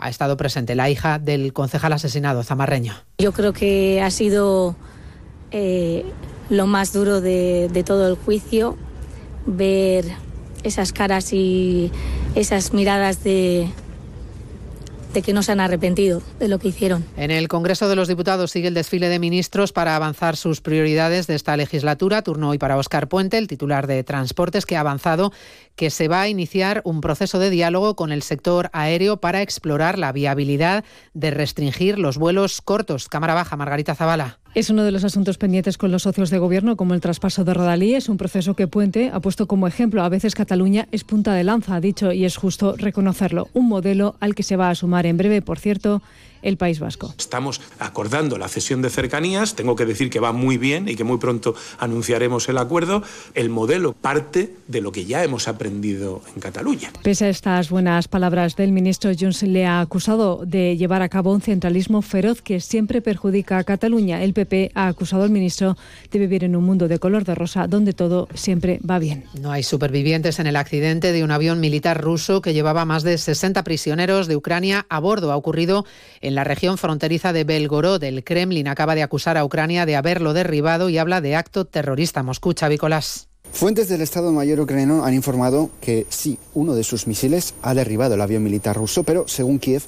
ha 0.04 0.10
estado 0.10 0.36
presente 0.36 0.76
la 0.76 0.90
hija 0.90 1.18
del 1.18 1.54
concejal 1.54 1.94
asesinado, 1.94 2.44
Zamarreño. 2.44 2.94
Yo 3.20 3.32
creo 3.32 3.54
que 3.54 4.02
ha 4.02 4.12
sido 4.12 4.76
eh, 5.52 6.04
lo 6.50 6.68
más 6.68 6.92
duro 6.92 7.22
de, 7.22 7.70
de 7.72 7.84
todo 7.84 8.10
el 8.10 8.16
juicio, 8.16 8.78
ver 9.46 10.04
esas 10.64 10.92
caras 10.92 11.32
y 11.32 11.90
esas 12.36 12.74
miradas 12.74 13.24
de, 13.24 13.70
de 15.14 15.22
que 15.22 15.34
no 15.34 15.44
se 15.44 15.52
han 15.52 15.60
arrepentido 15.60 16.22
de 16.40 16.48
lo 16.48 16.60
que 16.60 16.70
hicieron. 16.70 17.06
En 17.18 17.32
el 17.32 17.48
Congreso 17.48 17.88
de 17.88 17.96
los 17.96 18.08
Diputados 18.08 18.52
sigue 18.52 18.68
el 18.68 18.74
desfile 18.74 19.10
de 19.10 19.20
ministros 19.20 19.72
para 19.72 19.96
avanzar 19.96 20.36
sus 20.36 20.62
prioridades 20.62 21.28
de 21.28 21.36
esta 21.36 21.56
legislatura. 21.56 22.22
Turno 22.22 22.50
hoy 22.50 22.58
para 22.58 22.78
Óscar 22.78 23.08
Puente, 23.08 23.38
el 23.38 23.48
titular 23.48 23.88
de 23.88 24.04
Transportes, 24.04 24.66
que 24.66 24.76
ha 24.76 24.82
avanzado 24.82 25.32
que 25.76 25.90
se 25.90 26.08
va 26.08 26.22
a 26.22 26.30
iniciar 26.30 26.82
un 26.84 27.02
proceso 27.02 27.40
de 27.40 27.50
diálogo 27.50 27.96
con 27.96 28.12
el 28.12 28.24
sector 28.24 28.70
aéreo 28.74 29.18
para 29.18 29.42
explorar 29.42 29.98
la 29.98 30.12
viabilidad 30.12 30.84
de 31.14 31.32
restringir 31.32 32.00
los 32.00 32.18
vuelos 32.18 32.62
cortos. 32.62 33.08
Cámara 33.08 33.34
Baja, 33.34 33.56
Margarita 33.56 33.96
Zavala. 33.96 34.40
Es 34.56 34.70
uno 34.70 34.84
de 34.84 34.92
los 34.92 35.04
asuntos 35.04 35.40
pendientes 35.40 35.80
con 35.80 35.92
los 35.92 36.04
socios 36.04 36.30
de 36.30 36.38
gobierno, 36.38 36.78
como 36.78 36.94
el 36.94 37.02
traspaso 37.02 37.44
de 37.44 37.56
Rodalí. 37.56 37.96
Es 37.96 38.08
un 38.08 38.18
proceso 38.18 38.54
que 38.54 38.68
Puente 38.68 39.10
ha 39.12 39.20
puesto 39.20 39.48
como 39.48 39.66
ejemplo. 39.66 40.04
A 40.04 40.10
veces 40.10 40.36
Cataluña 40.36 40.88
es 40.92 41.04
punta 41.04 41.34
de 41.34 41.44
lanza, 41.44 41.74
ha 41.74 41.82
dicho, 41.82 42.12
y 42.12 42.24
es 42.24 42.38
justo 42.38 42.76
reconocerlo. 42.78 43.48
Un 43.54 43.68
modelo 43.68 44.16
al 44.20 44.36
que 44.36 44.44
se 44.44 44.56
va 44.56 44.70
a 44.70 44.76
sumar 44.76 45.08
en 45.08 45.18
breve, 45.18 45.42
por 45.42 45.58
cierto, 45.58 46.04
el 46.44 46.58
País 46.58 46.80
Vasco. 46.80 47.14
Estamos 47.18 47.62
acordando 47.80 48.38
la 48.38 48.48
cesión 48.48 48.82
de 48.82 48.90
cercanías, 48.90 49.56
tengo 49.56 49.76
que 49.76 49.86
decir 49.86 50.10
que 50.10 50.20
va 50.20 50.32
muy 50.32 50.58
bien 50.58 50.88
y 50.88 50.96
que 50.96 51.04
muy 51.04 51.18
pronto 51.18 51.56
anunciaremos 51.80 52.48
el 52.50 52.58
acuerdo. 52.58 53.04
El 53.34 53.50
modelo 53.50 53.94
parte 53.94 54.54
de 54.68 54.82
lo 54.82 54.92
que 54.92 55.06
ya 55.06 55.24
hemos 55.24 55.48
aprendido 55.48 56.22
en 56.36 56.42
Cataluña. 56.42 56.92
Pese 57.04 57.26
a 57.26 57.30
estas 57.30 57.70
buenas 57.70 58.08
palabras 58.08 58.56
del 58.56 58.72
ministro, 58.72 59.12
Junts 59.18 59.44
le 59.44 59.66
ha 59.66 59.82
acusado 59.82 60.44
de 60.46 60.78
llevar 60.78 61.02
a 61.02 61.10
cabo 61.10 61.34
un 61.34 61.42
centralismo 61.42 62.02
feroz 62.02 62.42
que 62.42 62.60
siempre 62.60 63.02
perjudica 63.02 63.58
a 63.58 63.64
Cataluña. 63.64 64.24
El 64.24 64.34
PP 64.34 64.72
ha 64.76 64.88
acusado 64.88 65.24
al 65.24 65.30
ministro 65.30 65.78
de 66.12 66.20
vivir 66.20 66.44
en 66.44 66.56
un 66.56 66.64
mundo 66.64 66.88
de 66.88 67.00
color 67.00 67.24
de 67.24 67.36
rosa 67.36 67.68
donde 67.68 67.94
todo 67.94 68.28
siempre 68.34 68.80
va 68.88 69.00
bien. 69.00 69.26
No 69.40 69.52
hay 69.52 69.64
supervivientes 69.64 70.40
en 70.40 70.48
el 70.48 70.56
accidente 70.56 71.12
de 71.12 71.24
un 71.24 71.32
avión 71.32 71.60
militar 71.60 72.02
ruso 72.02 72.42
que 72.42 72.54
llevaba 72.54 72.86
más 72.86 73.04
de 73.04 73.18
60 73.18 73.64
prisioneros 73.64 74.28
de 74.28 74.36
Ucrania 74.36 74.86
a 74.90 75.00
bordo. 75.00 75.32
Ha 75.32 75.36
ocurrido 75.36 75.86
en 76.22 76.33
la 76.36 76.44
región 76.44 76.78
fronteriza 76.78 77.34
de 77.34 77.44
Belgorod. 77.44 78.04
El 78.04 78.24
Kremlin 78.24 78.68
acaba 78.68 78.96
de 78.96 79.04
acusar 79.04 79.38
a 79.38 79.46
Ucrania 79.46 79.86
de 79.86 79.96
haberlo 79.96 80.34
derribado 80.34 80.90
y 80.90 80.98
habla 80.98 81.22
de 81.22 81.36
acto 81.36 81.66
terrorista. 81.66 82.24
Moscú, 82.24 82.54
Chavicolas. 82.54 83.28
Fuentes 83.52 83.88
del 83.88 84.02
Estado 84.02 84.32
Mayor 84.32 84.60
ucraniano 84.60 85.06
han 85.06 85.14
informado 85.14 85.70
que 85.80 86.08
sí, 86.10 86.40
uno 86.56 86.74
de 86.74 86.84
sus 86.84 87.06
misiles 87.06 87.54
ha 87.62 87.76
derribado 87.76 88.16
el 88.16 88.22
avión 88.22 88.44
militar 88.44 88.76
ruso, 88.76 89.04
pero 89.04 89.28
según 89.28 89.60
Kiev, 89.60 89.84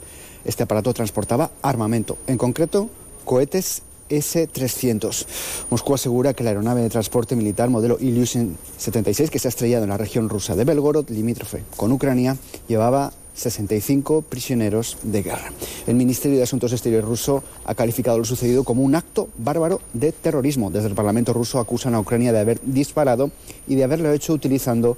este 0.46 0.64
aparato 0.64 0.94
transportaba 0.94 1.50
armamento, 1.64 2.18
en 2.28 2.38
concreto 2.38 2.90
cohetes 3.26 3.82
S-300. 4.10 5.26
Moscú 5.72 5.96
asegura 5.96 6.34
que 6.34 6.44
la 6.44 6.52
aeronave 6.52 6.82
de 6.82 6.90
transporte 6.90 7.36
militar 7.36 7.70
modelo 7.70 7.98
Ilyushin 8.00 8.56
76, 8.78 9.32
que 9.32 9.40
se 9.40 9.48
ha 9.48 9.50
estrellado 9.50 9.84
en 9.84 9.90
la 9.90 9.98
región 9.98 10.30
rusa 10.30 10.56
de 10.56 10.64
Belgorod, 10.64 11.10
limítrofe 11.10 11.64
con 11.76 11.92
Ucrania, 11.92 12.38
llevaba 12.68 13.14
65 13.36 14.24
prisioneros 14.24 14.98
de 15.04 15.22
guerra. 15.22 15.52
El 15.86 15.96
Ministerio 15.96 16.38
de 16.38 16.44
Asuntos 16.44 16.72
Exteriores 16.72 17.08
ruso 17.08 17.44
ha 17.66 17.76
calificado 17.76 18.18
lo 18.18 18.26
sucedido 18.26 18.64
como 18.64 18.82
un 18.82 18.96
acto 18.96 19.30
bárbaro 19.38 19.82
de 19.94 20.12
terrorismo. 20.12 20.72
Desde 20.72 20.88
el 20.88 20.96
Parlamento 20.96 21.34
ruso 21.34 21.60
acusan 21.60 21.94
a 21.94 22.00
Ucrania 22.00 22.34
de 22.34 22.40
haber 22.40 22.60
disparado 22.64 23.32
y 23.68 23.76
de 23.76 23.84
haberlo 23.84 24.12
hecho 24.12 24.34
utilizando 24.34 24.98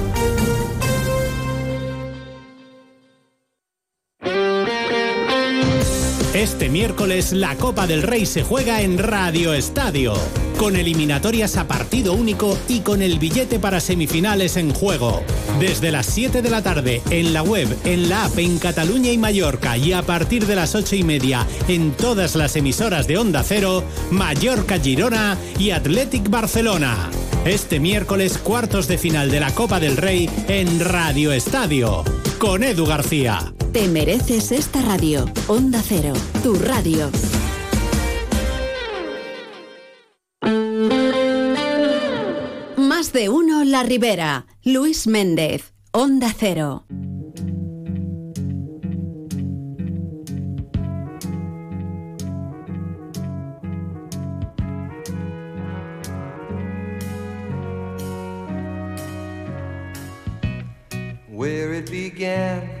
Este 6.41 6.69
miércoles 6.69 7.33
la 7.33 7.55
Copa 7.55 7.85
del 7.85 8.01
Rey 8.01 8.25
se 8.25 8.41
juega 8.41 8.81
en 8.81 8.97
Radio 8.97 9.53
Estadio, 9.53 10.15
con 10.57 10.75
eliminatorias 10.75 11.55
a 11.55 11.67
partido 11.67 12.13
único 12.13 12.57
y 12.67 12.79
con 12.79 13.03
el 13.03 13.19
billete 13.19 13.59
para 13.59 13.79
semifinales 13.79 14.57
en 14.57 14.73
juego. 14.73 15.21
Desde 15.59 15.91
las 15.91 16.07
7 16.07 16.41
de 16.41 16.49
la 16.49 16.63
tarde 16.63 17.03
en 17.11 17.33
la 17.33 17.43
web, 17.43 17.67
en 17.85 18.09
la 18.09 18.25
app 18.25 18.39
en 18.39 18.57
Cataluña 18.57 19.11
y 19.11 19.19
Mallorca 19.19 19.77
y 19.77 19.93
a 19.93 20.01
partir 20.01 20.47
de 20.47 20.55
las 20.55 20.73
8 20.73 20.95
y 20.95 21.03
media 21.03 21.45
en 21.67 21.91
todas 21.91 22.35
las 22.35 22.55
emisoras 22.55 23.05
de 23.05 23.19
Onda 23.19 23.43
Cero, 23.43 23.83
Mallorca 24.09 24.79
Girona 24.79 25.37
y 25.59 25.69
Athletic 25.69 26.27
Barcelona. 26.27 27.11
Este 27.45 27.79
miércoles 27.79 28.39
cuartos 28.39 28.87
de 28.87 28.97
final 28.97 29.29
de 29.29 29.41
la 29.41 29.53
Copa 29.53 29.79
del 29.79 29.95
Rey 29.95 30.27
en 30.47 30.79
Radio 30.79 31.33
Estadio, 31.33 32.03
con 32.39 32.63
Edu 32.63 32.87
García. 32.87 33.53
Te 33.73 33.87
mereces 33.87 34.51
esta 34.51 34.81
radio. 34.81 35.23
Onda 35.47 35.81
Cero, 35.81 36.11
tu 36.43 36.55
radio. 36.55 37.09
Más 42.75 43.13
de 43.13 43.29
uno 43.29 43.63
La 43.63 43.83
Ribera. 43.83 44.45
Luis 44.65 45.07
Méndez, 45.07 45.73
Onda 45.93 46.35
Cero. 46.37 46.85
Where 61.29 61.73
it 61.73 61.89
began, 61.89 62.80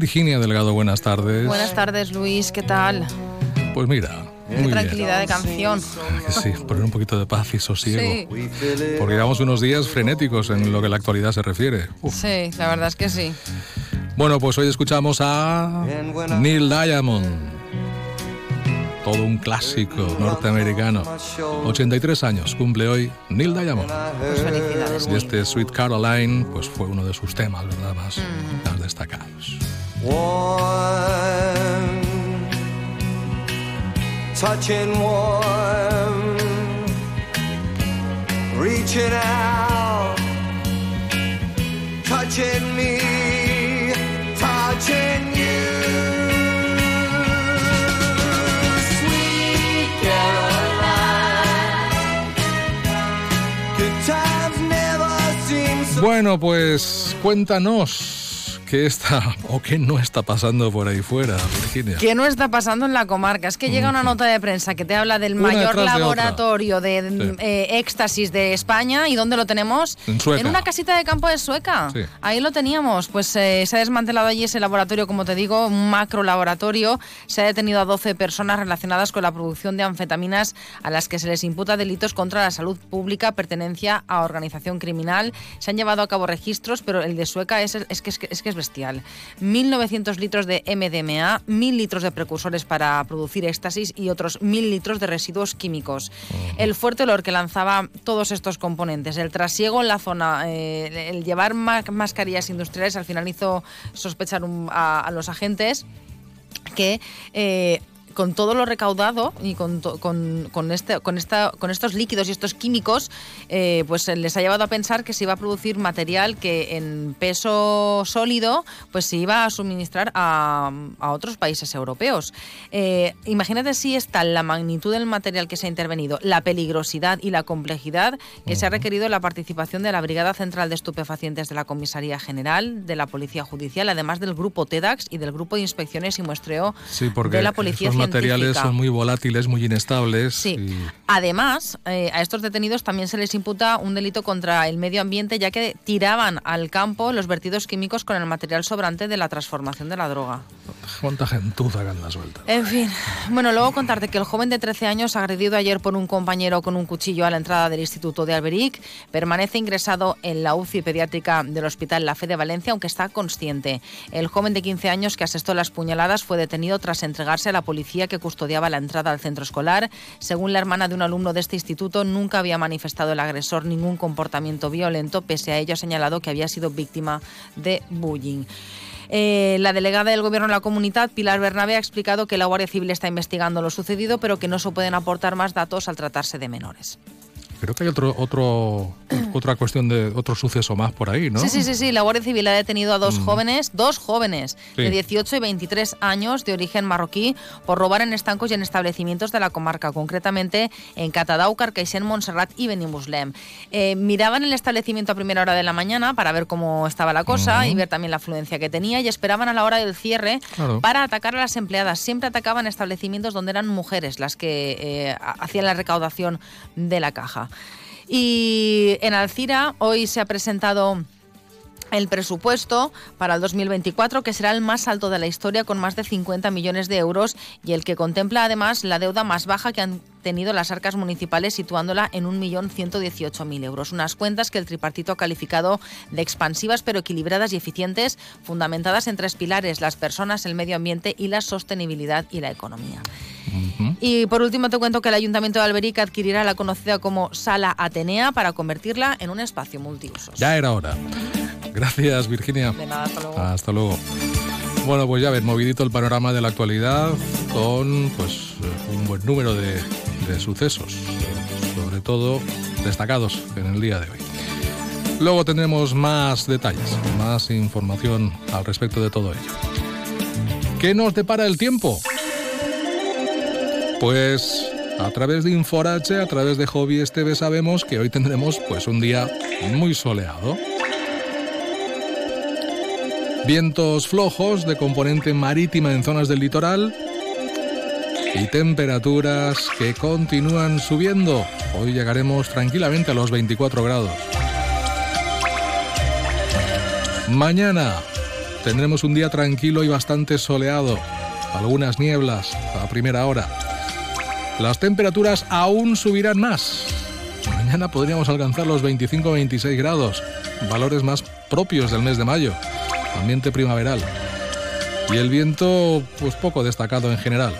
Virginia 0.00 0.38
Delgado, 0.38 0.72
buenas 0.72 1.00
tardes. 1.02 1.46
Buenas 1.46 1.74
tardes, 1.74 2.12
Luis, 2.12 2.52
¿qué 2.52 2.62
tal? 2.62 3.04
Pues 3.74 3.88
mira, 3.88 4.24
Qué 4.48 4.54
muy 4.54 4.62
bien. 4.64 4.70
tranquilidad 4.70 5.20
de 5.20 5.26
canción. 5.26 5.80
Sí, 6.28 6.50
poner 6.68 6.84
un 6.84 6.90
poquito 6.90 7.18
de 7.18 7.26
paz 7.26 7.52
y 7.54 7.58
sosiego. 7.58 8.00
Sí. 8.00 8.48
Porque 8.98 9.14
llevamos 9.14 9.40
unos 9.40 9.60
días 9.60 9.88
frenéticos 9.88 10.50
en 10.50 10.70
lo 10.70 10.80
que 10.82 10.88
la 10.88 10.96
actualidad 10.96 11.32
se 11.32 11.42
refiere. 11.42 11.88
Sí, 12.12 12.50
la 12.58 12.68
verdad 12.68 12.88
es 12.88 12.96
que 12.96 13.08
sí. 13.08 13.32
Bueno, 14.16 14.38
pues 14.38 14.56
hoy 14.58 14.68
escuchamos 14.68 15.18
a 15.20 15.84
Neil 16.38 16.68
Diamond. 16.68 17.26
Todo 19.04 19.22
un 19.24 19.38
clásico 19.38 20.16
norteamericano. 20.20 21.02
83 21.64 22.24
años 22.24 22.54
cumple 22.54 22.88
hoy 22.88 23.10
Neil 23.30 23.54
Diamond. 23.54 23.90
Pues 24.20 24.42
felicidades. 24.42 25.08
Y 25.10 25.14
este 25.14 25.44
Sweet 25.44 25.70
Caroline 25.70 26.44
pues 26.52 26.68
fue 26.68 26.86
uno 26.86 27.04
de 27.04 27.14
sus 27.14 27.34
temas, 27.34 27.64
¿verdad? 27.64 27.94
Más, 27.94 28.18
más 28.66 28.80
destacados. 28.80 29.56
Warm, 30.02 31.88
touching 34.34 34.98
warm, 35.00 36.36
reaching 38.56 39.12
out, 39.12 40.16
touching 42.04 42.76
me, 42.76 42.98
touching 44.36 45.34
you. 45.34 45.58
Sweet 48.98 49.90
times 54.06 54.60
never 54.68 56.00
Bueno, 56.00 56.38
pues 56.38 57.16
cuéntanos 57.22 58.17
qué 58.68 58.86
está 58.86 59.34
o 59.48 59.60
qué 59.60 59.78
no 59.78 59.98
está 59.98 60.22
pasando 60.22 60.70
por 60.70 60.88
ahí 60.88 61.00
fuera, 61.02 61.36
Virginia. 61.36 61.96
¿Qué 61.98 62.14
no 62.14 62.26
está 62.26 62.48
pasando 62.48 62.86
en 62.86 62.92
la 62.92 63.06
comarca? 63.06 63.48
Es 63.48 63.56
que 63.58 63.70
llega 63.70 63.88
una 63.88 64.02
nota 64.02 64.24
de 64.24 64.38
prensa 64.40 64.74
que 64.74 64.84
te 64.84 64.94
habla 64.94 65.18
del 65.18 65.34
Una 65.34 65.42
mayor 65.48 65.76
detrás 65.76 65.94
de 65.94 66.00
laboratorio 66.00 66.80
de, 66.80 67.08
Sí. 67.08 67.36
eh, 67.38 67.78
éxtasis 67.78 68.32
de 68.32 68.52
España. 68.52 69.08
¿Y 69.08 69.14
dónde 69.16 69.36
lo 69.36 69.46
tenemos? 69.46 69.96
En 70.06 70.20
Sueca. 70.20 70.48
una 70.48 70.62
casita 70.62 70.96
de 70.96 71.04
campo 71.04 71.28
de 71.28 71.38
Sueca. 71.38 71.90
Sí. 71.92 72.00
Ahí 72.20 72.40
lo 72.40 72.52
teníamos. 72.52 73.08
Pues 73.08 73.34
eh, 73.36 73.64
se 73.66 73.76
ha 73.76 73.78
desmantelado 73.78 74.26
allí 74.26 74.44
ese 74.44 74.60
laboratorio, 74.60 75.06
como 75.06 75.24
te 75.24 75.34
digo, 75.34 75.66
un 75.66 75.90
macro 75.90 76.22
laboratorio. 76.22 77.00
Se 77.26 77.40
ha 77.42 77.44
detenido 77.44 77.80
a 77.80 77.84
12 77.84 78.14
personas 78.14 78.58
relacionadas 78.58 79.12
con 79.12 79.22
la 79.22 79.32
producción 79.32 79.76
de 79.76 79.84
anfetaminas 79.84 80.54
a 80.82 80.90
las 80.90 81.08
que 81.08 81.18
se 81.18 81.26
les 81.28 81.44
imputa 81.44 81.76
delitos 81.76 82.12
contra 82.14 82.42
la 82.42 82.50
salud 82.50 82.76
pública, 82.90 83.32
pertenencia 83.32 84.04
a 84.08 84.22
organización 84.22 84.78
criminal. 84.78 85.32
Se 85.58 85.70
han 85.70 85.76
llevado 85.76 86.02
a 86.02 86.08
cabo 86.08 86.26
registros, 86.26 86.82
pero 86.82 87.02
el 87.02 87.16
de 87.16 87.24
Sueca 87.26 87.62
es, 87.62 87.74
es, 87.74 88.02
que, 88.02 88.10
es, 88.10 88.18
que, 88.18 88.28
es 88.30 88.42
que 88.42 88.48
es 88.50 88.57
bestial. 88.58 89.00
1.900 89.40 90.16
litros 90.18 90.44
de 90.46 90.62
MDMA, 90.66 91.40
1.000 91.46 91.76
litros 91.76 92.02
de 92.02 92.10
precursores 92.12 92.66
para 92.66 93.02
producir 93.04 93.46
éxtasis 93.46 93.94
y 93.96 94.10
otros 94.10 94.38
1.000 94.40 94.68
litros 94.70 95.00
de 95.00 95.06
residuos 95.06 95.54
químicos. 95.54 96.12
El 96.58 96.74
fuerte 96.74 97.04
olor 97.04 97.22
que 97.22 97.32
lanzaba 97.32 97.88
todos 98.04 98.30
estos 98.30 98.58
componentes, 98.58 99.16
el 99.16 99.30
trasiego 99.30 99.80
en 99.80 99.88
la 99.88 99.98
zona, 99.98 100.42
eh, 100.50 101.08
el 101.10 101.24
llevar 101.24 101.54
ma- 101.54 101.82
mascarillas 101.90 102.50
industriales 102.50 102.96
al 102.96 103.06
final 103.06 103.26
hizo 103.26 103.64
sospechar 103.94 104.44
un- 104.44 104.68
a, 104.70 105.00
a 105.00 105.10
los 105.10 105.30
agentes 105.30 105.86
que... 106.74 107.00
eh, 107.32 107.80
con 108.18 108.34
todo 108.34 108.52
lo 108.54 108.64
recaudado 108.64 109.32
y 109.44 109.54
con, 109.54 109.80
con, 109.80 110.48
con, 110.50 110.72
este, 110.72 110.98
con, 110.98 111.18
esta, 111.18 111.52
con 111.56 111.70
estos 111.70 111.94
líquidos 111.94 112.26
y 112.26 112.32
estos 112.32 112.52
químicos, 112.52 113.12
eh, 113.48 113.84
pues 113.86 114.08
les 114.08 114.36
ha 114.36 114.40
llevado 114.40 114.64
a 114.64 114.66
pensar 114.66 115.04
que 115.04 115.12
se 115.12 115.22
iba 115.22 115.34
a 115.34 115.36
producir 115.36 115.78
material 115.78 116.36
que 116.36 116.76
en 116.76 117.14
peso 117.16 118.02
sólido 118.04 118.64
pues 118.90 119.04
se 119.04 119.18
iba 119.18 119.44
a 119.44 119.50
suministrar 119.50 120.10
a, 120.14 120.72
a 120.98 121.12
otros 121.12 121.36
países 121.36 121.72
europeos. 121.76 122.34
Eh, 122.72 123.14
imagínate 123.24 123.72
si 123.72 123.94
es 123.94 124.08
tal 124.08 124.34
la 124.34 124.42
magnitud 124.42 124.90
del 124.90 125.06
material 125.06 125.46
que 125.46 125.56
se 125.56 125.66
ha 125.66 125.68
intervenido, 125.68 126.18
la 126.20 126.40
peligrosidad 126.40 127.20
y 127.22 127.30
la 127.30 127.44
complejidad 127.44 128.18
que 128.44 128.56
se 128.56 128.66
ha 128.66 128.70
requerido 128.70 129.08
la 129.08 129.20
participación 129.20 129.84
de 129.84 129.92
la 129.92 130.00
Brigada 130.00 130.34
Central 130.34 130.70
de 130.70 130.74
Estupefacientes 130.74 131.48
de 131.48 131.54
la 131.54 131.66
Comisaría 131.66 132.18
General, 132.18 132.84
de 132.84 132.96
la 132.96 133.06
Policía 133.06 133.44
Judicial, 133.44 133.88
además 133.88 134.18
del 134.18 134.34
Grupo 134.34 134.66
TEDAX 134.66 135.06
y 135.08 135.18
del 135.18 135.30
Grupo 135.30 135.54
de 135.54 135.62
Inspecciones 135.62 136.18
y 136.18 136.22
Muestreo 136.22 136.74
sí, 136.90 137.12
de 137.30 137.42
la 137.42 137.52
Policía 137.52 137.90
esos 137.90 138.07
materiales 138.08 138.56
son 138.56 138.74
muy 138.74 138.88
volátiles, 138.88 139.48
muy 139.48 139.64
inestables. 139.64 140.34
Sí. 140.34 140.56
Además, 141.06 141.78
eh, 141.84 142.10
a 142.12 142.22
estos 142.22 142.42
detenidos 142.42 142.82
también 142.82 143.08
se 143.08 143.18
les 143.18 143.34
imputa 143.34 143.78
un 143.78 143.94
delito 143.94 144.22
contra 144.22 144.68
el 144.68 144.76
medio 144.76 145.00
ambiente, 145.00 145.38
ya 145.38 145.50
que 145.50 145.76
tiraban 145.84 146.40
al 146.44 146.70
campo 146.70 147.12
los 147.12 147.26
vertidos 147.26 147.66
químicos 147.66 148.04
con 148.04 148.16
el 148.16 148.26
material 148.26 148.64
sobrante 148.64 149.08
de 149.08 149.16
la 149.16 149.28
transformación 149.28 149.88
de 149.88 149.96
la 149.96 150.08
droga. 150.08 150.42
Cuánta 151.00 151.26
gentuza 151.26 151.82
que 151.82 151.90
anda 151.90 152.10
suelta. 152.10 152.40
En 152.46 152.66
fin, 152.66 152.90
bueno, 153.30 153.52
luego 153.52 153.72
contarte 153.72 154.08
que 154.08 154.18
el 154.18 154.24
joven 154.24 154.50
de 154.50 154.58
13 154.58 154.86
años 154.86 155.16
agredido 155.16 155.56
ayer 155.56 155.80
por 155.80 155.96
un 155.96 156.06
compañero 156.06 156.62
con 156.62 156.76
un 156.76 156.86
cuchillo 156.86 157.26
a 157.26 157.30
la 157.30 157.36
entrada 157.36 157.68
del 157.68 157.80
Instituto 157.80 158.26
de 158.26 158.34
Alberic 158.34 158.80
permanece 159.10 159.58
ingresado 159.58 160.16
en 160.22 160.42
la 160.42 160.54
UCI 160.54 160.82
pediátrica 160.82 161.42
del 161.44 161.64
Hospital 161.64 162.04
La 162.04 162.14
Fe 162.14 162.26
de 162.26 162.36
Valencia, 162.36 162.72
aunque 162.72 162.86
está 162.86 163.08
consciente. 163.08 163.80
El 164.12 164.26
joven 164.26 164.54
de 164.54 164.62
15 164.62 164.88
años 164.90 165.16
que 165.16 165.24
asestó 165.24 165.54
las 165.54 165.70
puñaladas 165.70 166.24
fue 166.24 166.36
detenido 166.36 166.78
tras 166.78 167.02
entregarse 167.02 167.48
a 167.48 167.52
la 167.52 167.62
policía 167.62 168.06
que 168.06 168.18
custodiaba 168.18 168.70
la 168.70 168.78
entrada 168.78 169.10
al 169.10 169.20
centro 169.20 169.44
escolar. 169.44 169.90
Según 170.18 170.52
la 170.52 170.58
hermana 170.58 170.88
de 170.88 170.94
un 170.94 171.02
alumno 171.02 171.32
de 171.32 171.40
este 171.40 171.56
instituto, 171.56 172.04
nunca 172.04 172.38
había 172.38 172.58
manifestado 172.58 173.12
el 173.12 173.20
agresor 173.20 173.64
ningún 173.64 173.96
comportamiento 173.96 174.70
violento, 174.70 175.22
pese 175.22 175.52
a 175.52 175.58
ello 175.58 175.74
ha 175.74 175.76
señalado 175.76 176.20
que 176.20 176.30
había 176.30 176.48
sido 176.48 176.70
víctima 176.70 177.20
de 177.56 177.82
bullying. 177.90 178.44
Eh, 179.08 179.56
la 179.60 179.72
delegada 179.72 180.10
del 180.10 180.22
Gobierno 180.22 180.46
en 180.46 180.52
la 180.52 180.60
comunidad, 180.60 181.10
Pilar 181.10 181.40
Bernabé, 181.40 181.76
ha 181.76 181.78
explicado 181.78 182.26
que 182.26 182.38
la 182.38 182.46
Guardia 182.46 182.66
Civil 182.66 182.90
está 182.90 183.08
investigando 183.08 183.62
lo 183.62 183.70
sucedido, 183.70 184.18
pero 184.18 184.38
que 184.38 184.48
no 184.48 184.58
se 184.58 184.70
pueden 184.70 184.94
aportar 184.94 185.34
más 185.34 185.54
datos 185.54 185.88
al 185.88 185.96
tratarse 185.96 186.38
de 186.38 186.48
menores. 186.48 186.98
Creo 187.60 187.74
que 187.74 187.84
hay 187.84 187.88
otro, 187.88 188.14
otro, 188.16 188.94
otra 189.32 189.56
cuestión 189.56 189.88
de 189.88 190.12
otro 190.14 190.34
suceso 190.34 190.76
más 190.76 190.92
por 190.92 191.10
ahí, 191.10 191.30
¿no? 191.30 191.40
Sí, 191.40 191.48
sí, 191.48 191.62
sí, 191.62 191.74
sí. 191.74 191.92
La 191.92 192.02
Guardia 192.02 192.22
Civil 192.22 192.46
ha 192.46 192.52
detenido 192.52 192.94
a 192.94 192.98
dos 192.98 193.18
jóvenes, 193.18 193.70
dos 193.74 193.98
jóvenes 193.98 194.56
de 194.76 194.90
18 194.90 195.36
y 195.36 195.38
23 195.40 195.96
años 196.00 196.44
de 196.44 196.52
origen 196.52 196.84
marroquí 196.84 197.36
por 197.66 197.78
robar 197.78 198.02
en 198.02 198.12
estancos 198.12 198.50
y 198.50 198.54
en 198.54 198.62
establecimientos 198.62 199.32
de 199.32 199.40
la 199.40 199.50
comarca, 199.50 199.92
concretamente 199.92 200.70
en 200.96 201.10
Catadau, 201.10 201.54
Carcaixent, 201.56 202.04
Montserrat 202.04 202.50
y 202.56 202.66
Benimuslem. 202.68 203.32
Eh, 203.70 203.96
miraban 203.96 204.44
el 204.44 204.52
establecimiento 204.52 205.12
a 205.12 205.14
primera 205.14 205.42
hora 205.42 205.54
de 205.54 205.62
la 205.62 205.72
mañana 205.72 206.14
para 206.14 206.32
ver 206.32 206.46
cómo 206.46 206.86
estaba 206.86 207.12
la 207.12 207.24
cosa 207.24 207.66
y 207.66 207.74
ver 207.74 207.88
también 207.88 208.10
la 208.10 208.16
afluencia 208.16 208.58
que 208.58 208.70
tenía 208.70 209.00
y 209.00 209.08
esperaban 209.08 209.48
a 209.48 209.52
la 209.52 209.64
hora 209.64 209.78
del 209.78 209.94
cierre 209.94 210.40
para 210.80 211.02
atacar 211.02 211.34
a 211.34 211.40
las 211.40 211.56
empleadas. 211.56 211.98
Siempre 211.98 212.28
atacaban 212.28 212.66
establecimientos 212.66 213.34
donde 213.34 213.50
eran 213.50 213.66
mujeres 213.66 214.20
las 214.20 214.36
que 214.36 214.76
eh, 214.78 215.16
hacían 215.20 215.64
la 215.64 215.74
recaudación 215.74 216.40
de 216.76 217.00
la 217.00 217.12
caja. 217.12 217.47
Y 218.08 218.96
en 219.00 219.14
Alcira 219.14 219.74
hoy 219.78 220.06
se 220.06 220.20
ha 220.20 220.24
presentado 220.24 221.04
el 221.90 222.08
presupuesto 222.08 222.92
para 223.16 223.36
el 223.36 223.40
2024, 223.40 224.22
que 224.22 224.32
será 224.32 224.50
el 224.50 224.60
más 224.60 224.88
alto 224.88 225.10
de 225.10 225.18
la 225.18 225.26
historia, 225.26 225.64
con 225.64 225.78
más 225.78 225.96
de 225.96 226.04
50 226.04 226.50
millones 226.50 226.88
de 226.88 226.98
euros, 226.98 227.36
y 227.64 227.72
el 227.72 227.84
que 227.84 227.96
contempla 227.96 228.44
además 228.44 228.84
la 228.84 228.98
deuda 228.98 229.24
más 229.24 229.46
baja 229.46 229.72
que 229.72 229.80
han 229.80 230.00
tenido 230.22 230.52
las 230.52 230.70
arcas 230.70 230.96
municipales, 230.96 231.54
situándola 231.54 232.08
en 232.12 232.26
1.118.000 232.26 233.64
euros. 233.64 233.92
Unas 233.92 234.16
cuentas 234.16 234.50
que 234.50 234.58
el 234.58 234.66
tripartito 234.66 235.12
ha 235.12 235.16
calificado 235.16 235.80
de 236.10 236.22
expansivas 236.22 236.82
pero 236.82 236.98
equilibradas 236.98 237.52
y 237.52 237.56
eficientes, 237.56 238.18
fundamentadas 238.42 239.06
en 239.06 239.16
tres 239.16 239.36
pilares, 239.36 239.80
las 239.80 239.96
personas, 239.96 240.44
el 240.46 240.54
medio 240.54 240.76
ambiente 240.76 241.14
y 241.16 241.28
la 241.28 241.40
sostenibilidad 241.40 242.26
y 242.30 242.40
la 242.40 242.50
economía. 242.50 243.02
Y 244.00 244.26
por 244.26 244.42
último 244.42 244.68
te 244.68 244.78
cuento 244.78 245.00
que 245.00 245.08
el 245.08 245.14
Ayuntamiento 245.14 245.58
de 245.58 245.64
Alberic 245.64 245.98
adquirirá 245.98 246.44
la 246.44 246.54
conocida 246.54 246.98
como 246.98 247.32
Sala 247.32 247.74
Atenea 247.78 248.32
para 248.32 248.52
convertirla 248.52 249.16
en 249.18 249.30
un 249.30 249.40
espacio 249.40 249.80
multiusos. 249.80 250.34
Ya 250.38 250.56
era 250.56 250.72
hora. 250.72 250.94
Gracias, 251.74 252.28
Virginia. 252.28 252.72
De 252.72 252.86
nada, 252.86 253.04
hasta 253.04 253.20
luego. 253.20 253.38
Hasta 253.38 253.72
luego. 253.72 253.98
Bueno, 254.86 255.06
pues 255.06 255.22
ya 255.22 255.30
ves, 255.30 255.42
movidito 255.42 255.82
el 255.82 255.90
panorama 255.90 256.32
de 256.32 256.40
la 256.40 256.48
actualidad 256.48 257.10
con 257.52 258.10
pues 258.16 258.54
un 258.94 259.06
buen 259.06 259.24
número 259.24 259.54
de, 259.54 259.74
de 260.26 260.40
sucesos, 260.40 260.94
sobre 261.74 262.00
todo 262.00 262.40
destacados 262.84 263.42
en 263.56 263.66
el 263.74 263.80
día 263.80 264.00
de 264.00 264.10
hoy. 264.10 264.18
Luego 265.20 265.44
tendremos 265.44 265.94
más 265.94 266.46
detalles, 266.46 266.96
más 267.18 267.50
información 267.50 268.32
al 268.52 268.64
respecto 268.64 269.02
de 269.02 269.10
todo 269.10 269.32
ello. 269.32 269.52
¿Qué 270.78 270.94
nos 270.94 271.12
depara 271.12 271.44
el 271.46 271.58
tiempo? 271.58 272.00
Pues 274.00 274.70
a 275.00 275.10
través 275.10 275.42
de 275.44 275.50
Inforache, 275.50 276.20
a 276.20 276.26
través 276.26 276.56
de 276.56 276.66
Hobbies 276.66 277.10
TV 277.10 277.34
sabemos 277.34 277.84
que 277.84 277.98
hoy 277.98 278.10
tendremos 278.10 278.60
pues 278.68 278.86
un 278.86 279.00
día 279.00 279.28
muy 279.72 279.94
soleado. 279.94 280.56
Vientos 283.48 284.08
flojos 284.08 284.66
de 284.66 284.76
componente 284.76 285.32
marítima 285.32 285.94
en 285.94 286.04
zonas 286.04 286.28
del 286.28 286.38
litoral 286.38 286.94
y 288.34 288.46
temperaturas 288.48 289.70
que 289.78 289.94
continúan 289.94 290.78
subiendo. 290.78 291.46
Hoy 291.74 291.94
llegaremos 291.94 292.50
tranquilamente 292.50 293.12
a 293.12 293.14
los 293.14 293.30
24 293.30 293.82
grados. 293.82 294.10
Mañana 297.30 297.94
tendremos 298.64 299.02
un 299.02 299.14
día 299.14 299.30
tranquilo 299.30 299.82
y 299.82 299.88
bastante 299.88 300.36
soleado. 300.36 300.98
Algunas 301.54 301.98
nieblas 301.98 302.54
a 302.54 302.86
primera 302.90 303.24
hora. 303.24 303.48
Las 304.58 304.78
temperaturas 304.78 305.46
aún 305.48 305.96
subirán 305.96 306.38
más. 306.38 306.84
Mañana 307.56 307.88
podríamos 307.88 308.28
alcanzar 308.28 308.66
los 308.66 308.84
25-26 308.84 309.74
grados, 309.78 310.22
valores 310.68 311.02
más 311.02 311.24
propios 311.48 311.90
del 311.90 312.02
mes 312.02 312.18
de 312.18 312.26
mayo, 312.26 312.52
ambiente 313.16 313.52
primaveral. 313.52 314.00
Y 315.10 315.16
el 315.16 315.30
viento, 315.30 316.02
pues 316.18 316.34
poco 316.34 316.62
destacado 316.62 317.10
en 317.10 317.18
general, 317.18 317.54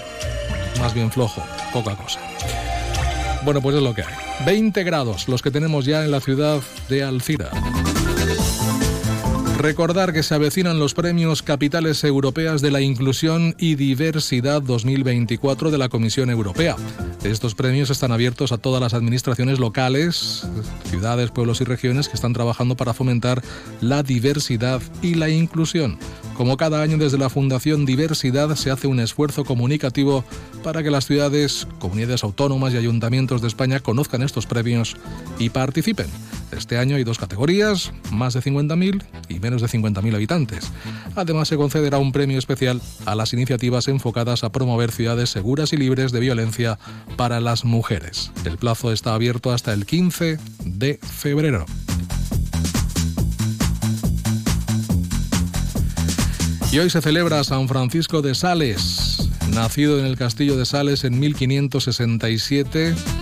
más 0.80 0.94
bien 0.94 1.10
flojo, 1.10 1.42
poca 1.72 1.94
cosa. 1.96 2.20
Bueno, 3.44 3.62
pues 3.62 3.76
es 3.76 3.82
lo 3.82 3.94
que 3.94 4.02
hay. 4.02 4.14
20 4.44 4.84
grados 4.84 5.28
los 5.28 5.42
que 5.42 5.50
tenemos 5.50 5.84
ya 5.84 6.04
en 6.04 6.10
la 6.10 6.20
ciudad 6.20 6.60
de 6.88 7.02
Alcira. 7.02 7.50
Recordar 9.58 10.12
que 10.12 10.22
se 10.22 10.36
avecinan 10.36 10.78
los 10.78 10.94
premios 10.94 11.42
Capitales 11.42 12.04
Europeas 12.04 12.62
de 12.62 12.70
la 12.70 12.80
Inclusión 12.80 13.56
y 13.58 13.74
Diversidad 13.74 14.62
2024 14.62 15.72
de 15.72 15.78
la 15.78 15.88
Comisión 15.88 16.30
Europea. 16.30 16.76
Estos 17.24 17.56
premios 17.56 17.90
están 17.90 18.12
abiertos 18.12 18.52
a 18.52 18.58
todas 18.58 18.80
las 18.80 18.94
administraciones 18.94 19.58
locales, 19.58 20.46
ciudades, 20.84 21.32
pueblos 21.32 21.60
y 21.60 21.64
regiones 21.64 22.08
que 22.08 22.14
están 22.14 22.34
trabajando 22.34 22.76
para 22.76 22.94
fomentar 22.94 23.42
la 23.80 24.04
diversidad 24.04 24.80
y 25.02 25.16
la 25.16 25.28
inclusión. 25.28 25.98
Como 26.36 26.56
cada 26.56 26.80
año 26.80 26.96
desde 26.96 27.18
la 27.18 27.28
Fundación 27.28 27.84
Diversidad 27.84 28.54
se 28.54 28.70
hace 28.70 28.86
un 28.86 29.00
esfuerzo 29.00 29.44
comunicativo 29.44 30.24
para 30.62 30.84
que 30.84 30.92
las 30.92 31.06
ciudades, 31.06 31.66
comunidades 31.80 32.22
autónomas 32.22 32.74
y 32.74 32.76
ayuntamientos 32.76 33.42
de 33.42 33.48
España 33.48 33.80
conozcan 33.80 34.22
estos 34.22 34.46
premios 34.46 34.96
y 35.40 35.50
participen. 35.50 36.06
Este 36.52 36.78
año 36.78 36.96
hay 36.96 37.04
dos 37.04 37.18
categorías, 37.18 37.92
más 38.10 38.34
de 38.34 38.40
50.000 38.40 39.04
y 39.28 39.38
menos 39.40 39.60
de 39.62 39.68
50.000 39.68 40.14
habitantes. 40.14 40.70
Además 41.14 41.48
se 41.48 41.56
concederá 41.56 41.98
un 41.98 42.12
premio 42.12 42.38
especial 42.38 42.80
a 43.04 43.14
las 43.14 43.32
iniciativas 43.32 43.88
enfocadas 43.88 44.44
a 44.44 44.52
promover 44.52 44.90
ciudades 44.92 45.30
seguras 45.30 45.72
y 45.72 45.76
libres 45.76 46.12
de 46.12 46.20
violencia 46.20 46.78
para 47.16 47.40
las 47.40 47.64
mujeres. 47.64 48.30
El 48.44 48.56
plazo 48.58 48.92
está 48.92 49.14
abierto 49.14 49.52
hasta 49.52 49.72
el 49.72 49.86
15 49.86 50.38
de 50.64 50.98
febrero. 51.02 51.66
Y 56.70 56.78
hoy 56.78 56.90
se 56.90 57.00
celebra 57.00 57.44
San 57.44 57.66
Francisco 57.66 58.20
de 58.20 58.34
Sales, 58.34 59.30
nacido 59.54 59.98
en 59.98 60.04
el 60.04 60.16
castillo 60.16 60.56
de 60.56 60.66
Sales 60.66 61.04
en 61.04 61.18
1567 61.18 62.88
en 62.88 63.17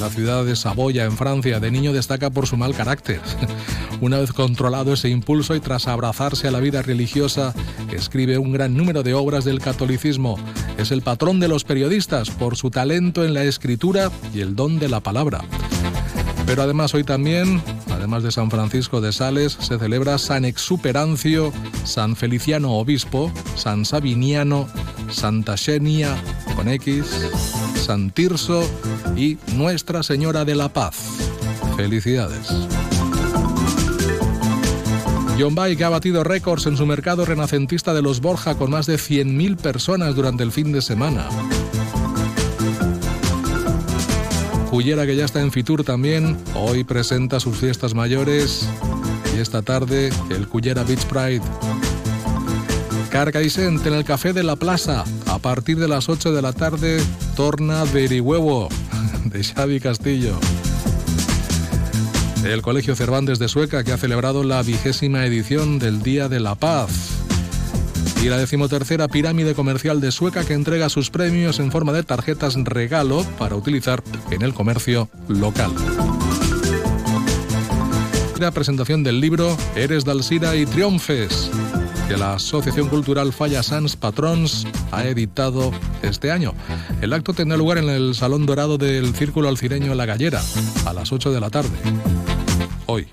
la 0.00 0.08
ciudad 0.08 0.44
de 0.46 0.56
Saboya, 0.56 1.04
en 1.04 1.16
Francia. 1.16 1.60
De 1.60 1.70
niño 1.70 1.92
destaca 1.92 2.30
por 2.30 2.46
su 2.46 2.56
mal 2.56 2.74
carácter. 2.74 3.20
Una 4.00 4.18
vez 4.18 4.32
controlado 4.32 4.94
ese 4.94 5.10
impulso 5.10 5.54
y 5.54 5.60
tras 5.60 5.86
abrazarse 5.86 6.48
a 6.48 6.50
la 6.50 6.60
vida 6.60 6.80
religiosa, 6.80 7.54
escribe 7.92 8.38
un 8.38 8.52
gran 8.52 8.74
número 8.74 9.02
de 9.02 9.12
obras 9.12 9.44
del 9.44 9.60
catolicismo. 9.60 10.38
Es 10.78 10.90
el 10.90 11.02
patrón 11.02 11.38
de 11.38 11.48
los 11.48 11.64
periodistas 11.64 12.30
por 12.30 12.56
su 12.56 12.70
talento 12.70 13.24
en 13.24 13.34
la 13.34 13.44
escritura 13.44 14.10
y 14.34 14.40
el 14.40 14.56
don 14.56 14.78
de 14.78 14.88
la 14.88 15.00
palabra. 15.00 15.44
Pero 16.46 16.62
además 16.62 16.94
hoy 16.94 17.04
también, 17.04 17.62
además 17.90 18.22
de 18.22 18.32
San 18.32 18.50
Francisco 18.50 19.02
de 19.02 19.12
Sales, 19.12 19.56
se 19.60 19.78
celebra 19.78 20.16
San 20.16 20.46
Exuperancio, 20.46 21.52
San 21.84 22.16
Feliciano 22.16 22.72
Obispo, 22.72 23.30
San 23.54 23.84
Sabiniano, 23.84 24.66
Santa 25.10 25.56
Xenia 25.56 26.16
con 26.56 26.68
X, 26.68 27.04
San 27.80 28.10
Tirso 28.10 28.62
y 29.16 29.38
Nuestra 29.54 30.02
Señora 30.02 30.44
de 30.44 30.54
la 30.54 30.68
Paz. 30.68 30.96
Felicidades. 31.76 32.48
John 35.38 35.54
Bike 35.54 35.82
ha 35.82 35.88
batido 35.88 36.22
récords 36.22 36.66
en 36.66 36.76
su 36.76 36.84
mercado 36.84 37.24
renacentista 37.24 37.94
de 37.94 38.02
los 38.02 38.20
Borja 38.20 38.56
con 38.56 38.70
más 38.70 38.86
de 38.86 38.96
100.000 38.96 39.56
personas 39.56 40.14
durante 40.14 40.42
el 40.42 40.52
fin 40.52 40.70
de 40.70 40.82
semana. 40.82 41.28
Cullera, 44.70 45.06
que 45.06 45.16
ya 45.16 45.24
está 45.24 45.40
en 45.40 45.50
Fitur 45.50 45.82
también, 45.82 46.36
hoy 46.54 46.84
presenta 46.84 47.40
sus 47.40 47.56
fiestas 47.56 47.94
mayores 47.94 48.68
y 49.34 49.40
esta 49.40 49.62
tarde 49.62 50.10
el 50.28 50.46
Cullera 50.46 50.84
Beach 50.84 51.04
Pride. 51.06 51.42
Carcaixent 53.10 53.84
en 53.86 53.94
el 53.94 54.04
Café 54.04 54.32
de 54.32 54.44
la 54.44 54.54
Plaza. 54.54 55.04
A 55.26 55.38
partir 55.38 55.78
de 55.78 55.88
las 55.88 56.08
8 56.08 56.32
de 56.32 56.42
la 56.42 56.52
tarde, 56.52 57.00
torna 57.40 57.84
Verihuevo 57.84 58.68
de 59.24 59.42
Xavi 59.42 59.80
Castillo. 59.80 60.38
El 62.44 62.60
Colegio 62.60 62.94
Cervantes 62.94 63.38
de 63.38 63.48
Sueca, 63.48 63.82
que 63.82 63.92
ha 63.92 63.96
celebrado 63.96 64.44
la 64.44 64.62
vigésima 64.62 65.24
edición 65.24 65.78
del 65.78 66.02
Día 66.02 66.28
de 66.28 66.38
la 66.38 66.54
Paz. 66.54 66.90
Y 68.22 68.28
la 68.28 68.36
decimotercera 68.36 69.08
pirámide 69.08 69.54
comercial 69.54 70.02
de 70.02 70.12
Sueca 70.12 70.44
que 70.44 70.52
entrega 70.52 70.90
sus 70.90 71.08
premios 71.08 71.60
en 71.60 71.72
forma 71.72 71.94
de 71.94 72.02
tarjetas 72.02 72.56
regalo 72.62 73.24
para 73.38 73.56
utilizar 73.56 74.02
en 74.30 74.42
el 74.42 74.52
comercio 74.52 75.08
local. 75.26 75.70
La 78.38 78.50
presentación 78.50 79.02
del 79.02 79.18
libro 79.18 79.56
Eres 79.76 80.04
d'Alcira 80.04 80.56
y 80.56 80.66
Triunfes, 80.66 81.50
que 82.10 82.16
la 82.16 82.34
Asociación 82.34 82.88
Cultural 82.88 83.32
Falla 83.32 83.62
Sans 83.62 83.94
Patrons 83.94 84.66
ha 84.90 85.04
editado 85.04 85.70
este 86.02 86.32
año. 86.32 86.54
El 87.00 87.12
acto 87.12 87.34
tendrá 87.34 87.56
lugar 87.56 87.78
en 87.78 87.88
el 87.88 88.16
Salón 88.16 88.46
Dorado 88.46 88.78
del 88.78 89.14
Círculo 89.14 89.48
Alcireño 89.48 89.94
La 89.94 90.06
Gallera, 90.06 90.42
a 90.86 90.92
las 90.92 91.12
8 91.12 91.30
de 91.30 91.40
la 91.40 91.50
tarde. 91.50 91.70
Hoy. 92.86 93.06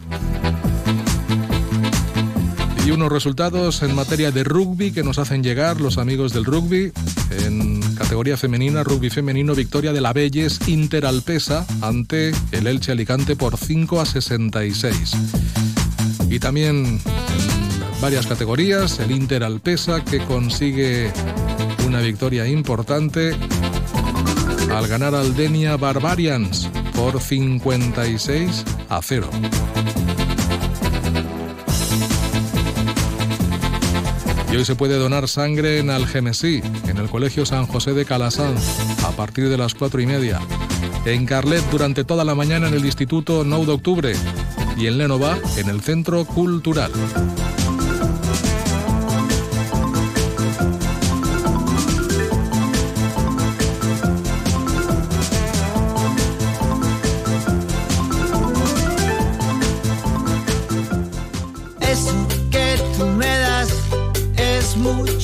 Y 2.87 2.89
unos 2.89 3.11
resultados 3.11 3.83
en 3.83 3.93
materia 3.93 4.31
de 4.31 4.43
rugby 4.43 4.91
que 4.91 5.03
nos 5.03 5.19
hacen 5.19 5.43
llegar 5.43 5.79
los 5.79 5.99
amigos 5.99 6.33
del 6.33 6.45
rugby. 6.45 6.91
En 7.45 7.79
categoría 7.97 8.35
femenina, 8.35 8.83
rugby 8.83 9.11
femenino, 9.11 9.53
victoria 9.53 9.93
de 9.93 10.01
la 10.01 10.11
Belles 10.11 10.67
Interalpesa 10.67 11.67
ante 11.81 12.31
el 12.51 12.65
Elche 12.65 12.93
Alicante 12.93 13.35
por 13.35 13.57
5 13.57 14.01
a 14.01 14.07
66. 14.07 15.11
Y 16.31 16.39
también 16.39 16.99
varias 18.01 18.27
categorías, 18.27 18.99
el 18.99 19.11
Interalpesa 19.11 20.03
que 20.03 20.19
consigue 20.19 21.11
una 21.85 21.99
victoria 22.01 22.47
importante 22.47 23.35
al 24.73 24.87
ganar 24.87 25.15
al 25.15 25.35
Denia 25.35 25.77
Barbarians 25.77 26.69
por 26.95 27.21
56 27.21 28.63
a 28.89 29.01
0. 29.01 29.29
Y 34.51 34.55
hoy 34.55 34.65
se 34.65 34.75
puede 34.75 34.97
donar 34.97 35.27
sangre 35.27 35.79
en 35.79 35.89
Algemesí, 35.89 36.61
en 36.87 36.97
el 36.97 37.09
Colegio 37.09 37.45
San 37.45 37.67
José 37.67 37.93
de 37.93 38.05
Calasanz, 38.05 39.03
a 39.03 39.11
partir 39.11 39.49
de 39.49 39.57
las 39.57 39.73
cuatro 39.73 40.01
y 40.01 40.05
media. 40.05 40.39
En 41.05 41.25
Carlet 41.25 41.63
durante 41.69 42.03
toda 42.03 42.23
la 42.23 42.35
mañana 42.35 42.67
en 42.67 42.73
el 42.73 42.85
Instituto 42.85 43.43
9 43.45 43.65
de 43.65 43.71
Octubre. 43.71 44.13
Y 44.77 44.87
en 44.87 44.97
Lenova, 44.97 45.37
en 45.57 45.69
el 45.69 45.81
Centro 45.81 46.25
Cultural. 46.25 46.91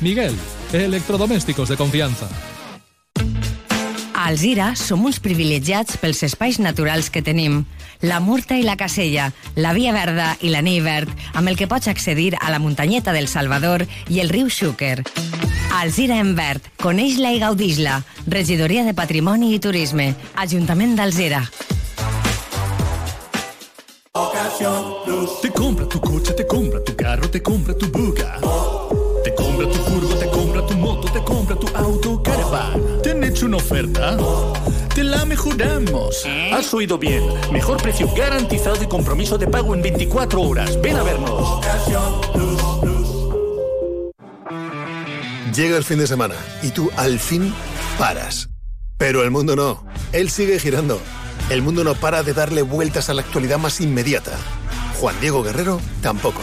Miguel, 0.00 0.34
electrodomésticos 0.72 1.68
de 1.68 1.76
confianza. 1.76 2.28
A 4.14 4.28
Alzira 4.28 4.74
som 4.76 5.04
uns 5.06 5.20
privilegiats 5.20 5.96
pels 6.02 6.22
espais 6.26 6.58
naturals 6.58 7.10
que 7.10 7.22
tenim. 7.22 7.64
La 8.02 8.18
Murta 8.20 8.56
i 8.58 8.64
la 8.66 8.76
Casella, 8.76 9.30
la 9.54 9.72
Via 9.72 9.92
Verda 9.94 10.34
i 10.42 10.50
l'Anell 10.50 10.82
Verd, 10.82 11.12
amb 11.32 11.48
el 11.48 11.56
que 11.56 11.68
pots 11.70 11.88
accedir 11.88 12.34
a 12.40 12.50
la 12.50 12.58
muntanyeta 12.58 13.14
del 13.14 13.28
Salvador 13.28 13.86
i 14.08 14.20
el 14.20 14.28
riu 14.28 14.50
Xúquer. 14.50 15.04
Alzira 15.76 16.18
en 16.18 16.34
verd, 16.36 16.64
coneix-la 16.80 17.32
i 17.36 17.40
gaudix-la. 17.40 18.00
Regidoria 18.26 18.84
de 18.84 18.94
Patrimoni 18.94 19.54
i 19.54 19.60
Turisme, 19.60 20.14
Ajuntament 20.34 20.96
d'Alzira. 20.96 21.44
Te 25.42 25.50
compra 25.52 25.86
tu 25.86 26.00
coche, 26.00 26.32
te 26.34 26.46
compra 26.46 26.80
tu 26.80 26.96
carro, 26.96 27.28
te 27.28 27.42
compra 27.42 27.74
tu 27.74 27.90
buga. 27.92 29.05
Te 29.26 29.34
compra 29.34 29.68
tu 29.68 29.78
furgo, 29.78 30.14
te 30.14 30.30
compra 30.30 30.66
tu 30.66 30.74
moto, 30.74 31.12
te 31.12 31.24
compra 31.24 31.56
tu 31.56 31.66
auto, 31.76 32.22
caravan. 32.22 33.02
¿Te 33.02 33.10
han 33.10 33.24
hecho 33.24 33.46
una 33.46 33.56
oferta? 33.56 34.16
Te 34.94 35.02
la 35.02 35.24
mejoramos. 35.24 36.24
Has 36.52 36.72
oído 36.72 36.96
bien. 36.96 37.24
Mejor 37.50 37.82
precio 37.82 38.08
garantizado 38.16 38.80
y 38.84 38.86
compromiso 38.86 39.36
de 39.36 39.48
pago 39.48 39.74
en 39.74 39.82
24 39.82 40.40
horas. 40.40 40.80
Ven 40.80 40.94
a 40.94 41.02
vernos. 41.02 41.60
Llega 45.52 45.76
el 45.76 45.82
fin 45.82 45.98
de 45.98 46.06
semana 46.06 46.36
y 46.62 46.70
tú 46.70 46.88
al 46.96 47.18
fin 47.18 47.52
paras. 47.98 48.48
Pero 48.96 49.24
el 49.24 49.32
mundo 49.32 49.56
no. 49.56 49.84
Él 50.12 50.30
sigue 50.30 50.60
girando. 50.60 51.00
El 51.50 51.62
mundo 51.62 51.82
no 51.82 51.96
para 51.96 52.22
de 52.22 52.32
darle 52.32 52.62
vueltas 52.62 53.10
a 53.10 53.14
la 53.14 53.22
actualidad 53.22 53.58
más 53.58 53.80
inmediata. 53.80 54.38
Juan 55.00 55.16
Diego 55.20 55.42
Guerrero 55.42 55.80
tampoco. 56.00 56.42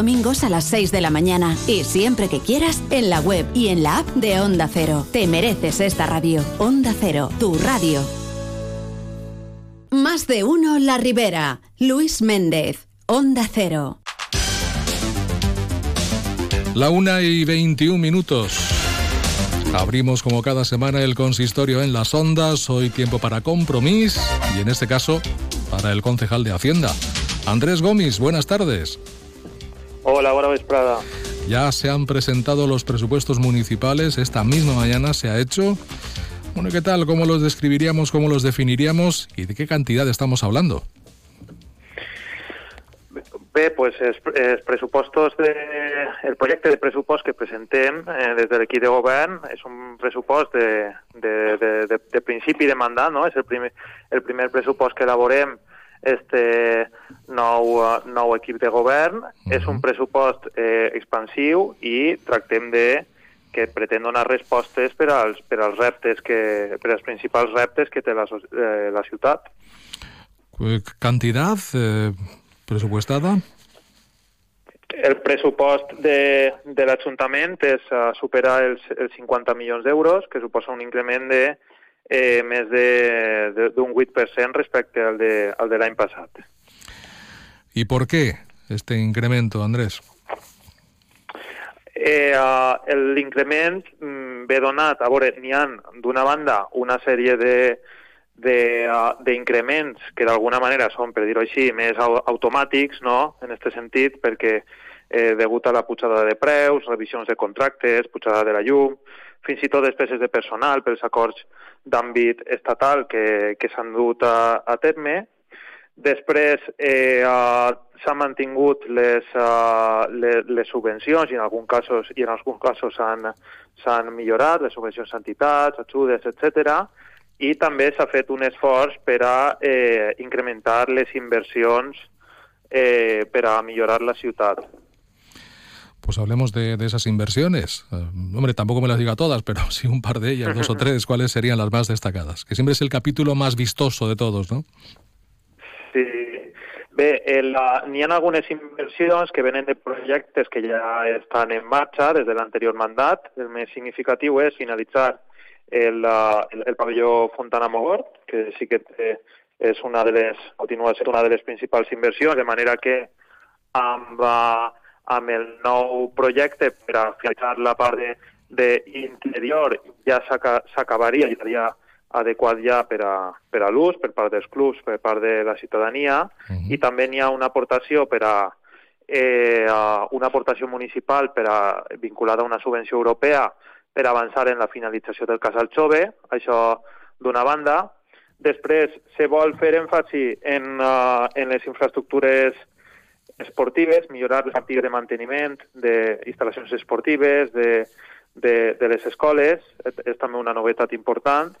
domingos 0.00 0.44
a 0.44 0.48
las 0.48 0.64
6 0.64 0.92
de 0.92 1.02
la 1.02 1.10
mañana. 1.10 1.54
Y 1.66 1.84
siempre 1.84 2.28
que 2.28 2.40
quieras, 2.40 2.82
en 2.88 3.10
la 3.10 3.20
web 3.20 3.44
y 3.52 3.68
en 3.68 3.82
la 3.82 3.98
app 3.98 4.08
de 4.14 4.40
Onda 4.40 4.66
Cero. 4.66 5.06
Te 5.12 5.26
mereces 5.26 5.78
esta 5.80 6.06
radio. 6.06 6.42
Onda 6.56 6.94
Cero, 6.98 7.28
tu 7.38 7.52
radio. 7.58 8.02
Más 9.90 10.26
de 10.26 10.42
uno 10.42 10.78
La 10.78 10.96
Ribera. 10.96 11.60
Luis 11.78 12.22
Méndez. 12.22 12.88
Onda 13.04 13.46
Cero. 13.52 14.00
La 16.74 16.88
una 16.88 17.20
y 17.20 17.44
21 17.44 17.98
minutos. 17.98 18.56
Abrimos 19.74 20.22
como 20.22 20.40
cada 20.40 20.64
semana 20.64 21.02
el 21.02 21.14
consistorio 21.14 21.82
en 21.82 21.92
las 21.92 22.14
ondas. 22.14 22.70
Hoy 22.70 22.88
tiempo 22.88 23.18
para 23.18 23.42
compromiso 23.42 24.22
y 24.56 24.60
en 24.60 24.70
este 24.70 24.86
caso 24.86 25.20
para 25.70 25.92
el 25.92 26.00
concejal 26.00 26.42
de 26.42 26.52
Hacienda. 26.52 26.90
Andrés 27.44 27.82
Gómez, 27.82 28.18
buenas 28.18 28.46
tardes. 28.46 28.98
Hola, 30.12 30.32
buena 30.32 30.48
vesprada. 30.48 30.98
Ya 31.46 31.70
se 31.70 31.88
han 31.88 32.04
presentado 32.04 32.66
los 32.66 32.82
presupuestos 32.82 33.38
municipales. 33.38 34.18
Esta 34.18 34.42
misma 34.42 34.74
mañana 34.74 35.14
se 35.14 35.28
ha 35.28 35.38
hecho. 35.38 35.78
Bueno, 36.54 36.68
¿y 36.68 36.72
¿qué 36.72 36.82
tal? 36.82 37.06
¿Cómo 37.06 37.26
los 37.26 37.40
describiríamos? 37.42 38.10
¿Cómo 38.10 38.28
los 38.28 38.42
definiríamos? 38.42 39.28
¿Y 39.36 39.46
de 39.46 39.54
qué 39.54 39.68
cantidad 39.68 40.08
estamos 40.08 40.42
hablando? 40.42 40.82
Bé, 43.54 43.70
pues 43.70 43.94
els, 44.00 44.18
els 44.34 44.62
pressupostos 44.62 45.36
de, 45.36 45.50
el 46.22 46.36
projecte 46.36 46.70
de 46.70 46.78
pressupost 46.78 47.26
que 47.26 47.34
presentem 47.34 48.04
eh, 48.06 48.28
des 48.38 48.46
de 48.50 48.60
l'equip 48.62 48.82
de 48.82 48.90
govern 48.90 49.40
és 49.50 49.64
un 49.66 49.96
pressupost 49.98 50.54
de, 50.54 50.68
de, 51.18 51.32
de, 51.58 51.72
de, 51.90 51.98
de 52.14 52.22
principi 52.22 52.70
de 52.70 52.78
mandat, 52.78 53.10
no? 53.10 53.26
És 53.26 53.34
el 53.34 53.44
primer, 53.44 53.72
el 54.14 54.22
primer 54.22 54.46
pressupost 54.54 54.94
que 54.94 55.02
elaborem 55.06 55.56
este 56.02 56.88
nou, 57.28 57.80
eh, 57.84 58.10
nou 58.12 58.34
equip 58.36 58.60
de 58.60 58.68
govern. 58.72 59.22
És 59.50 59.66
un 59.68 59.80
pressupost 59.80 60.48
eh, 60.56 60.90
expansiu 60.96 61.74
i 61.80 62.16
tractem 62.26 62.70
de 62.74 63.04
que 63.50 63.66
pretén 63.66 64.04
donar 64.06 64.28
respostes 64.28 64.94
per 64.94 65.10
als, 65.10 65.40
per 65.48 65.58
als 65.60 65.78
reptes 65.78 66.20
que, 66.22 66.78
per 66.80 66.92
als 66.94 67.02
principals 67.02 67.52
reptes 67.56 67.90
que 67.90 68.02
té 68.02 68.14
la, 68.14 68.26
eh, 68.30 68.90
la 68.94 69.02
ciutat. 69.08 69.50
Eh, 70.60 70.78
¿Cantidad 70.98 71.58
eh, 71.74 72.12
presupuestada? 72.66 73.38
El 74.90 75.16
pressupost 75.22 75.92
de, 76.02 76.52
de 76.64 76.84
l'Ajuntament 76.84 77.54
és 77.62 77.84
uh, 77.94 78.10
superar 78.18 78.56
els, 78.66 78.82
els 78.98 79.12
50 79.14 79.54
milions 79.54 79.84
d'euros, 79.86 80.26
que 80.30 80.42
suposa 80.42 80.72
un 80.74 80.82
increment 80.82 81.28
de 81.30 81.44
eh, 82.10 82.42
més 82.42 82.66
d'un 83.76 83.94
8% 83.94 84.58
respecte 84.58 85.00
al 85.00 85.18
de, 85.18 85.54
al 85.56 85.70
de 85.70 85.78
l'any 85.78 85.96
passat. 85.96 86.42
¿Y 87.72 87.84
por 87.84 88.06
qué 88.06 88.34
este 88.68 88.96
incremento, 88.96 89.62
Andrés? 89.62 90.00
Eh, 91.94 92.34
uh, 92.34 92.96
L'increment 93.14 93.84
mm, 94.00 94.46
ve 94.46 94.60
donat, 94.60 95.00
a 95.02 95.08
veure, 95.08 95.30
n'hi 95.38 95.52
ha 95.52 95.66
d'una 96.02 96.24
banda 96.24 96.64
una 96.72 96.98
sèrie 97.04 97.36
de 97.36 97.56
de, 98.40 98.88
uh, 98.88 99.18
d'increments 99.20 100.00
que 100.16 100.24
d'alguna 100.24 100.58
manera 100.62 100.88
són, 100.94 101.12
per 101.12 101.26
dir-ho 101.28 101.42
així, 101.44 101.70
més 101.76 101.98
au 102.00 102.16
automàtics, 102.32 103.02
no?, 103.04 103.36
en 103.44 103.52
aquest 103.52 103.76
sentit, 103.76 104.16
perquè 104.22 104.62
eh, 105.10 105.34
degut 105.36 105.66
a 105.66 105.74
la 105.76 105.84
pujada 105.84 106.24
de 106.24 106.38
preus, 106.40 106.86
revisions 106.88 107.28
de 107.28 107.36
contractes, 107.36 108.08
pujada 108.08 108.44
de 108.46 108.54
la 108.56 108.62
llum, 108.62 108.96
fins 109.46 109.62
i 109.64 109.68
tot 109.72 109.84
despeses 109.86 110.20
de 110.20 110.28
personal 110.28 110.82
pels 110.84 111.02
acords 111.06 111.44
d'àmbit 111.84 112.42
estatal 112.46 113.06
que, 113.08 113.56
que 113.60 113.70
s'han 113.72 113.92
dut 113.94 114.24
a, 114.26 114.62
a 114.66 114.76
terme. 114.82 115.22
Després 116.00 116.62
eh, 116.78 117.24
s'han 118.00 118.18
mantingut 118.20 118.86
les, 118.88 119.26
uh, 119.36 120.06
les, 120.12 120.46
les 120.48 120.68
subvencions 120.72 121.30
i 121.30 121.36
en 121.36 121.44
alguns 121.44 121.68
casos 121.68 122.08
i 122.16 122.24
en 122.24 122.32
alguns 122.32 122.60
casos 122.62 122.96
s'han 122.96 124.12
millorat 124.16 124.64
les 124.64 124.72
subvencions 124.72 125.12
a 125.12 125.20
entitats, 125.20 125.82
ajudes, 125.84 126.24
etc. 126.24 126.78
I 127.40 127.54
també 127.60 127.90
s'ha 127.96 128.08
fet 128.08 128.30
un 128.32 128.44
esforç 128.48 128.96
per 129.04 129.20
a 129.24 129.36
eh, 129.60 130.14
incrementar 130.24 130.88
les 130.88 131.12
inversions 131.16 131.98
eh, 132.70 133.26
per 133.32 133.44
a 133.48 133.60
millorar 133.62 134.00
la 134.04 134.16
ciutat. 134.16 134.64
Pues 136.00 136.18
hablemos 136.18 136.52
de, 136.52 136.76
de 136.76 136.86
esas 136.86 137.06
inversiones. 137.06 137.86
Eh, 137.92 137.96
hombre, 138.36 138.54
tampoco 138.54 138.80
me 138.80 138.88
las 138.88 138.98
diga 138.98 139.16
todas, 139.16 139.42
pero 139.42 139.60
sí 139.70 139.86
un 139.86 140.02
par 140.02 140.20
de 140.20 140.32
ellas, 140.32 140.54
dos 140.54 140.70
o 140.70 140.74
tres, 140.76 141.06
¿cuáles 141.06 141.32
serían 141.32 141.58
las 141.58 141.70
más 141.70 141.88
destacadas? 141.88 142.44
Que 142.44 142.54
siempre 142.54 142.72
es 142.72 142.80
el 142.82 142.88
capítulo 142.88 143.34
más 143.34 143.56
vistoso 143.56 144.08
de 144.08 144.16
todos, 144.16 144.50
¿no? 144.50 144.64
Sí. 145.92 146.04
Bé, 146.90 147.22
el, 147.24 147.54
uh, 147.56 147.86
n'hi 147.88 148.02
ha 148.02 148.08
algunes 148.12 148.50
inversions 148.50 149.30
que 149.32 149.42
venen 149.42 149.64
de 149.64 149.74
projectes 149.74 150.48
que 150.50 150.60
ja 150.60 151.08
estan 151.08 151.52
en 151.54 151.64
marxa 151.64 152.12
des 152.12 152.26
de 152.26 152.34
l'anterior 152.34 152.74
mandat. 152.76 153.30
El 153.38 153.48
més 153.48 153.70
significatiu 153.72 154.40
és 154.42 154.58
finalitzar 154.58 155.14
el, 155.70 156.04
el, 156.04 156.64
el 156.66 156.76
pavelló 156.76 157.30
Fontana 157.36 157.70
Mogor, 157.70 158.04
que 158.26 158.50
sí 158.58 158.66
que 158.66 158.82
té, 158.82 159.14
és 159.60 159.80
una 159.86 160.02
de 160.04 160.12
les, 160.12 160.42
continua 160.60 160.92
sent 160.98 161.08
una 161.08 161.22
de 161.22 161.30
les 161.32 161.46
principals 161.46 161.88
inversions, 161.94 162.36
de 162.36 162.44
manera 162.44 162.76
que 162.76 162.98
amb, 163.78 164.20
uh, 164.20 164.68
amb 165.10 165.32
el 165.34 165.46
nou 165.64 166.08
projecte 166.16 166.70
per 166.86 166.96
a 166.96 167.04
finalitzar 167.20 167.56
la 167.58 167.74
part 167.78 167.98
de, 167.98 168.14
de 168.48 168.70
interior 169.02 169.76
ja 170.06 170.20
s'aca- 170.28 170.62
s'acabaria, 170.74 171.26
ja 171.26 171.36
estaria 171.36 171.66
adequat 172.20 172.58
ja 172.62 172.82
per 172.86 173.00
a, 173.06 173.14
per 173.50 173.62
a 173.62 173.70
l'ús, 173.70 173.98
per 174.02 174.10
part 174.14 174.32
dels 174.34 174.46
clubs, 174.50 174.80
per 174.82 174.98
part 174.98 175.22
de 175.22 175.42
la 175.46 175.54
ciutadania, 175.58 176.24
i 176.68 176.78
també 176.78 177.06
n'hi 177.06 177.20
ha 177.22 177.30
una 177.30 177.46
aportació 177.50 178.06
per 178.10 178.22
a 178.26 178.34
eh, 179.10 179.66
a 179.68 180.06
una 180.12 180.28
aportació 180.30 180.68
municipal 180.68 181.32
per 181.34 181.46
a, 181.50 181.82
vinculada 181.98 182.42
a 182.42 182.46
una 182.46 182.60
subvenció 182.62 182.96
europea 182.96 183.52
per 183.92 184.06
avançar 184.06 184.46
en 184.48 184.58
la 184.58 184.68
finalització 184.70 185.26
del 185.26 185.40
casal 185.42 185.68
Xove, 185.74 186.04
això 186.30 186.78
d'una 187.18 187.42
banda. 187.42 187.90
Després 188.38 188.94
se 189.16 189.26
vol 189.26 189.56
fer 189.58 189.74
èmfasi 189.74 190.38
en, 190.46 190.78
uh, 190.78 191.26
en 191.34 191.50
les 191.50 191.66
infraestructures 191.66 192.54
esportives, 193.44 194.08
millorar 194.10 194.44
les 194.46 194.56
antigues 194.58 194.84
de 194.84 194.92
manteniment 194.92 195.58
d'instal·lacions 195.74 196.72
esportives, 196.76 197.52
de, 197.52 197.84
de, 198.34 198.54
de 198.80 198.88
les 198.92 199.04
escoles, 199.06 199.62
és, 199.84 200.16
també 200.18 200.38
una 200.38 200.54
novetat 200.56 200.92
important, 200.96 201.52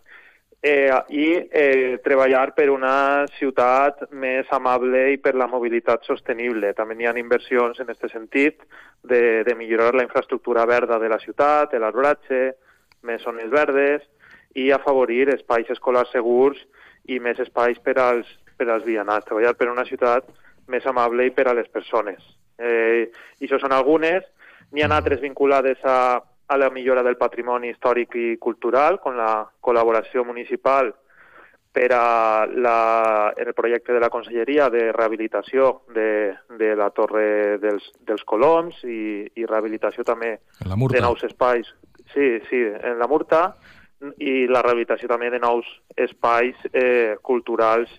eh, 0.62 0.92
i 1.08 1.26
eh, 1.50 1.98
treballar 2.04 2.52
per 2.54 2.68
una 2.70 3.26
ciutat 3.38 4.10
més 4.12 4.48
amable 4.52 5.06
i 5.14 5.18
per 5.18 5.34
la 5.34 5.48
mobilitat 5.48 6.04
sostenible. 6.04 6.74
També 6.76 6.96
hi 6.98 7.08
ha 7.08 7.16
inversions 7.16 7.80
en 7.80 7.88
aquest 7.88 8.12
sentit 8.12 8.60
de, 9.02 9.42
de 9.46 9.54
millorar 9.56 9.94
la 9.94 10.04
infraestructura 10.04 10.66
verda 10.68 10.98
de 10.98 11.08
la 11.08 11.20
ciutat, 11.20 11.72
l'arbratge, 11.72 12.42
més 13.02 13.22
zones 13.24 13.48
verdes 13.48 14.04
i 14.54 14.70
afavorir 14.74 15.30
espais 15.32 15.70
escolars 15.72 16.10
segurs 16.12 16.58
i 17.08 17.18
més 17.18 17.38
espais 17.40 17.78
per 17.80 17.96
als, 18.02 18.28
per 18.58 18.68
als 18.68 18.84
vianants. 18.84 19.24
Treballar 19.24 19.54
per 19.56 19.70
una 19.70 19.86
ciutat 19.88 20.28
més 20.70 20.86
amable 20.86 21.26
i 21.26 21.34
per 21.34 21.48
a 21.50 21.54
les 21.56 21.68
persones. 21.68 22.22
Eh, 22.58 23.10
I 23.40 23.46
això 23.46 23.60
són 23.60 23.74
algunes. 23.76 24.24
N'hi 24.70 24.84
ha 24.84 24.90
altres 24.94 25.20
vinculades 25.20 25.82
a, 25.84 26.20
a 26.20 26.56
la 26.56 26.70
millora 26.70 27.02
del 27.02 27.18
patrimoni 27.18 27.72
històric 27.72 28.16
i 28.16 28.26
cultural, 28.38 29.00
con 29.02 29.16
la 29.18 29.44
col·laboració 29.60 30.24
municipal 30.24 30.92
per 31.70 31.92
a 31.94 32.46
la, 32.46 33.32
en 33.36 33.48
el 33.48 33.54
projecte 33.54 33.92
de 33.92 34.00
la 34.02 34.10
Conselleria 34.10 34.68
de 34.70 34.90
rehabilitació 34.92 35.82
de, 35.94 36.34
de 36.58 36.74
la 36.74 36.90
Torre 36.90 37.58
dels, 37.62 37.92
dels 38.06 38.24
Coloms 38.26 38.82
i, 38.82 39.22
i 39.38 39.46
rehabilitació 39.46 40.02
també 40.06 40.36
de 40.58 41.02
nous 41.04 41.22
espais. 41.24 41.70
Sí, 42.10 42.40
sí, 42.48 42.64
en 42.66 42.98
la 42.98 43.06
Murta 43.06 43.52
i 44.18 44.48
la 44.50 44.64
rehabilitació 44.64 45.06
també 45.08 45.30
de 45.30 45.38
nous 45.38 45.66
espais 45.94 46.58
eh, 46.72 47.14
culturals 47.22 47.92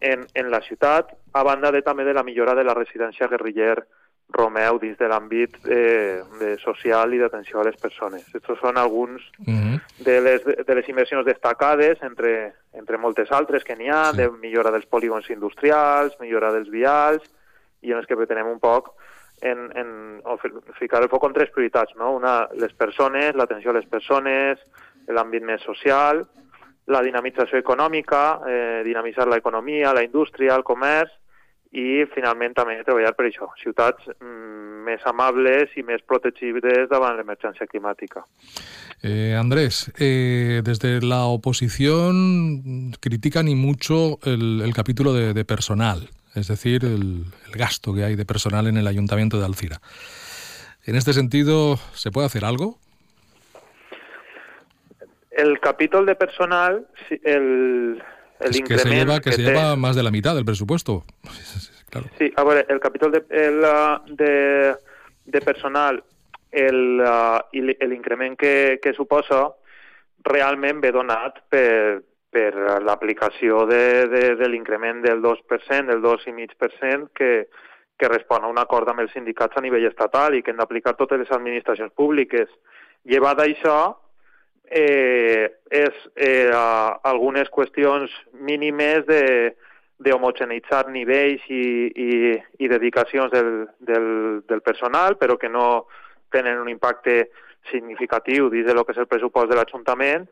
en, 0.00 0.26
en 0.34 0.50
la 0.50 0.60
ciutat, 0.62 1.14
a 1.32 1.42
banda 1.42 1.72
de, 1.74 1.82
també 1.82 2.04
de 2.04 2.14
la 2.14 2.24
millora 2.26 2.54
de 2.54 2.64
la 2.64 2.74
residència 2.76 3.28
guerriller 3.28 3.76
Romeu 4.28 4.76
dins 4.76 4.98
de 5.00 5.08
l'àmbit 5.08 5.54
eh, 5.72 6.20
de 6.40 6.50
social 6.60 7.14
i 7.16 7.20
d'atenció 7.20 7.62
a 7.62 7.64
les 7.64 7.78
persones. 7.80 8.26
Estos 8.36 8.58
són 8.60 8.76
alguns 8.76 9.24
de 10.04 10.18
les, 10.20 10.44
de 10.44 10.74
les 10.76 10.88
inversions 10.92 11.24
destacades, 11.24 12.02
entre, 12.04 12.34
entre 12.76 13.00
moltes 13.00 13.32
altres 13.32 13.64
que 13.64 13.76
n'hi 13.76 13.88
ha, 13.88 14.10
sí. 14.12 14.20
de 14.20 14.28
millora 14.42 14.72
dels 14.74 14.84
polígons 14.86 15.30
industrials, 15.32 16.18
millora 16.20 16.52
dels 16.52 16.68
vials, 16.68 17.24
i 17.80 17.94
en 17.94 18.02
els 18.02 18.10
que 18.10 18.18
pretenem 18.20 18.50
un 18.52 18.60
poc 18.60 18.92
en, 19.40 19.70
en, 19.78 20.20
ficar 20.76 21.00
el 21.02 21.08
foc 21.08 21.24
en 21.24 21.32
tres 21.32 21.50
prioritats, 21.54 21.96
no? 21.96 22.12
Una, 22.16 22.42
les 22.58 22.74
persones, 22.74 23.36
l'atenció 23.38 23.72
a 23.72 23.78
les 23.78 23.88
persones, 23.88 24.60
l'àmbit 25.08 25.46
més 25.46 25.64
social, 25.64 26.26
la 26.88 27.02
dinamització 27.04 27.60
econòmica, 27.60 28.40
eh, 28.48 28.82
dinamitzar 28.84 29.28
l'economia, 29.28 29.92
la 29.92 30.02
indústria, 30.02 30.56
el 30.56 30.64
comerç, 30.64 31.12
i 31.76 32.06
finalment 32.14 32.54
també 32.56 32.78
treballar 32.80 33.12
per 33.16 33.26
això, 33.28 33.50
ciutats 33.60 34.06
mm, 34.14 34.84
més 34.88 35.04
amables 35.04 35.74
i 35.76 35.84
més 35.84 36.00
protegibles 36.08 36.88
davant 36.88 37.16
l'emergència 37.18 37.68
climàtica. 37.68 38.24
Eh, 39.02 39.36
Andrés, 39.36 39.92
eh, 39.98 40.62
desde 40.64 41.02
la 41.02 41.26
oposición 41.26 42.92
critican 43.00 43.48
y 43.48 43.54
mucho 43.54 44.18
el, 44.24 44.72
capítulo 44.74 45.12
de, 45.12 45.44
personal, 45.44 46.08
es 46.34 46.48
decir, 46.48 46.84
el 46.84 47.26
gasto 47.54 47.94
que 47.94 48.04
hay 48.04 48.16
de 48.16 48.24
personal 48.24 48.66
en 48.66 48.78
el 48.78 48.86
ayuntamiento 48.86 49.38
de 49.38 49.44
Alcira. 49.44 49.80
En 50.84 50.96
este 50.96 51.12
sentido, 51.12 51.78
¿se 51.92 52.10
puede 52.10 52.26
hacer 52.26 52.46
algo? 52.46 52.78
El 55.38 55.58
capítol 55.60 56.04
de 56.06 56.14
personal, 56.16 56.86
el, 57.22 58.02
el 58.40 58.50
Es 58.50 58.60
que 58.60 58.78
se 58.78 58.88
increment 58.88 58.98
lleva, 58.98 59.20
que 59.20 59.32
se 59.32 59.42
té- 59.42 59.52
lleva 59.52 59.76
más 59.76 59.94
de 59.96 60.02
la 60.02 60.10
mitad 60.10 60.34
del 60.34 60.44
presupuesto. 60.44 61.04
Sí, 62.18 62.32
a 62.36 62.44
veure, 62.44 62.66
el 62.68 62.80
capítol 62.80 63.12
de, 63.12 63.24
el, 63.30 63.62
de, 64.16 64.74
de 65.24 65.40
personal 65.40 66.02
el, 66.50 67.00
uh, 67.00 67.38
i 67.52 67.60
l- 67.62 67.76
l'increment 67.88 68.36
que, 68.36 68.78
que 68.82 68.92
suposa 68.96 69.46
realment 70.24 70.80
ve 70.82 70.90
donat 70.92 71.38
per, 71.48 72.02
per 72.32 72.50
l'aplicació 72.84 73.62
de, 73.70 73.82
de, 74.12 74.22
de 74.36 74.48
l'increment 74.48 75.00
del 75.04 75.22
2%, 75.22 75.86
del 75.88 76.02
2,5% 76.02 77.08
que, 77.14 77.48
que 77.96 78.08
respon 78.12 78.44
a 78.44 78.48
un 78.52 78.58
acord 78.60 78.88
amb 78.92 79.00
els 79.06 79.12
sindicats 79.16 79.56
a 79.56 79.62
nivell 79.64 79.86
estatal 79.88 80.34
i 80.36 80.42
que 80.42 80.52
han 80.52 80.60
d'aplicar 80.60 80.96
totes 80.96 81.20
les 81.22 81.32
administracions 81.32 81.92
públiques. 81.96 82.50
Llevat 83.08 83.40
això, 83.46 83.78
eh, 84.70 85.48
és 85.70 85.94
eh, 86.16 86.50
a, 86.54 87.00
algunes 87.08 87.50
qüestions 87.50 88.12
mínimes 88.32 89.06
de, 89.08 89.54
de 89.98 90.14
homogeneitzar 90.14 90.88
nivells 90.92 91.44
i, 91.50 91.64
i, 91.90 92.10
i 92.62 92.70
dedicacions 92.70 93.32
del, 93.32 93.68
del, 93.80 94.08
del 94.48 94.62
personal, 94.62 95.18
però 95.18 95.36
que 95.36 95.50
no 95.50 95.86
tenen 96.32 96.60
un 96.60 96.68
impacte 96.68 97.30
significatiu 97.70 98.48
dins 98.52 98.68
de 98.68 98.76
lo 98.76 98.84
que 98.84 98.94
és 98.94 99.00
el 99.02 99.08
pressupost 99.10 99.50
de 99.50 99.58
l'Ajuntament 99.58 100.28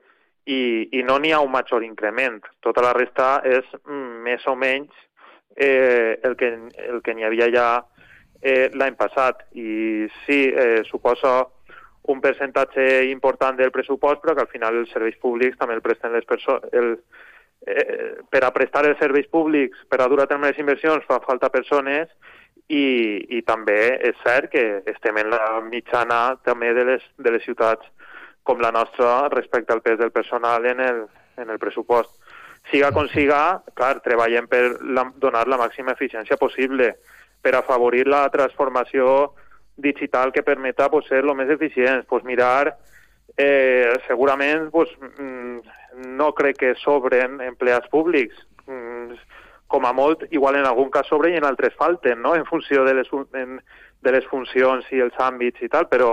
i, 0.47 0.87
i 0.95 1.03
no 1.03 1.19
n'hi 1.19 1.33
ha 1.35 1.43
un 1.43 1.51
major 1.51 1.85
increment. 1.85 2.39
Tota 2.63 2.85
la 2.85 2.95
resta 2.97 3.41
és 3.45 3.67
mm, 3.83 4.23
més 4.29 4.47
o 4.47 4.55
menys 4.55 4.95
eh, 5.57 6.21
el 6.23 6.37
que, 6.39 6.53
el 6.87 7.03
que 7.03 7.15
n'hi 7.17 7.27
havia 7.27 7.51
ja 7.51 7.69
eh, 8.41 8.71
l'any 8.73 8.95
passat. 8.99 9.43
I 9.59 10.07
sí, 10.25 10.47
eh, 10.53 10.85
suposa 10.87 11.43
un 12.13 12.21
percentatge 12.21 12.87
important 13.11 13.59
del 13.59 13.73
pressupost, 13.75 14.23
però 14.23 14.35
que 14.35 14.45
al 14.45 14.53
final 14.53 14.83
els 14.83 14.93
serveis 14.95 15.17
públics 15.23 15.59
també 15.59 15.79
el 15.79 15.85
presten 15.85 16.15
les 16.15 16.29
persones... 16.29 16.71
El, 16.73 16.97
eh, 17.67 18.23
per 18.31 18.45
a 18.45 18.53
prestar 18.55 18.85
els 18.87 18.99
serveis 19.03 19.27
públics, 19.33 19.85
per 19.91 20.01
a 20.01 20.09
dur 20.09 20.23
a 20.23 20.29
terme 20.31 20.51
les 20.51 20.59
inversions, 20.63 21.05
fa 21.09 21.19
falta 21.25 21.51
persones 21.51 22.11
i, 22.69 23.27
i 23.39 23.43
també 23.47 23.97
és 24.09 24.17
cert 24.25 24.51
que 24.53 24.65
estem 24.93 25.19
en 25.23 25.31
la 25.31 25.61
mitjana 25.67 26.37
també 26.45 26.73
de 26.75 26.85
les, 26.93 27.07
de 27.19 27.35
les 27.35 27.45
ciutats 27.45 27.87
com 28.47 28.63
la 28.63 28.71
nostra 28.71 29.29
respecte 29.33 29.75
al 29.75 29.83
pes 29.83 29.99
del 29.99 30.13
personal 30.15 30.67
en 30.67 30.81
el, 30.81 31.03
en 31.37 31.51
el 31.51 31.59
pressupost. 31.59 32.13
Siga 32.71 32.91
com 32.95 33.07
siga, 33.11 33.63
clar, 33.79 34.01
treballem 34.03 34.47
per 34.51 34.63
la, 34.83 35.07
donar 35.23 35.47
la 35.47 35.59
màxima 35.59 35.95
eficiència 35.95 36.39
possible, 36.39 36.95
per 37.43 37.55
afavorir 37.55 38.07
la 38.11 38.25
transformació 38.35 39.35
digital 39.77 40.33
que 40.33 40.43
permeta 40.43 40.91
pues, 40.91 41.07
ser 41.07 41.23
el 41.25 41.35
més 41.37 41.51
eficients, 41.53 42.07
pues, 42.09 42.25
mirar 42.25 42.77
eh, 43.37 43.93
segurament 44.07 44.71
pues, 44.71 44.91
mm, 45.19 45.59
no 46.17 46.33
crec 46.35 46.57
que 46.63 46.75
sobren 46.83 47.41
empleats 47.41 47.89
públics. 47.93 48.37
Mm, 48.67 49.19
com 49.67 49.85
a 49.85 49.93
molt, 49.93 50.23
igual 50.31 50.57
en 50.57 50.67
algun 50.67 50.93
cas 50.95 51.09
sobre 51.11 51.33
i 51.33 51.37
en 51.41 51.45
altres 51.45 51.75
falten, 51.75 52.21
no? 52.23 52.37
en 52.37 52.45
funció 52.47 52.85
de 52.87 52.95
les, 52.95 53.09
en, 53.35 53.59
de 54.03 54.13
les 54.15 54.27
funcions 54.31 54.87
i 54.95 55.03
els 55.03 55.17
àmbits 55.19 55.65
i 55.67 55.69
tal, 55.69 55.89
però 55.91 56.13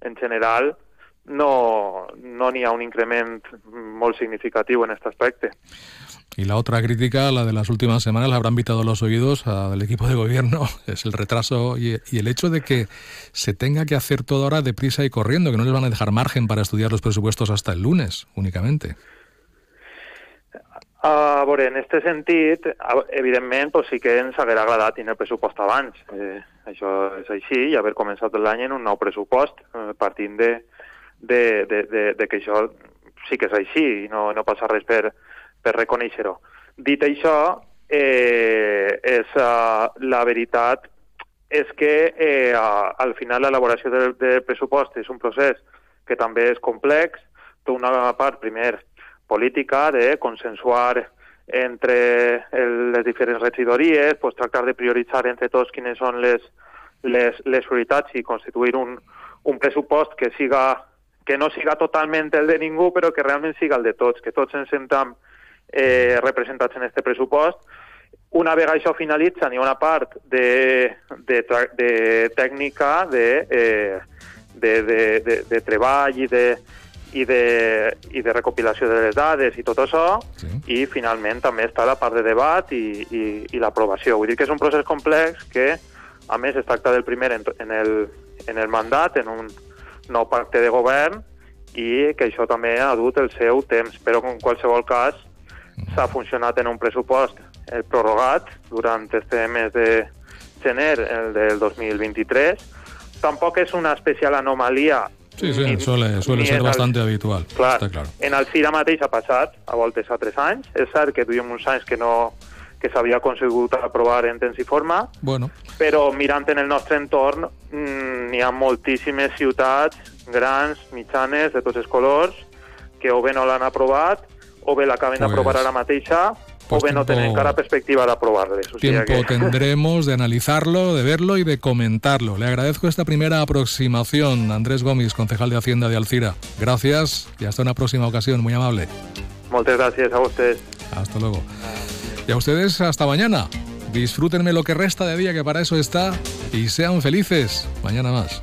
en 0.00 0.16
general 0.16 0.72
no 1.24 2.06
no 2.20 2.50
n'hi 2.52 2.64
ha 2.64 2.72
un 2.72 2.82
increment 2.84 3.38
molt 4.00 4.18
significatiu 4.18 4.84
en 4.84 4.92
aquest 4.92 5.12
aspecte. 5.12 5.52
Y 6.36 6.46
la 6.46 6.56
otra 6.56 6.82
crítica, 6.82 7.30
la 7.30 7.44
de 7.44 7.52
las 7.52 7.70
últimas 7.70 8.02
semanas, 8.02 8.28
la 8.28 8.36
habrán 8.36 8.54
invitado 8.54 8.82
los 8.82 9.02
oídos 9.02 9.46
a- 9.46 9.70
del 9.70 9.82
equipo 9.82 10.08
de 10.08 10.14
gobierno, 10.16 10.62
es 10.86 11.04
el 11.04 11.12
retraso 11.12 11.78
y, 11.78 12.00
el 12.12 12.26
hecho 12.26 12.50
de 12.50 12.60
que 12.60 12.86
se 13.32 13.54
tenga 13.54 13.84
que 13.86 13.94
hacer 13.94 14.24
todo 14.24 14.44
ahora 14.44 14.60
deprisa 14.62 15.04
y 15.04 15.10
corriendo, 15.10 15.52
que 15.52 15.56
no 15.56 15.64
les 15.64 15.72
van 15.72 15.84
a 15.84 15.90
dejar 15.90 16.10
margen 16.10 16.48
para 16.48 16.62
estudiar 16.62 16.90
los 16.90 17.02
presupuestos 17.02 17.50
hasta 17.50 17.72
el 17.72 17.82
lunes 17.82 18.26
únicamente. 18.34 18.96
A 21.06 21.44
veure, 21.44 21.66
en 21.68 21.76
aquest 21.76 22.00
sentit, 22.02 22.64
evidentment, 23.12 23.70
pues, 23.70 23.86
sí 23.90 23.98
que 24.00 24.14
ens 24.22 24.38
haguera 24.40 24.62
agradat 24.62 24.94
tenir 24.96 25.12
el 25.12 25.18
pressupost 25.20 25.58
abans. 25.60 25.98
Eh, 26.16 26.38
això 26.64 26.92
és 27.20 27.28
així, 27.28 27.58
i 27.68 27.76
haver 27.76 27.92
començat 27.92 28.32
l'any 28.40 28.62
en 28.64 28.72
un 28.72 28.86
nou 28.88 28.96
pressupost, 28.96 29.60
eh, 29.76 29.92
partint 30.00 30.38
de, 30.40 30.48
de, 31.20 31.42
de, 31.68 31.82
de, 31.92 32.04
de 32.16 32.26
que 32.26 32.40
això 32.40 32.62
sí 33.28 33.36
que 33.36 33.50
és 33.50 33.58
així, 33.58 33.84
i 34.06 34.08
no, 34.08 34.30
no 34.32 34.46
passa 34.48 34.64
res 34.72 34.88
per, 34.88 35.12
per 35.64 35.74
reconèixer-ho. 35.78 36.36
Dit 36.76 37.02
això, 37.06 37.60
eh, 37.88 39.00
és, 39.02 39.26
uh, 39.38 39.88
la 40.04 40.24
veritat 40.24 40.88
és 41.50 41.68
que 41.78 42.14
eh, 42.16 42.52
a- 42.56 42.94
al 42.98 43.14
final 43.14 43.42
l'elaboració 43.42 43.90
del, 43.92 44.14
del 44.18 44.42
pressupost 44.42 44.96
és 44.98 45.08
un 45.12 45.20
procés 45.22 45.60
que 46.06 46.16
també 46.16 46.50
és 46.50 46.58
complex, 46.60 47.20
té 47.64 47.72
una 47.72 48.12
part, 48.18 48.40
primer, 48.40 48.78
política, 49.26 49.90
de 49.92 50.16
consensuar 50.18 51.04
entre 51.46 52.46
el, 52.52 52.92
les 52.92 53.04
diferents 53.04 53.40
regidories, 53.40 54.16
pues, 54.20 54.34
tractar 54.36 54.64
de 54.66 54.74
prioritzar 54.74 55.26
entre 55.28 55.48
tots 55.52 55.70
quines 55.72 55.96
són 56.00 56.20
les, 56.20 56.42
les, 57.04 57.38
les 57.44 57.64
prioritats 57.68 58.12
i 58.16 58.22
constituir 58.24 58.74
un, 58.76 58.98
un 59.44 59.58
pressupost 59.60 60.16
que 60.16 60.32
siga 60.38 60.84
que 61.24 61.38
no 61.38 61.48
siga 61.54 61.76
totalment 61.80 62.28
el 62.36 62.46
de 62.46 62.58
ningú, 62.60 62.90
però 62.92 63.08
que 63.12 63.22
realment 63.24 63.54
siga 63.56 63.78
el 63.78 63.82
de 63.86 63.94
tots, 63.96 64.20
que 64.20 64.32
tots 64.32 64.52
ens 64.58 64.68
sentam 64.68 65.14
representats 66.22 66.76
en 66.76 66.84
este 66.86 67.02
pressupost. 67.02 67.58
Una 68.34 68.54
vegada 68.58 68.78
això 68.78 68.94
finalitza, 68.98 69.48
n'hi 69.48 69.58
ha 69.58 69.62
una 69.62 69.76
part 69.78 70.16
de, 70.26 70.90
de, 71.26 71.42
de 71.78 71.90
tècnica, 72.34 73.06
de, 73.10 73.26
eh, 73.46 73.98
de, 74.54 74.72
de, 74.82 74.98
de, 75.22 75.36
de 75.50 75.60
treball 75.62 76.18
i 76.18 76.26
de, 76.30 76.46
i 77.14 77.24
de, 77.24 77.42
i 78.10 78.22
de 78.26 78.32
recopilació 78.34 78.88
de 78.90 79.00
les 79.06 79.14
dades 79.14 79.54
i 79.58 79.62
tot 79.66 79.78
això, 79.84 80.18
sí. 80.40 80.50
i 80.74 80.80
finalment 80.90 81.44
també 81.44 81.68
està 81.68 81.86
la 81.86 81.94
part 82.00 82.16
de 82.18 82.24
debat 82.26 82.72
i, 82.74 83.04
i, 83.06 83.24
i 83.54 83.62
l'aprovació. 83.62 84.18
Vull 84.18 84.32
dir 84.32 84.38
que 84.38 84.48
és 84.48 84.54
un 84.54 84.58
procés 84.58 84.82
complex 84.86 85.46
que, 85.52 85.68
a 86.26 86.38
més, 86.38 86.58
es 86.58 86.66
tracta 86.66 86.90
del 86.94 87.06
primer 87.06 87.30
en, 87.36 87.46
en, 87.62 87.70
el, 87.70 87.94
en 88.48 88.58
el 88.58 88.72
mandat, 88.72 89.20
en 89.22 89.30
un 89.30 89.46
nou 90.10 90.26
pacte 90.30 90.58
de 90.62 90.72
govern, 90.74 91.22
i 91.74 92.14
que 92.18 92.28
això 92.28 92.46
també 92.50 92.76
ha 92.82 92.92
dut 92.98 93.18
el 93.22 93.30
seu 93.34 93.62
temps, 93.70 93.94
però 94.02 94.22
en 94.26 94.42
qualsevol 94.42 94.82
cas 94.86 95.18
s'ha 95.94 96.08
funcionat 96.08 96.58
en 96.58 96.66
un 96.66 96.78
pressupost 96.78 97.38
el 97.72 97.84
prorrogat 97.84 98.48
durant 98.70 99.08
este 99.14 99.48
mes 99.48 99.72
de 99.72 100.06
gener, 100.62 101.00
el 101.00 101.32
del 101.32 101.58
2023. 101.58 102.58
Tampoc 103.20 103.58
és 103.58 103.72
una 103.74 103.92
especial 103.92 104.34
anomalia 104.34 105.04
Sí, 105.36 105.52
sí, 105.52 105.64
ni- 105.64 105.80
suele, 105.80 106.22
suele 106.22 106.44
ser 106.46 106.54
en 106.54 106.60
el- 106.60 106.66
bastante 106.66 107.00
habitual. 107.00 107.44
Clar, 107.56 107.74
Está 107.74 107.88
claro. 107.90 108.08
en 108.20 108.34
Alcira 108.34 108.70
mateix 108.70 109.02
ha 109.02 109.08
passat, 109.08 109.54
a 109.66 109.74
voltes 109.74 110.08
a 110.10 110.16
tres 110.18 110.36
anys. 110.38 110.68
És 110.74 110.88
cert 110.92 111.12
que 111.12 111.24
duíem 111.24 111.50
uns 111.50 111.66
anys 111.66 111.84
que 111.84 111.96
no 111.96 112.34
que 112.80 112.90
s'havia 112.90 113.16
aconsegut 113.16 113.72
aprovar 113.74 114.26
en 114.26 114.38
temps 114.38 114.58
i 114.58 114.64
forma, 114.64 115.08
Bueno, 115.22 115.50
però 115.78 116.12
mirant 116.12 116.46
en 116.50 116.58
el 116.58 116.68
nostre 116.68 116.96
entorn 116.98 117.48
mm, 117.72 118.28
n'hi 118.30 118.42
ha 118.42 118.50
moltíssimes 118.52 119.32
ciutats 119.38 119.96
grans, 120.26 120.78
mitjanes, 120.92 121.52
de 121.54 121.62
tots 121.62 121.78
els 121.78 121.86
colors, 121.88 122.34
que 123.00 123.10
o 123.10 123.22
bé 123.22 123.32
no 123.32 123.46
l'han 123.46 123.62
aprovat, 123.62 124.20
o 124.64 124.74
bé 124.74 124.86
l'acaben 124.86 125.18
Pues- 125.18 125.28
d'aprovar 125.30 125.56
ara 125.58 125.72
mateixa, 125.72 126.32
pues 126.68 126.82
o 126.82 126.86
bé 126.86 126.92
no 126.92 127.04
tenen 127.04 127.26
encara 127.30 127.52
perspectiva 127.54 128.06
d'aprovar-les. 128.06 128.66
O 128.72 128.78
sigui 128.78 128.92
Tiempo 129.04 129.12
que... 129.14 129.24
tendremos 129.24 130.06
de 130.06 130.14
analizarlo, 130.14 130.94
de 130.94 131.02
verlo 131.02 131.36
y 131.36 131.44
de 131.44 131.58
comentarlo. 131.58 132.38
Le 132.38 132.46
agradezco 132.46 132.88
esta 132.88 133.04
primera 133.04 133.42
aproximación, 133.42 134.50
Andrés 134.50 134.82
Gómez, 134.82 135.12
concejal 135.14 135.50
de 135.50 135.56
Hacienda 135.58 135.88
de 135.88 135.96
Alcira. 135.96 136.34
Gracias 136.58 137.28
y 137.38 137.44
hasta 137.44 137.62
una 137.62 137.74
próxima 137.74 138.06
ocasión, 138.06 138.40
muy 138.40 138.54
amable. 138.54 138.88
Moltes 139.50 139.76
gràcies 139.78 140.12
a 140.12 140.18
vostès. 140.18 140.58
Hasta 140.96 141.18
luego. 141.20 141.42
Y 142.26 142.32
a 142.32 142.36
ustedes, 142.36 142.80
hasta 142.80 143.06
mañana. 143.06 143.46
Disfrútenme 143.92 144.52
lo 144.52 144.64
que 144.64 144.74
resta 144.74 145.04
de 145.06 145.16
día, 145.16 145.32
que 145.32 145.44
para 145.44 145.60
eso 145.60 145.76
está, 145.76 146.12
y 146.52 146.68
sean 146.68 147.00
felices. 147.02 147.68
Mañana 147.84 148.10
más. 148.10 148.40